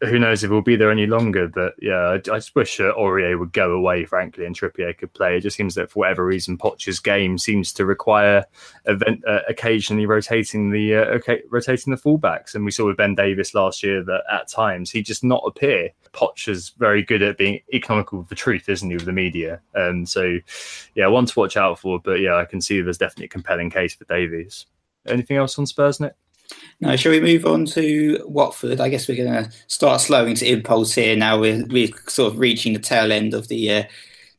who 0.00 0.18
knows 0.18 0.44
if 0.44 0.50
he'll 0.50 0.60
be 0.60 0.76
there 0.76 0.92
any 0.92 1.06
longer? 1.06 1.48
But 1.48 1.74
yeah, 1.80 1.96
I, 1.96 2.14
I 2.14 2.18
just 2.18 2.54
wish 2.54 2.78
uh, 2.78 2.92
Aurier 2.96 3.38
would 3.38 3.52
go 3.52 3.72
away, 3.72 4.04
frankly, 4.04 4.44
and 4.44 4.54
Trippier 4.54 4.96
could 4.96 5.12
play. 5.12 5.36
It 5.36 5.40
just 5.40 5.56
seems 5.56 5.74
that 5.74 5.90
for 5.90 6.00
whatever 6.00 6.24
reason, 6.24 6.56
Poch's 6.56 7.00
game 7.00 7.36
seems 7.36 7.72
to 7.72 7.84
require 7.84 8.44
event, 8.84 9.24
uh, 9.26 9.40
occasionally 9.48 10.06
rotating 10.06 10.70
the 10.70 10.94
uh, 10.94 11.04
okay, 11.16 11.42
rotating 11.50 11.90
the 11.90 12.00
fullbacks. 12.00 12.54
And 12.54 12.64
we 12.64 12.70
saw 12.70 12.86
with 12.86 12.96
Ben 12.96 13.14
Davies 13.14 13.54
last 13.54 13.82
year 13.82 14.04
that 14.04 14.22
at 14.30 14.48
times 14.48 14.90
he 14.90 15.02
just 15.02 15.24
not 15.24 15.42
appear. 15.44 15.90
Poch 16.12 16.48
is 16.48 16.70
very 16.78 17.02
good 17.02 17.22
at 17.22 17.38
being 17.38 17.60
economical 17.72 18.18
with 18.18 18.28
the 18.28 18.34
truth, 18.34 18.68
isn't 18.68 18.88
he, 18.88 18.96
with 18.96 19.06
the 19.06 19.12
media? 19.12 19.60
Um, 19.74 20.06
so, 20.06 20.38
yeah, 20.94 21.06
one 21.06 21.26
to 21.26 21.38
watch 21.38 21.56
out 21.56 21.78
for. 21.78 21.98
But 21.98 22.20
yeah, 22.20 22.36
I 22.36 22.44
can 22.44 22.60
see 22.60 22.80
there's 22.80 22.98
definitely 22.98 23.26
a 23.26 23.28
compelling 23.28 23.70
case 23.70 23.94
for 23.94 24.04
Davies. 24.04 24.66
Anything 25.06 25.36
else 25.36 25.58
on 25.58 25.66
Spurs, 25.66 26.00
Nick? 26.00 26.14
Now, 26.80 26.96
shall 26.96 27.12
we 27.12 27.20
move 27.20 27.44
on 27.44 27.66
to 27.66 28.22
Watford? 28.26 28.80
I 28.80 28.88
guess 28.88 29.08
we're 29.08 29.22
going 29.22 29.44
to 29.44 29.50
start 29.66 30.00
slowing 30.00 30.34
to 30.36 30.50
impulse 30.50 30.94
here. 30.94 31.16
Now 31.16 31.38
we're, 31.38 31.64
we're 31.66 31.90
sort 32.06 32.32
of 32.32 32.38
reaching 32.38 32.72
the 32.72 32.78
tail 32.78 33.12
end 33.12 33.34
of 33.34 33.48
the 33.48 33.72
uh, 33.72 33.82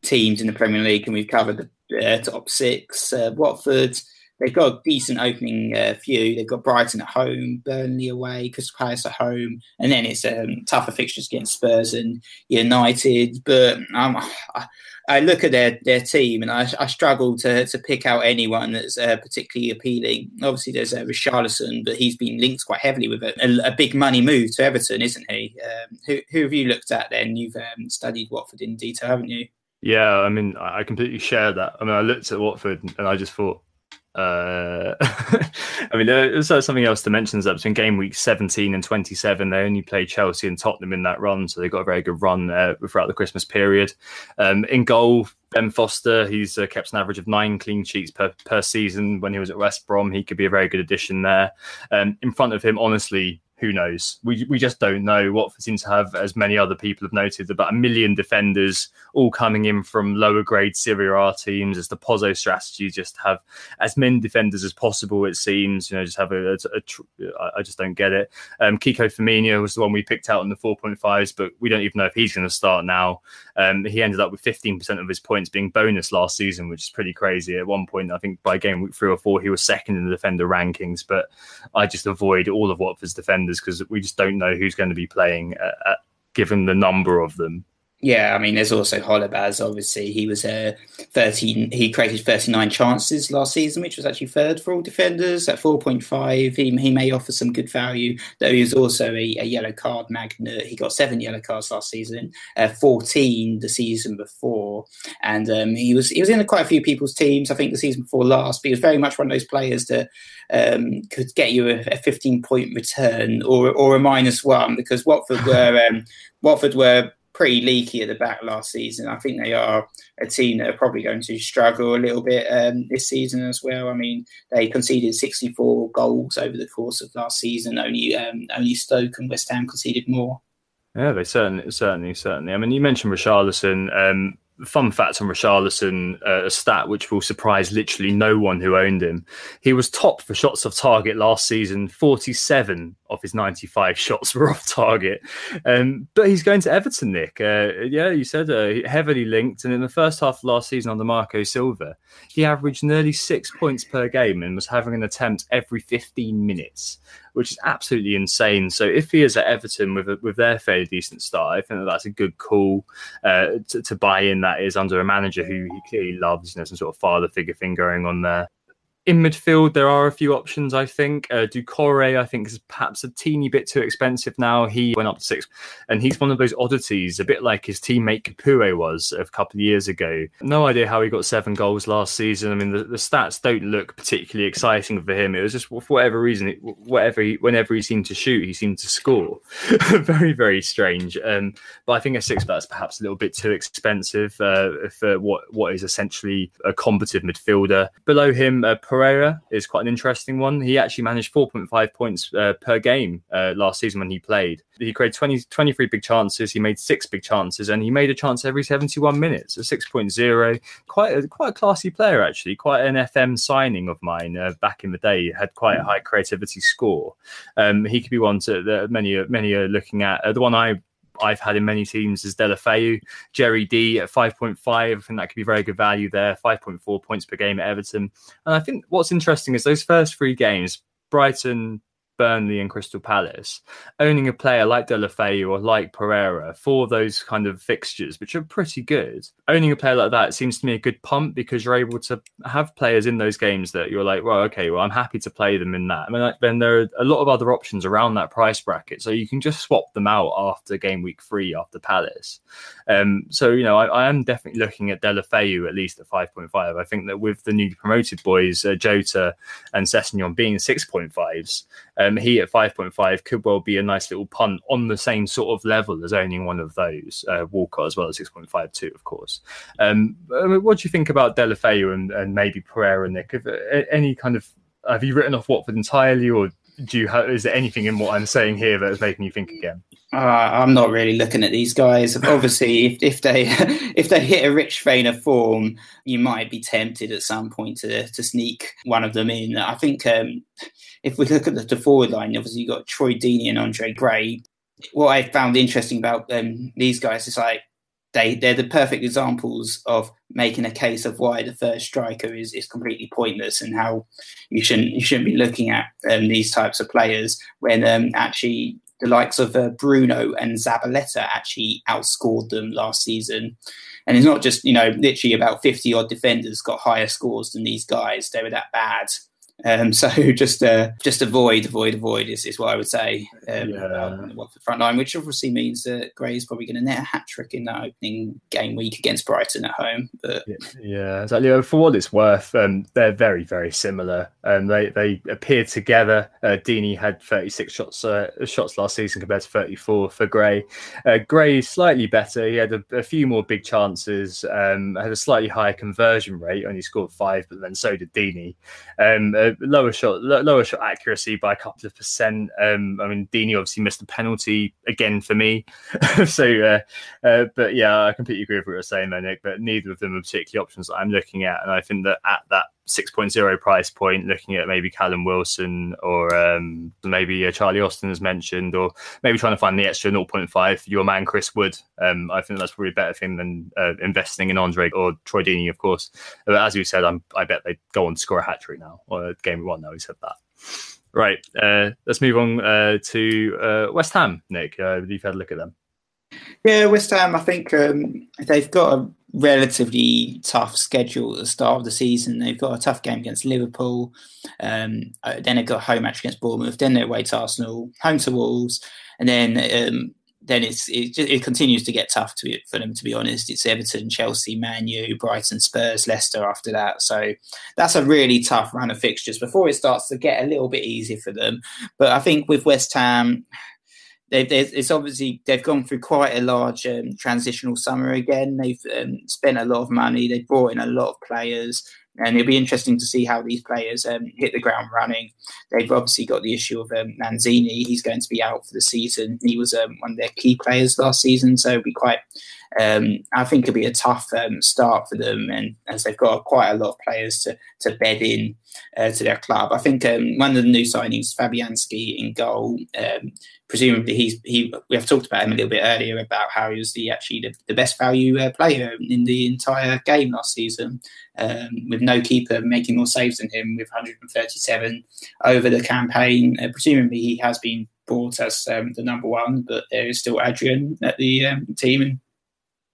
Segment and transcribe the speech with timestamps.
[0.01, 3.13] teams in the Premier League, and we've covered the uh, top six.
[3.13, 3.99] Uh, Watford,
[4.39, 6.35] they've got a decent opening uh, few.
[6.35, 10.63] They've got Brighton at home, Burnley away, Crystal Palace at home, and then it's um,
[10.65, 13.37] tougher fixtures against Spurs and United.
[13.45, 14.17] But um,
[14.55, 14.67] I,
[15.07, 18.73] I look at their their team and I, I struggle to to pick out anyone
[18.73, 20.29] that's uh, particularly appealing.
[20.43, 23.95] Obviously, there's uh, Richarlison, but he's been linked quite heavily with a, a, a big
[23.95, 25.59] money move to Everton, isn't he?
[25.63, 27.35] Um, who, who have you looked at then?
[27.35, 29.47] You've um, studied Watford in detail, haven't you?
[29.81, 31.73] Yeah, I mean, I completely share that.
[31.79, 33.61] I mean, I looked at Watford and I just thought,
[34.15, 38.83] uh, I mean, there's something else to mention is that between game week 17 and
[38.83, 42.01] 27, they only played Chelsea and Tottenham in that run, so they got a very
[42.01, 42.47] good run
[42.87, 43.93] throughout the Christmas period.
[44.37, 48.33] Um, in goal, Ben Foster, he's uh, kept an average of nine clean sheets per,
[48.45, 50.11] per season when he was at West Brom.
[50.11, 51.51] He could be a very good addition there.
[51.91, 54.19] Um, in front of him, honestly, who knows?
[54.23, 55.31] We we just don't know.
[55.31, 59.31] Watford seems to have, as many other people have noted, about a million defenders all
[59.31, 61.77] coming in from lower grade Serie A teams.
[61.77, 63.39] As the Pozzo strategy, just have
[63.79, 65.25] as many defenders as possible.
[65.25, 66.53] It seems, you know, just have a.
[66.53, 66.81] a, a
[67.55, 68.31] I just don't get it.
[68.59, 71.51] Um, Kiko Femenía was the one we picked out in the four point fives, but
[71.59, 73.21] we don't even know if he's going to start now.
[73.57, 76.83] Um, he ended up with fifteen percent of his points being bonus last season, which
[76.83, 77.57] is pretty crazy.
[77.57, 80.05] At one point, I think by game week three or four, he was second in
[80.05, 81.05] the defender rankings.
[81.05, 81.25] But
[81.75, 84.89] I just avoid all of Watford's defenders defenders because we just don't know who's going
[84.89, 85.95] to be playing, uh, uh,
[86.33, 87.65] given the number of them.
[88.01, 89.65] Yeah, I mean, there's also Holebas.
[89.65, 90.71] Obviously, he was a uh,
[91.11, 91.71] 13.
[91.71, 96.55] He created 39 chances last season, which was actually third for all defenders at 4.5.
[96.55, 100.05] He, he may offer some good value, though he was also a, a yellow card
[100.09, 100.65] magnet.
[100.65, 104.85] He got seven yellow cards last season, uh, 14 the season before,
[105.21, 107.51] and um, he was he was in quite a few people's teams.
[107.51, 109.87] I think the season before last, but he was very much one of those players
[109.87, 110.09] that
[110.53, 115.05] um, could get you a, a 15 point return or or a minus one because
[115.05, 116.05] Watford were um,
[116.41, 119.07] Watford were pretty leaky at the back last season.
[119.07, 119.87] I think they are
[120.19, 123.63] a team that are probably going to struggle a little bit um, this season as
[123.63, 123.87] well.
[123.87, 127.79] I mean, they conceded 64 goals over the course of last season.
[127.79, 130.41] Only um, only Stoke and West Ham conceded more.
[130.97, 132.51] Yeah, they certainly, certainly, certainly.
[132.51, 133.95] I mean, you mentioned Richarlison.
[133.95, 138.75] Um, fun fact on Richarlison, uh, a stat which will surprise literally no one who
[138.75, 139.25] owned him.
[139.61, 141.87] He was top for shots off target last season.
[141.87, 145.21] 47 of his 95 shots were off target.
[145.65, 147.39] Um, but he's going to Everton, Nick.
[147.41, 149.65] Uh, yeah, you said uh, heavily linked.
[149.65, 151.95] And in the first half of last season under Marco Silva,
[152.29, 156.99] he averaged nearly six points per game and was having an attempt every 15 minutes
[157.33, 158.69] which is absolutely insane.
[158.69, 161.79] So if he is at Everton with a, with their fairly decent start, I think
[161.79, 162.85] that that's a good call
[163.23, 164.41] uh, to, to, buy in.
[164.41, 167.27] That is under a manager who he clearly loves, you know, some sort of father
[167.27, 168.49] figure thing going on there.
[169.09, 171.25] In midfield, there are a few options, I think.
[171.31, 174.67] Uh, Doucouré, I think, is perhaps a teeny bit too expensive now.
[174.67, 175.47] He went up to six,
[175.87, 179.57] and he's one of those oddities, a bit like his teammate Capoue was a couple
[179.57, 180.27] of years ago.
[180.43, 182.51] No idea how he got seven goals last season.
[182.51, 185.33] I mean, the, the stats don't look particularly exciting for him.
[185.33, 188.77] It was just for whatever reason, whatever he, whenever he seemed to shoot, he seemed
[188.77, 189.39] to score.
[189.89, 191.17] very, very strange.
[191.17, 191.55] Um,
[191.87, 195.51] but I think a six that's perhaps a little bit too expensive uh, for what
[195.51, 197.87] what is essentially a combative midfielder.
[198.05, 200.59] Below him, uh, Pereyra is quite an interesting one.
[200.59, 204.61] He actually managed 4.5 points uh, per game uh, last season when he played.
[204.77, 206.51] He created 20, 23 big chances.
[206.51, 209.57] He made six big chances, and he made a chance every 71 minutes.
[209.57, 210.61] A 6.0.
[210.87, 212.55] Quite a, quite a classy player, actually.
[212.55, 215.31] Quite an FM signing of mine uh, back in the day.
[215.37, 217.15] Had quite a high creativity score.
[217.55, 220.23] Um, he could be one that many many are looking at.
[220.23, 220.81] Uh, the one I
[221.21, 223.01] I've had in many teams is Deulofeu,
[223.33, 224.57] Jerry D at 5.5.
[224.67, 226.37] I think that could be very good value there.
[226.43, 228.11] 5.4 points per game at Everton.
[228.45, 231.81] And I think what's interesting is those first three games, Brighton,
[232.19, 233.61] Burnley and Crystal Palace,
[233.99, 238.41] owning a player like Deulofeu or like Pereyra for those kind of fixtures, which are
[238.41, 241.75] pretty good, owning a player like that seems to me a good pump because you're
[241.75, 245.17] able to have players in those games that you're like, well, okay, well, I'm happy
[245.19, 246.07] to play them in that.
[246.07, 249.01] I mean, like, then there are a lot of other options around that price bracket,
[249.01, 252.41] so you can just swap them out after game week three after Palace.
[252.89, 256.49] Um, so you know, I, I, am definitely looking at Deulofeu at least at 5.5.
[256.53, 259.35] I think that with the newly promoted boys, uh, Jota
[259.73, 261.65] and Sessegnon being 6.5s,
[261.97, 265.57] um, he at 5.5 could well be a nice little punt on the same sort
[265.57, 267.25] of level as owning one of those.
[267.27, 269.41] Uh, Walker as well as 6.52, of course.
[269.79, 273.31] Um, what do you think about Deulofeu and, and maybe Pereyra, Nick?
[273.31, 274.47] Have, uh, any kind of
[274.87, 276.49] have you written off Watford entirely, or
[276.85, 277.29] do you have?
[277.29, 279.83] Is there anything in what I'm saying here that is making you think again?
[280.11, 282.15] Uh, I'm not really looking at these guys.
[282.15, 283.45] Obviously, if, if they
[283.95, 287.77] if they hit a rich vein of form, you might be tempted at some point
[287.79, 289.57] to to sneak one of them in.
[289.57, 290.43] I think um,
[291.03, 293.59] if we look at the, the forward line, obviously you have got Troy Deeney and
[293.59, 294.41] Andre Gray.
[294.93, 297.61] What I found interesting about um, these guys is like
[298.13, 302.53] they they're the perfect examples of making a case of why the first striker is,
[302.53, 304.05] is completely pointless and how
[304.49, 308.79] you shouldn't you shouldn't be looking at um, these types of players when um, actually
[308.99, 313.55] the likes of uh, Bruno and Zabaleta actually outscored them last season.
[314.05, 317.63] And it's not just, you know, literally about 50 odd defenders got higher scores than
[317.63, 318.29] these guys.
[318.29, 319.07] They were that bad.
[319.65, 323.69] Um, so just uh, just avoid, avoid, avoid is, is what I would say um,
[323.69, 323.85] yeah.
[323.85, 327.03] about the front line, which obviously means that Gray is probably going to net a
[327.03, 330.09] hat trick in that opening game week against Brighton at home.
[330.21, 331.61] But yeah, yeah exactly.
[331.61, 334.29] For what it's worth, um, they're very, very similar.
[334.43, 336.29] Um, they they appeared together.
[336.43, 340.63] Uh, Deeney had 36 shots uh, shots last season compared to 34 for Gray.
[341.05, 342.47] Uh, Gray slightly better.
[342.47, 344.45] He had a, a few more big chances.
[344.45, 346.65] Um, had a slightly higher conversion rate.
[346.65, 348.55] Only scored five, but then so did Deeney.
[348.97, 352.49] Um, lower shot, lower shot accuracy by a couple of percent.
[352.61, 355.65] Um, I mean, Deeney obviously missed the penalty again for me.
[356.25, 359.41] so, uh, uh, but yeah, I completely agree with what you're saying, there, Nick.
[359.43, 362.19] But neither of them are particularly options that I'm looking at, and I think that
[362.25, 367.81] at that 6.0 price point, looking at maybe Callum Wilson or um, maybe uh, Charlie
[367.81, 368.91] Austin as mentioned, or
[369.23, 371.77] maybe trying to find the extra 0.5 for your man Chris Wood.
[372.01, 375.43] Um, I think that's probably a better thing than uh, investing in Andre or Troy
[375.43, 376.11] Deeney, of course.
[376.45, 378.79] But as you said, I'm, I bet they go on to score a hat trick
[378.79, 379.93] now, or game one now.
[379.93, 380.35] He said that.
[381.11, 384.43] Right, uh, let's move on uh, to uh, West Ham.
[384.49, 385.75] Nick, uh, you've had a look at them.
[386.63, 387.35] Yeah, West Ham.
[387.35, 392.39] I think um, they've got a relatively tough schedule at the start of the season.
[392.39, 394.13] They've got a tough game against Liverpool,
[394.59, 397.91] um, uh, then they've got a home match against Bournemouth, then they're away to Arsenal,
[398.01, 398.83] home to Wolves,
[399.19, 399.57] and then
[399.87, 402.93] um, then it's it, it, continues to get tough to for them.
[402.93, 407.01] To be honest, it's Everton, Chelsea, Man U, Brighton, Spurs, Leicester after that.
[407.01, 407.33] So
[407.77, 410.83] that's a really tough run of fixtures before it starts to get a little bit
[410.83, 411.61] easier for them.
[411.97, 413.45] But I think with West Ham
[414.31, 418.57] they've, it's obviously they've gone through quite a large um, transitional summer again.
[418.57, 420.27] They've um, spent a lot of money.
[420.27, 421.83] They've brought in a lot of players,
[422.17, 425.29] and it'll be interesting to see how these players um, hit the ground running.
[425.71, 427.85] They've obviously got the issue of um, Lanzini.
[427.85, 429.39] He's going to be out for the season.
[429.43, 432.19] He was um, one of their key players last season, so it'll be quite.
[432.79, 436.45] Um, I think it'll be a tough um, start for them, and as they've got
[436.45, 438.55] quite a lot of players to to bed in
[438.95, 439.71] uh, to their club.
[439.71, 443.31] I think um, one of the new signings, Fabianski in goal, um,
[443.67, 444.71] presumably he's he.
[444.87, 447.41] We have talked about him a little bit earlier about how he was the actually
[447.41, 451.01] the, the best value uh, player in the entire game last season,
[451.39, 455.03] um, with no keeper making more saves than him, with 137
[455.43, 456.55] over the campaign.
[456.61, 460.39] Uh, presumably he has been bought as um, the number one, but there is still
[460.43, 462.19] Adrian at the um, team and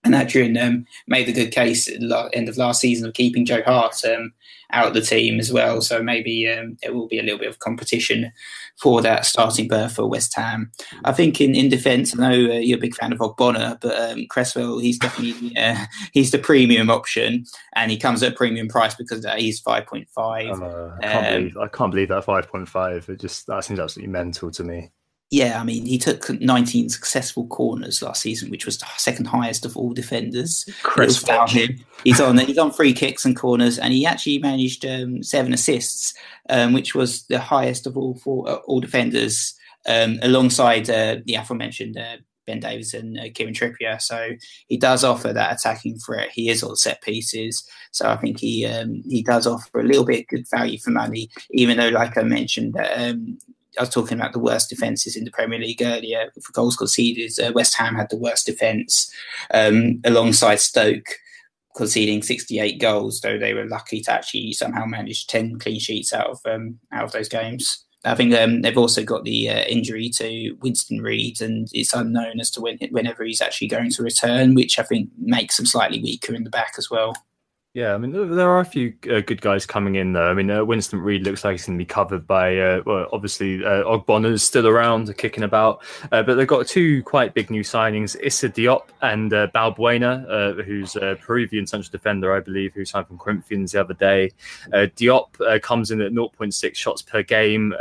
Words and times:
and 0.05 0.15
Adrian 0.15 0.55
um, 0.57 0.85
made 1.07 1.27
the 1.27 1.33
good 1.33 1.51
case 1.51 1.87
at 1.87 1.99
the 1.99 2.29
end 2.33 2.47
of 2.47 2.57
last 2.57 2.79
season 2.79 3.07
of 3.07 3.15
keeping 3.15 3.45
Joe 3.45 3.63
Hart 3.63 4.05
um, 4.05 4.31
out 4.71 4.87
of 4.87 4.93
the 4.93 5.01
team 5.01 5.39
as 5.39 5.51
well. 5.51 5.81
So 5.81 6.01
maybe 6.01 6.47
um, 6.47 6.77
it 6.83 6.93
will 6.93 7.07
be 7.07 7.19
a 7.19 7.23
little 7.23 7.39
bit 7.39 7.49
of 7.49 7.59
competition 7.59 8.31
for 8.77 9.01
that 9.01 9.25
starting 9.25 9.67
berth 9.67 9.95
for 9.95 10.07
West 10.07 10.35
Ham. 10.35 10.71
I 11.03 11.11
think 11.11 11.41
in, 11.41 11.55
in 11.55 11.69
defence, 11.69 12.17
I 12.17 12.21
know 12.21 12.51
uh, 12.53 12.57
you're 12.57 12.77
a 12.77 12.81
big 12.81 12.95
fan 12.95 13.11
of 13.11 13.19
Ogbonna, 13.19 13.79
but 13.81 14.11
um, 14.11 14.27
Cresswell, 14.29 14.79
he's 14.79 14.99
definitely 14.99 15.57
uh, 15.57 15.85
he's 16.13 16.31
the 16.31 16.39
premium 16.39 16.89
option, 16.89 17.45
and 17.73 17.89
he 17.89 17.97
comes 17.97 18.21
at 18.21 18.33
a 18.33 18.35
premium 18.35 18.67
price 18.67 18.95
because 18.95 19.25
he's 19.37 19.59
five 19.59 19.87
point 19.87 20.07
five. 20.09 20.61
Uh, 20.61 20.91
I, 21.01 21.07
can't 21.07 21.35
believe, 21.35 21.57
I 21.57 21.67
can't 21.67 21.91
believe 21.91 22.09
that 22.09 22.25
five 22.25 22.47
point 22.47 22.69
five. 22.69 23.09
It 23.09 23.19
just 23.19 23.47
that 23.47 23.63
seems 23.63 23.79
absolutely 23.79 24.11
mental 24.11 24.51
to 24.51 24.63
me 24.63 24.91
yeah, 25.31 25.59
I 25.59 25.63
mean, 25.63 25.85
he 25.85 25.97
took 25.97 26.29
19 26.29 26.89
successful 26.89 27.47
corners 27.47 28.01
last 28.01 28.21
season, 28.21 28.51
which 28.51 28.65
was 28.65 28.77
the 28.77 28.85
second 28.97 29.25
highest 29.25 29.65
of 29.65 29.75
all 29.75 29.91
defenders. 29.91 30.65
Chris 30.83 31.17
found 31.17 31.49
him. 31.49 31.79
He's 32.03 32.21
on 32.21 32.37
he's 32.37 32.59
on 32.59 32.71
free 32.71 32.93
kicks 32.93 33.25
and 33.25 33.35
corners, 33.35 33.79
and 33.79 33.91
he 33.91 34.05
actually 34.05 34.37
managed 34.37 34.85
um, 34.85 35.23
seven 35.23 35.51
assists, 35.51 36.13
um, 36.49 36.73
which 36.73 36.93
was 36.93 37.23
the 37.23 37.39
highest 37.39 37.87
of 37.87 37.97
all 37.97 38.15
for 38.15 38.47
uh, 38.47 38.55
all 38.67 38.79
defenders, 38.79 39.55
um, 39.87 40.19
alongside 40.21 40.89
uh, 40.89 41.17
the 41.25 41.35
aforementioned 41.35 41.97
uh, 41.97 42.17
Ben 42.45 42.59
Davies 42.59 42.93
and 42.93 43.19
uh, 43.19 43.23
Kieran 43.33 43.55
Trippier. 43.55 43.99
So 43.99 44.29
he 44.67 44.77
does 44.77 45.03
offer 45.03 45.33
that 45.33 45.53
attacking 45.53 45.97
threat. 45.97 46.29
He 46.31 46.49
is 46.49 46.61
on 46.61 46.75
set 46.75 47.01
pieces, 47.01 47.67
so 47.91 48.07
I 48.09 48.17
think 48.17 48.39
he 48.39 48.67
um, 48.67 49.01
he 49.09 49.23
does 49.23 49.47
offer 49.47 49.79
a 49.79 49.83
little 49.83 50.05
bit 50.05 50.21
of 50.21 50.27
good 50.27 50.45
value 50.51 50.77
for 50.77 50.91
money. 50.91 51.29
Even 51.49 51.77
though, 51.77 51.89
like 51.89 52.15
I 52.15 52.21
mentioned, 52.21 52.77
um, 52.95 53.39
I 53.77 53.81
was 53.81 53.89
talking 53.89 54.19
about 54.19 54.33
the 54.33 54.39
worst 54.39 54.69
defences 54.69 55.15
in 55.15 55.25
the 55.25 55.31
Premier 55.31 55.59
League 55.59 55.81
earlier. 55.81 56.31
For 56.41 56.51
goals 56.51 56.75
conceded, 56.75 57.31
uh, 57.39 57.51
West 57.53 57.75
Ham 57.75 57.95
had 57.95 58.09
the 58.09 58.17
worst 58.17 58.45
defence 58.45 59.11
um, 59.53 60.01
alongside 60.05 60.59
Stoke, 60.59 61.07
conceding 61.75 62.21
68 62.21 62.79
goals. 62.79 63.21
Though 63.21 63.37
they 63.37 63.53
were 63.53 63.65
lucky 63.65 64.01
to 64.01 64.11
actually 64.11 64.53
somehow 64.53 64.85
manage 64.85 65.27
10 65.27 65.59
clean 65.59 65.79
sheets 65.79 66.13
out 66.13 66.27
of 66.27 66.39
um, 66.45 66.79
out 66.91 67.05
of 67.05 67.11
those 67.11 67.29
games. 67.29 67.85
I 68.05 68.13
think 68.13 68.35
um, 68.35 68.61
they've 68.61 68.77
also 68.77 69.03
got 69.03 69.23
the 69.23 69.49
uh, 69.49 69.63
injury 69.63 70.09
to 70.09 70.55
Winston 70.61 71.01
Reid, 71.01 71.41
and 71.41 71.67
it's 71.73 71.93
unknown 71.93 72.39
as 72.39 72.51
to 72.51 72.61
when 72.61 72.77
whenever 72.91 73.23
he's 73.23 73.41
actually 73.41 73.67
going 73.67 73.89
to 73.91 74.03
return, 74.03 74.53
which 74.53 74.77
I 74.77 74.83
think 74.83 75.09
makes 75.17 75.57
them 75.57 75.65
slightly 75.65 76.01
weaker 76.01 76.35
in 76.35 76.43
the 76.43 76.51
back 76.51 76.75
as 76.77 76.89
well. 76.89 77.15
Yeah, 77.75 77.93
I 77.93 77.97
mean, 77.97 78.13
there 78.13 78.49
are 78.49 78.61
a 78.61 78.65
few 78.65 78.93
uh, 79.11 79.19
good 79.19 79.41
guys 79.41 79.65
coming 79.65 79.95
in 79.95 80.13
though. 80.13 80.29
I 80.29 80.33
mean, 80.33 80.49
uh, 80.49 80.63
Winston 80.63 81.01
Reid 81.01 81.25
looks 81.25 81.43
like 81.43 81.55
he's 81.55 81.65
going 81.65 81.77
to 81.77 81.81
be 81.81 81.85
covered 81.85 82.25
by, 82.25 82.57
uh, 82.57 82.81
well, 82.85 83.09
obviously, 83.11 83.65
uh, 83.65 83.83
Ogbonna's 83.83 84.43
still 84.43 84.65
around, 84.65 85.13
kicking 85.17 85.43
about. 85.43 85.83
Uh, 86.09 86.23
but 86.23 86.35
they've 86.35 86.47
got 86.47 86.67
two 86.67 87.03
quite 87.03 87.33
big 87.33 87.49
new 87.49 87.63
signings 87.63 88.15
Issa 88.23 88.47
Diop 88.47 88.83
and 89.01 89.33
uh, 89.33 89.49
Balbuena, 89.53 90.25
uh, 90.29 90.63
who's 90.63 90.95
a 90.95 91.17
Peruvian 91.19 91.67
central 91.67 91.91
defender, 91.91 92.33
I 92.33 92.39
believe, 92.39 92.73
who 92.73 92.85
signed 92.85 93.07
from 93.07 93.17
Corinthians 93.17 93.73
the 93.73 93.81
other 93.81 93.93
day. 93.93 94.31
Diop 94.71 95.61
comes 95.61 95.91
in 95.91 95.99
at 95.99 96.13
0.6 96.13 96.75
shots 96.77 97.01
per 97.01 97.23
game. 97.23 97.73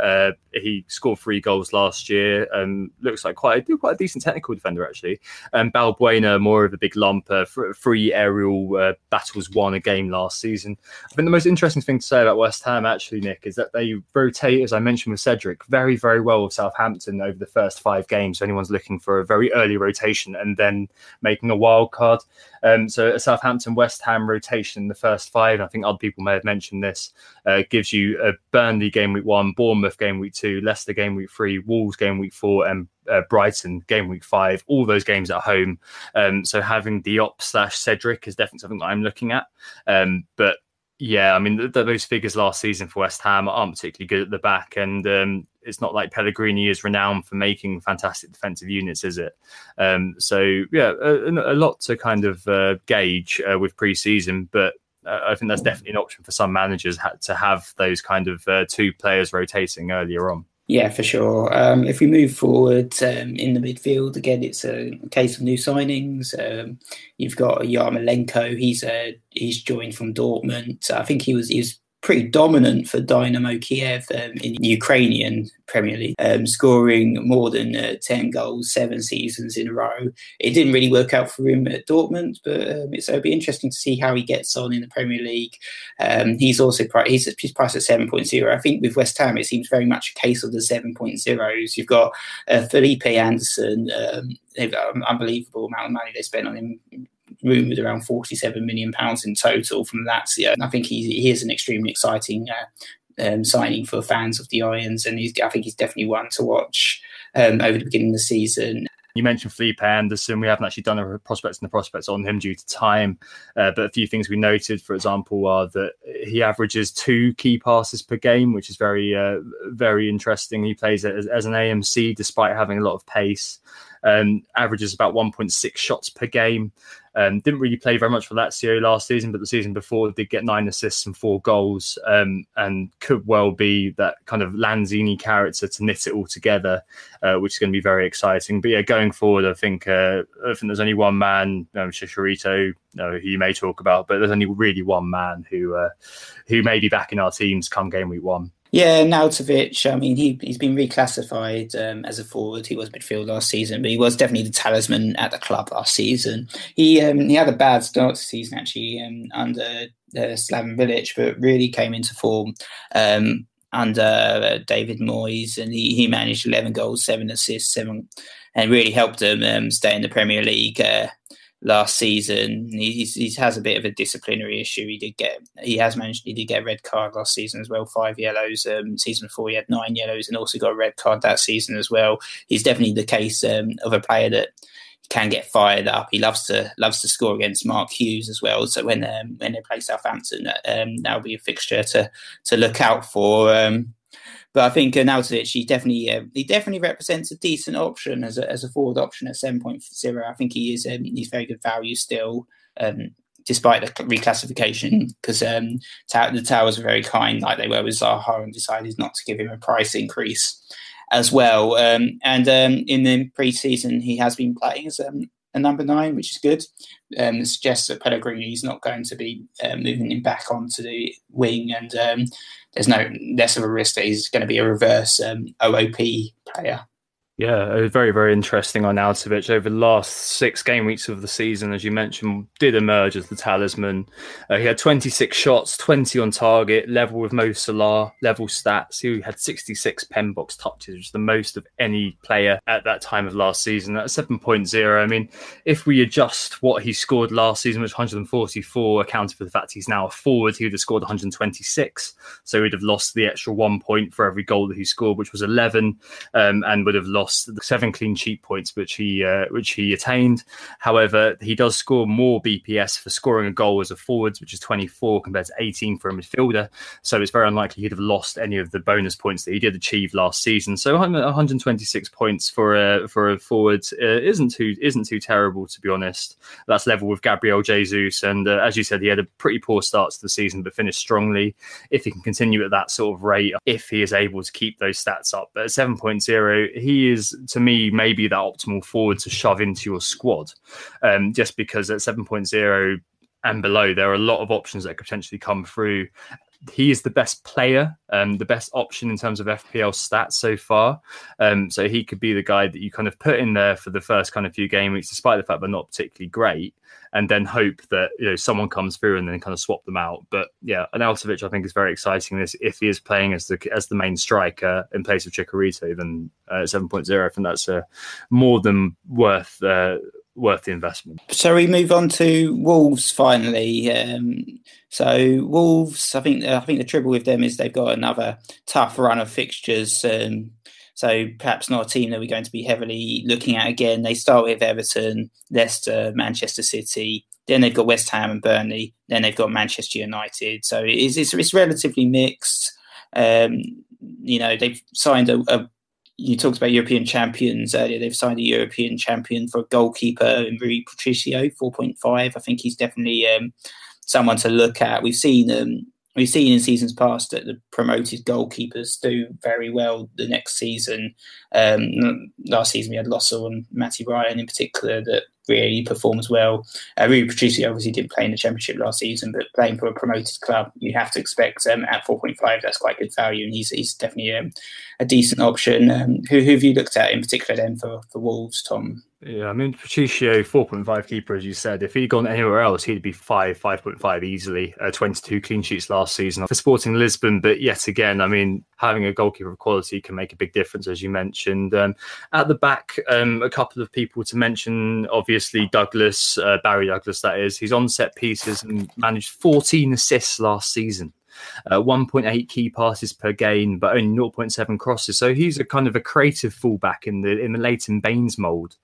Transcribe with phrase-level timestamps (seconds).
[0.51, 4.55] he scored three goals last year and looks like quite a, quite a decent technical
[4.55, 5.21] defender, actually.
[5.53, 7.47] And Balbuena, more of a big lumper,
[7.77, 10.75] three aerial battles won game last season.
[11.05, 13.71] I think the most interesting thing to say about West Ham, actually, Nick, is that
[13.71, 17.79] they rotate, as I mentioned with Cedric, very, very well with Southampton over the first
[17.79, 18.39] five games.
[18.39, 20.89] So anyone's looking for a very early rotation and then
[21.21, 22.19] making a wild card.
[22.63, 26.23] Um, so a Southampton West Ham rotation in the first five, I think other people
[26.23, 27.13] may have mentioned this,
[27.45, 31.31] uh, gives you a Burnley game week one, Bournemouth game week two, Leicester game week
[31.31, 35.41] three, Wolves game week four, and uh, Brighton game week five, all those games at
[35.41, 35.79] home.
[36.13, 39.47] Um, so having Diop slash Cedric is definitely something that I'm looking at.
[39.87, 40.57] Um, but
[40.97, 44.29] yeah, I mean, the, those figures last season for West Ham aren't particularly good at
[44.29, 49.03] the back, and um, it's not like Pellegrini is renowned for making fantastic defensive units,
[49.03, 49.33] is it?
[49.77, 54.75] Um, so yeah, a, a, lot to kind of uh, gauge uh, with pre-season, but
[55.05, 58.27] uh, I think that's definitely an option for some managers ha- to have those kind
[58.29, 60.45] of uh, two players rotating earlier on.
[60.67, 61.55] Yeah, for sure.
[61.55, 65.57] Um, if we move forward um, in the midfield, again, it's a case of new
[65.59, 66.33] signings.
[66.39, 66.79] Um,
[67.17, 68.57] you've got Yarmolenko.
[68.57, 70.89] He's uh, he's joined from Dortmund.
[70.89, 75.97] I think he was he was pretty dominant for Dynamo Kiev um, in Ukrainian Premier
[75.97, 80.11] League, um, scoring more than uh, 10 goals seven seasons in a row.
[80.39, 83.75] It didn't really work out for him at Dortmund, but um, it'll be interesting to
[83.75, 85.55] see how he gets on in the Premier League.
[85.99, 88.53] Um, he's also pri- he's, he's priced at 7.0.
[88.55, 91.75] I think with West Ham, it seems very much a case of the 7.0s.
[91.75, 92.13] You've got
[92.47, 96.79] uh, Felipe Anderson, um, unbelievable amount of money they spent on him
[97.43, 100.55] rumoured around 47 million pounds in total from Lazio.
[100.61, 104.61] I think he, he is an extremely exciting uh, um, signing for fans of the
[104.61, 107.01] Irons, and I think he's definitely one to watch
[107.35, 108.87] um, over the beginning of the season.
[109.15, 110.41] You mentioned Felipe Anderson.
[110.41, 113.17] We haven't actually done a prospects and the prospects on him due to time.
[113.55, 115.93] Uh, but a few things we noted, for example, are that
[116.25, 119.37] he averages two key passes per game, which is very, uh,
[119.67, 120.65] very interesting.
[120.65, 123.59] He plays as, as, an AMC despite having a lot of pace.
[124.05, 126.71] Um, averages about 1.6 shots per game.
[127.15, 130.29] Um, didn't really play very much for Lazio last season, but the season before did
[130.29, 135.17] get nine assists and four goals, um, and could well be that kind of Lanzini
[135.17, 136.81] character to knit it all together,
[137.23, 138.59] uh, which is going to be very exciting.
[138.59, 142.73] But yeah, going forward, I think uh, I think there's only one man, um, Chicharito,
[142.97, 145.89] who you may talk about, but there's only really one man who uh,
[146.47, 148.51] who may be back in our teams come game week one.
[148.71, 152.67] Yeah, Arnautovic, I mean, he, he's been reclassified um, as a forward.
[152.67, 155.93] He was midfield last season, but he was definitely the talisman at the club last
[155.93, 156.49] season.
[156.75, 159.87] He um, he had a bad start to season, actually, um, under
[160.17, 162.53] uh, Slaven Bilić, but really came into form
[162.93, 168.07] um, under uh, David Moyes, and he, he managed 11 goals, 7 assists, 7,
[168.55, 170.81] and really helped them um, stay in the Premier League.
[170.81, 171.07] Uh,
[171.65, 172.69] last season.
[172.71, 174.87] He, he has a bit of a disciplinary issue.
[174.87, 177.69] He did get he has managed he did get a red card last season as
[177.69, 178.65] well, five yellows.
[178.65, 181.75] Um, season before he had nine yellows and also got a red card that season
[181.75, 182.19] as well.
[182.47, 184.49] He's definitely the case um, of a player that
[185.09, 186.07] can get fired up.
[186.11, 188.67] He loves to loves to score against Mark Hughes as well.
[188.67, 192.11] So when um, when they play Southampton, um, that'll be a fixture to
[192.45, 193.53] to look out for.
[193.53, 193.93] Um,
[194.55, 198.49] but I think Arnautovic, he definitely uh, he definitely represents a decent option as a,
[198.49, 200.25] as a forward option at seven point zero.
[200.25, 202.47] I think he is um, he's very good value still,
[202.79, 203.11] um,
[203.45, 205.79] despite the reclassification because um,
[206.33, 209.41] the Towers are very kind, like they were with Zaha, and decided not to give
[209.41, 210.57] him a price increase
[211.11, 211.75] as well.
[211.75, 216.15] Um, and um, in the pre-season, he has been playing as um, a number nine,
[216.15, 216.63] which is good.
[217.17, 220.83] Um, it suggests that Pellegrini is not going to be uh, moving him back onto
[220.83, 222.25] the wing, and um,
[222.73, 225.97] there's no less of a risk that he's going to be a reverse um, OOP
[226.53, 226.81] player.
[227.37, 229.49] Yeah, it was very, very interesting on Arnautovic.
[229.49, 233.27] Over the last six game weeks of the season, as you mentioned, did emerge as
[233.27, 234.05] the talisman.
[234.49, 239.01] Uh, he had 26 shots, 20 on target, level with Mo Salah, level stats.
[239.01, 243.01] He had 66 pen box touches, which is the most of any player at that
[243.01, 243.95] time of last season.
[243.95, 245.03] That's 7.0.
[245.03, 245.27] I mean,
[245.65, 249.89] if we adjust what he scored last season, which 144, accounted for the fact he's
[249.89, 252.13] now a forward, he would have scored 126.
[252.45, 255.33] So he'd have lost the extra one point for every goal that he scored, which
[255.33, 255.99] was 11,
[256.33, 259.71] um, and would have lost lost the seven clean sheet points which he uh, which
[259.71, 260.43] he attained.
[260.77, 264.59] However, he does score more BPS for scoring a goal as a forwards, which is
[264.59, 266.69] 24 compared to 18 for a midfielder.
[267.01, 269.75] So it's very unlikely he'd have lost any of the bonus points that he did
[269.75, 270.77] achieve last season.
[270.77, 275.81] So 126 points for a for a forward uh, isn't too isn't too terrible to
[275.81, 276.37] be honest.
[276.67, 279.81] That's level with Gabriel Jesus, and uh, as you said, he had a pretty poor
[279.81, 281.55] start to the season, but finished strongly.
[281.89, 284.77] If he can continue at that sort of rate, if he is able to keep
[284.77, 289.29] those stats up, but at 7.0, he is to me maybe that optimal forward to
[289.29, 290.51] shove into your squad,
[291.01, 292.97] um, just because at 7.0
[293.43, 296.07] and below, there are a lot of options that could potentially come through
[296.71, 300.57] he is the best player, um, the best option in terms of FPL stats so
[300.57, 300.99] far.
[301.39, 303.89] Um, so he could be the guy that you kind of put in there for
[303.89, 306.73] the first kind of few game weeks, despite the fact they're not particularly great,
[307.13, 309.97] and then hope that you know someone comes through and then kind of swap them
[309.97, 310.25] out.
[310.29, 312.39] But yeah, Arnautovic I think is very exciting.
[312.39, 315.95] This if he is playing as the as the main striker in place of Chicharito,
[315.95, 317.81] then uh, 7.0, I think that's uh,
[318.29, 319.61] more than worth.
[319.61, 319.97] Uh,
[320.35, 321.21] worth the investment.
[321.29, 323.91] So we move on to Wolves finally.
[323.91, 324.43] Um,
[324.89, 328.99] so Wolves, I think I think the trouble with them is they've got another tough
[328.99, 330.03] run of fixtures.
[330.05, 330.51] Um,
[330.93, 334.01] so perhaps not a team that we're going to be heavily looking at again.
[334.01, 337.25] They start with Everton, Leicester, Manchester City.
[337.47, 338.93] Then they've got West Ham and Burnley.
[339.09, 340.65] Then they've got Manchester United.
[340.65, 342.71] So it's it's, it's relatively mixed.
[343.15, 343.61] Um,
[344.21, 345.69] you know they've signed a, a
[346.17, 347.99] you talked about European champions earlier.
[347.99, 351.97] They've signed a European champion for a goalkeeper in Rui Patricio, 4.5.
[352.05, 353.53] I think he's definitely um,
[354.05, 355.03] someone to look at.
[355.03, 355.85] We've seen um,
[356.15, 361.13] we've seen in seasons past that the promoted goalkeepers do very well the next season.
[361.51, 366.65] Um, last season we had Lössl and Matty Ryan in particular that really performs well.
[366.97, 369.93] Uh, Rui Patricio obviously didn't play in the Championship last season, but playing for a
[369.93, 373.69] promoted club, you have to expect um, at 4.5 that's quite good value, and he's
[373.69, 374.51] he's definitely um,
[374.99, 375.91] a decent option.
[375.91, 379.03] Um, who, who have you looked at in particular then for, for Wolves, Tom?
[379.25, 381.81] Yeah, I mean Patricio, four point five keeper, as you said.
[381.81, 384.75] If he'd gone anywhere else, he'd be five, five point five easily.
[384.79, 388.63] Uh, Twenty two clean sheets last season for Sporting Lisbon, but yet again, I mean,
[388.77, 391.73] having a goalkeeper of quality can make a big difference, as you mentioned.
[391.73, 391.95] Um,
[392.33, 395.07] at the back, um, a couple of people to mention.
[395.07, 397.57] Obviously, Douglas, uh, Barry Douglas, that is.
[397.57, 401.13] He's on set pieces and managed fourteen assists last season
[401.69, 405.17] uh, 1.8 key passes per game, but only 0.7 crosses.
[405.17, 408.77] So he's a kind of a creative fullback in the in the Leighton Baines mold,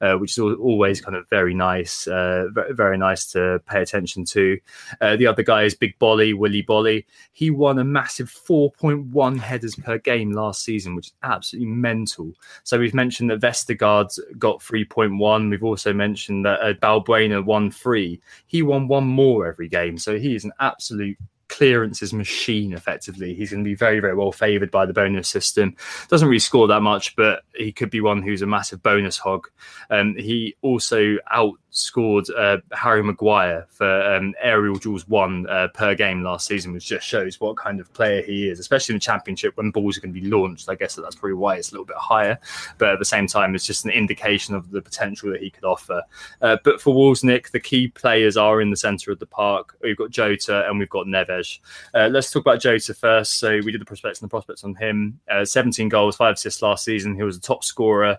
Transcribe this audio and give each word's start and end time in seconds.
uh, 0.00 0.14
which 0.14 0.32
is 0.32 0.38
always 0.38 1.00
kind 1.00 1.16
of 1.16 1.28
very 1.28 1.54
nice, 1.54 2.06
uh, 2.06 2.46
very, 2.70 2.98
nice 2.98 3.26
to 3.32 3.60
pay 3.66 3.82
attention 3.82 4.24
to. 4.24 4.58
Uh, 5.00 5.16
the 5.16 5.26
other 5.26 5.42
guy 5.42 5.62
is 5.62 5.74
Big 5.74 5.98
Boly, 5.98 6.36
Willy 6.36 6.62
Boly. 6.62 7.04
He 7.32 7.50
won 7.50 7.78
a 7.78 7.84
massive 7.84 8.30
4.1 8.30 9.38
headers 9.38 9.74
per 9.74 9.98
game 9.98 10.32
last 10.32 10.64
season, 10.64 10.94
which 10.94 11.08
is 11.08 11.12
absolutely 11.22 11.70
mental. 11.70 12.32
So 12.64 12.78
we've 12.78 12.94
mentioned 12.94 13.30
that 13.30 13.40
Vestergaard 13.40 14.18
got 14.38 14.60
3.1. 14.60 15.50
We've 15.50 15.64
also 15.64 15.92
mentioned 15.92 16.44
that 16.44 16.60
uh, 16.60 16.74
Balbuena 16.74 17.44
won 17.44 17.70
three. 17.70 18.20
He 18.46 18.62
won 18.62 18.88
one 18.88 19.06
more 19.06 19.46
every 19.46 19.68
game. 19.68 19.98
So 19.98 20.18
he 20.18 20.34
is 20.34 20.44
an 20.44 20.52
absolute 20.60 21.18
clearances 21.48 22.12
machine 22.12 22.72
effectively. 22.72 23.34
He's 23.34 23.50
going 23.50 23.64
to 23.64 23.68
be 23.68 23.74
very, 23.74 24.00
very 24.00 24.14
well 24.14 24.32
favoured 24.32 24.70
by 24.70 24.86
the 24.86 24.92
bonus 24.92 25.28
system. 25.28 25.76
Doesn't 26.08 26.28
really 26.28 26.38
score 26.38 26.68
that 26.68 26.80
much, 26.80 27.16
but 27.16 27.42
he 27.56 27.72
could 27.72 27.90
be 27.90 28.00
one 28.00 28.22
who's 28.22 28.42
a 28.42 28.46
massive 28.46 28.82
bonus 28.82 29.18
hog. 29.18 29.48
Um, 29.90 30.14
he 30.16 30.54
also 30.62 31.16
outscored 31.32 32.28
uh, 32.36 32.58
Harry 32.72 33.02
Maguire 33.02 33.66
for 33.70 34.02
um, 34.14 34.34
aerial 34.40 34.76
duels 34.76 35.08
one 35.08 35.48
uh, 35.48 35.68
per 35.68 35.94
game 35.94 36.22
last 36.22 36.46
season, 36.46 36.72
which 36.72 36.86
just 36.86 37.06
shows 37.06 37.40
what 37.40 37.56
kind 37.56 37.80
of 37.80 37.92
player 37.92 38.22
he 38.22 38.48
is, 38.48 38.60
especially 38.60 38.94
in 38.94 38.96
the 38.96 39.00
championship 39.00 39.56
when 39.56 39.70
balls 39.70 39.96
are 39.96 40.00
going 40.00 40.14
to 40.14 40.20
be 40.20 40.28
launched. 40.28 40.68
I 40.68 40.74
guess 40.74 40.94
that 40.94 41.02
that's 41.02 41.16
probably 41.16 41.34
why 41.34 41.56
it's 41.56 41.70
a 41.70 41.72
little 41.72 41.86
bit 41.86 41.96
higher, 41.96 42.38
but 42.76 42.90
at 42.90 42.98
the 42.98 43.04
same 43.04 43.26
time, 43.26 43.54
it's 43.54 43.66
just 43.66 43.84
an 43.84 43.90
indication 43.90 44.54
of 44.54 44.70
the 44.70 44.82
potential 44.82 45.30
that 45.30 45.42
he 45.42 45.50
could 45.50 45.64
offer. 45.64 46.02
Uh, 46.42 46.56
but 46.64 46.80
for 46.80 46.94
Wolves, 46.94 47.24
Nick, 47.24 47.50
the 47.50 47.60
key 47.60 47.88
players 47.88 48.36
are 48.36 48.60
in 48.60 48.70
the 48.70 48.76
centre 48.76 49.10
of 49.10 49.18
the 49.18 49.26
park. 49.26 49.76
We've 49.82 49.96
got 49.96 50.10
Jota 50.10 50.68
and 50.68 50.78
we've 50.78 50.88
got 50.88 51.06
Neves. 51.06 51.37
Uh, 51.94 52.08
let's 52.10 52.30
talk 52.30 52.42
about 52.42 52.60
Jota 52.60 52.94
first. 52.94 53.38
So 53.38 53.60
we 53.64 53.72
did 53.72 53.80
the 53.80 53.86
prospects 53.86 54.20
and 54.20 54.28
the 54.28 54.30
prospects 54.30 54.64
on 54.64 54.74
him. 54.74 55.20
Uh, 55.30 55.44
17 55.44 55.88
goals, 55.88 56.16
five 56.16 56.34
assists 56.34 56.62
last 56.62 56.84
season. 56.84 57.14
He 57.14 57.22
was 57.22 57.36
a 57.36 57.40
top 57.40 57.64
scorer 57.64 58.18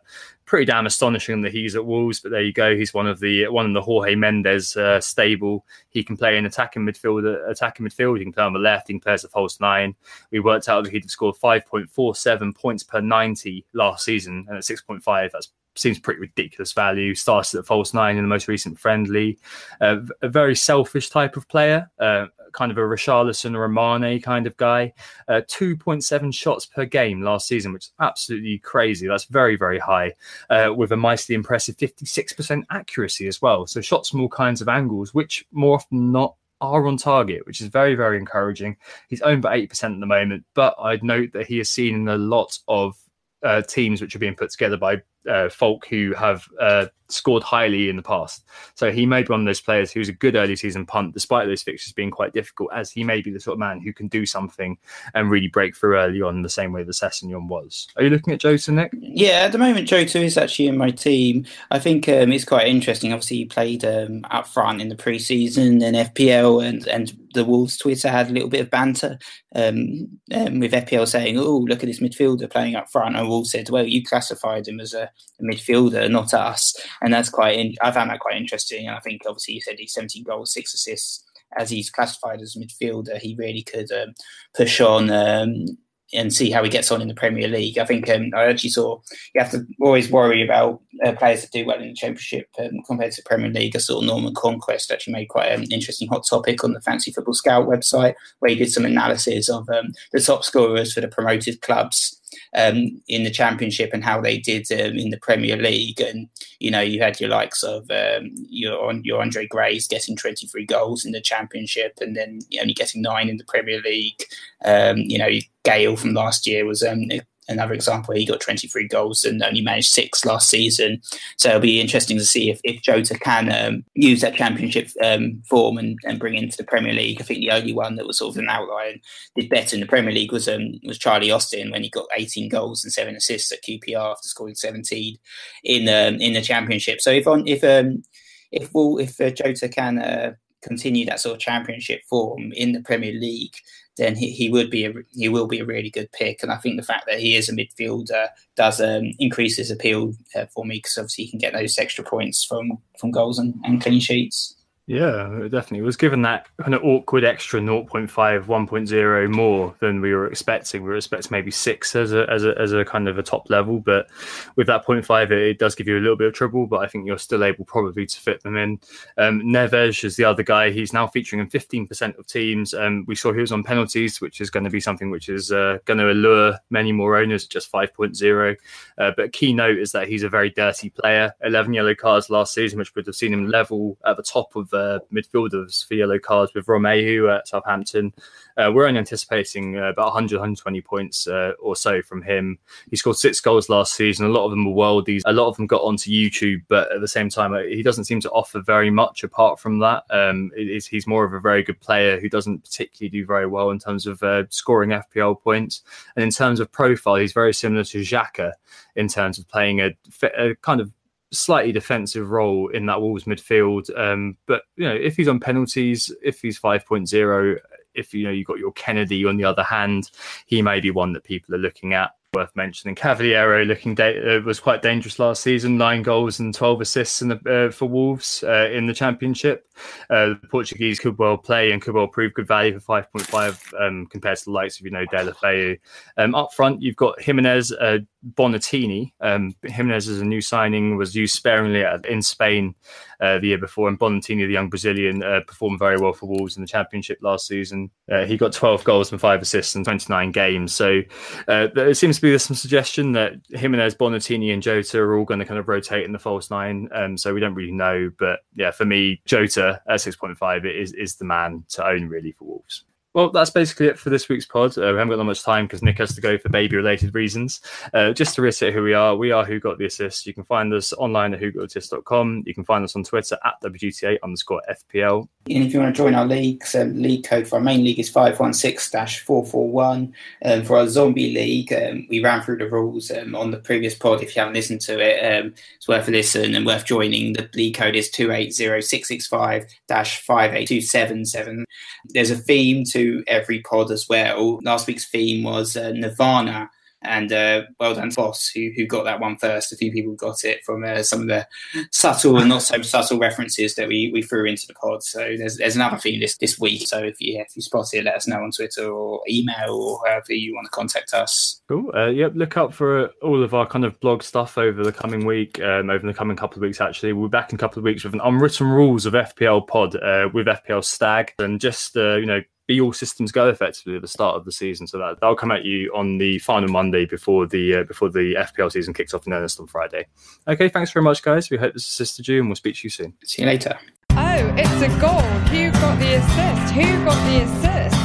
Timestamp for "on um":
84.82-85.66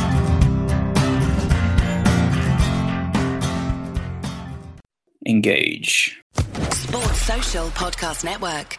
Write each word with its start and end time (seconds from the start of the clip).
Engage. 5.27 6.23
Sports 6.71 7.21
Social 7.21 7.69
Podcast 7.69 8.25
Network. 8.25 8.79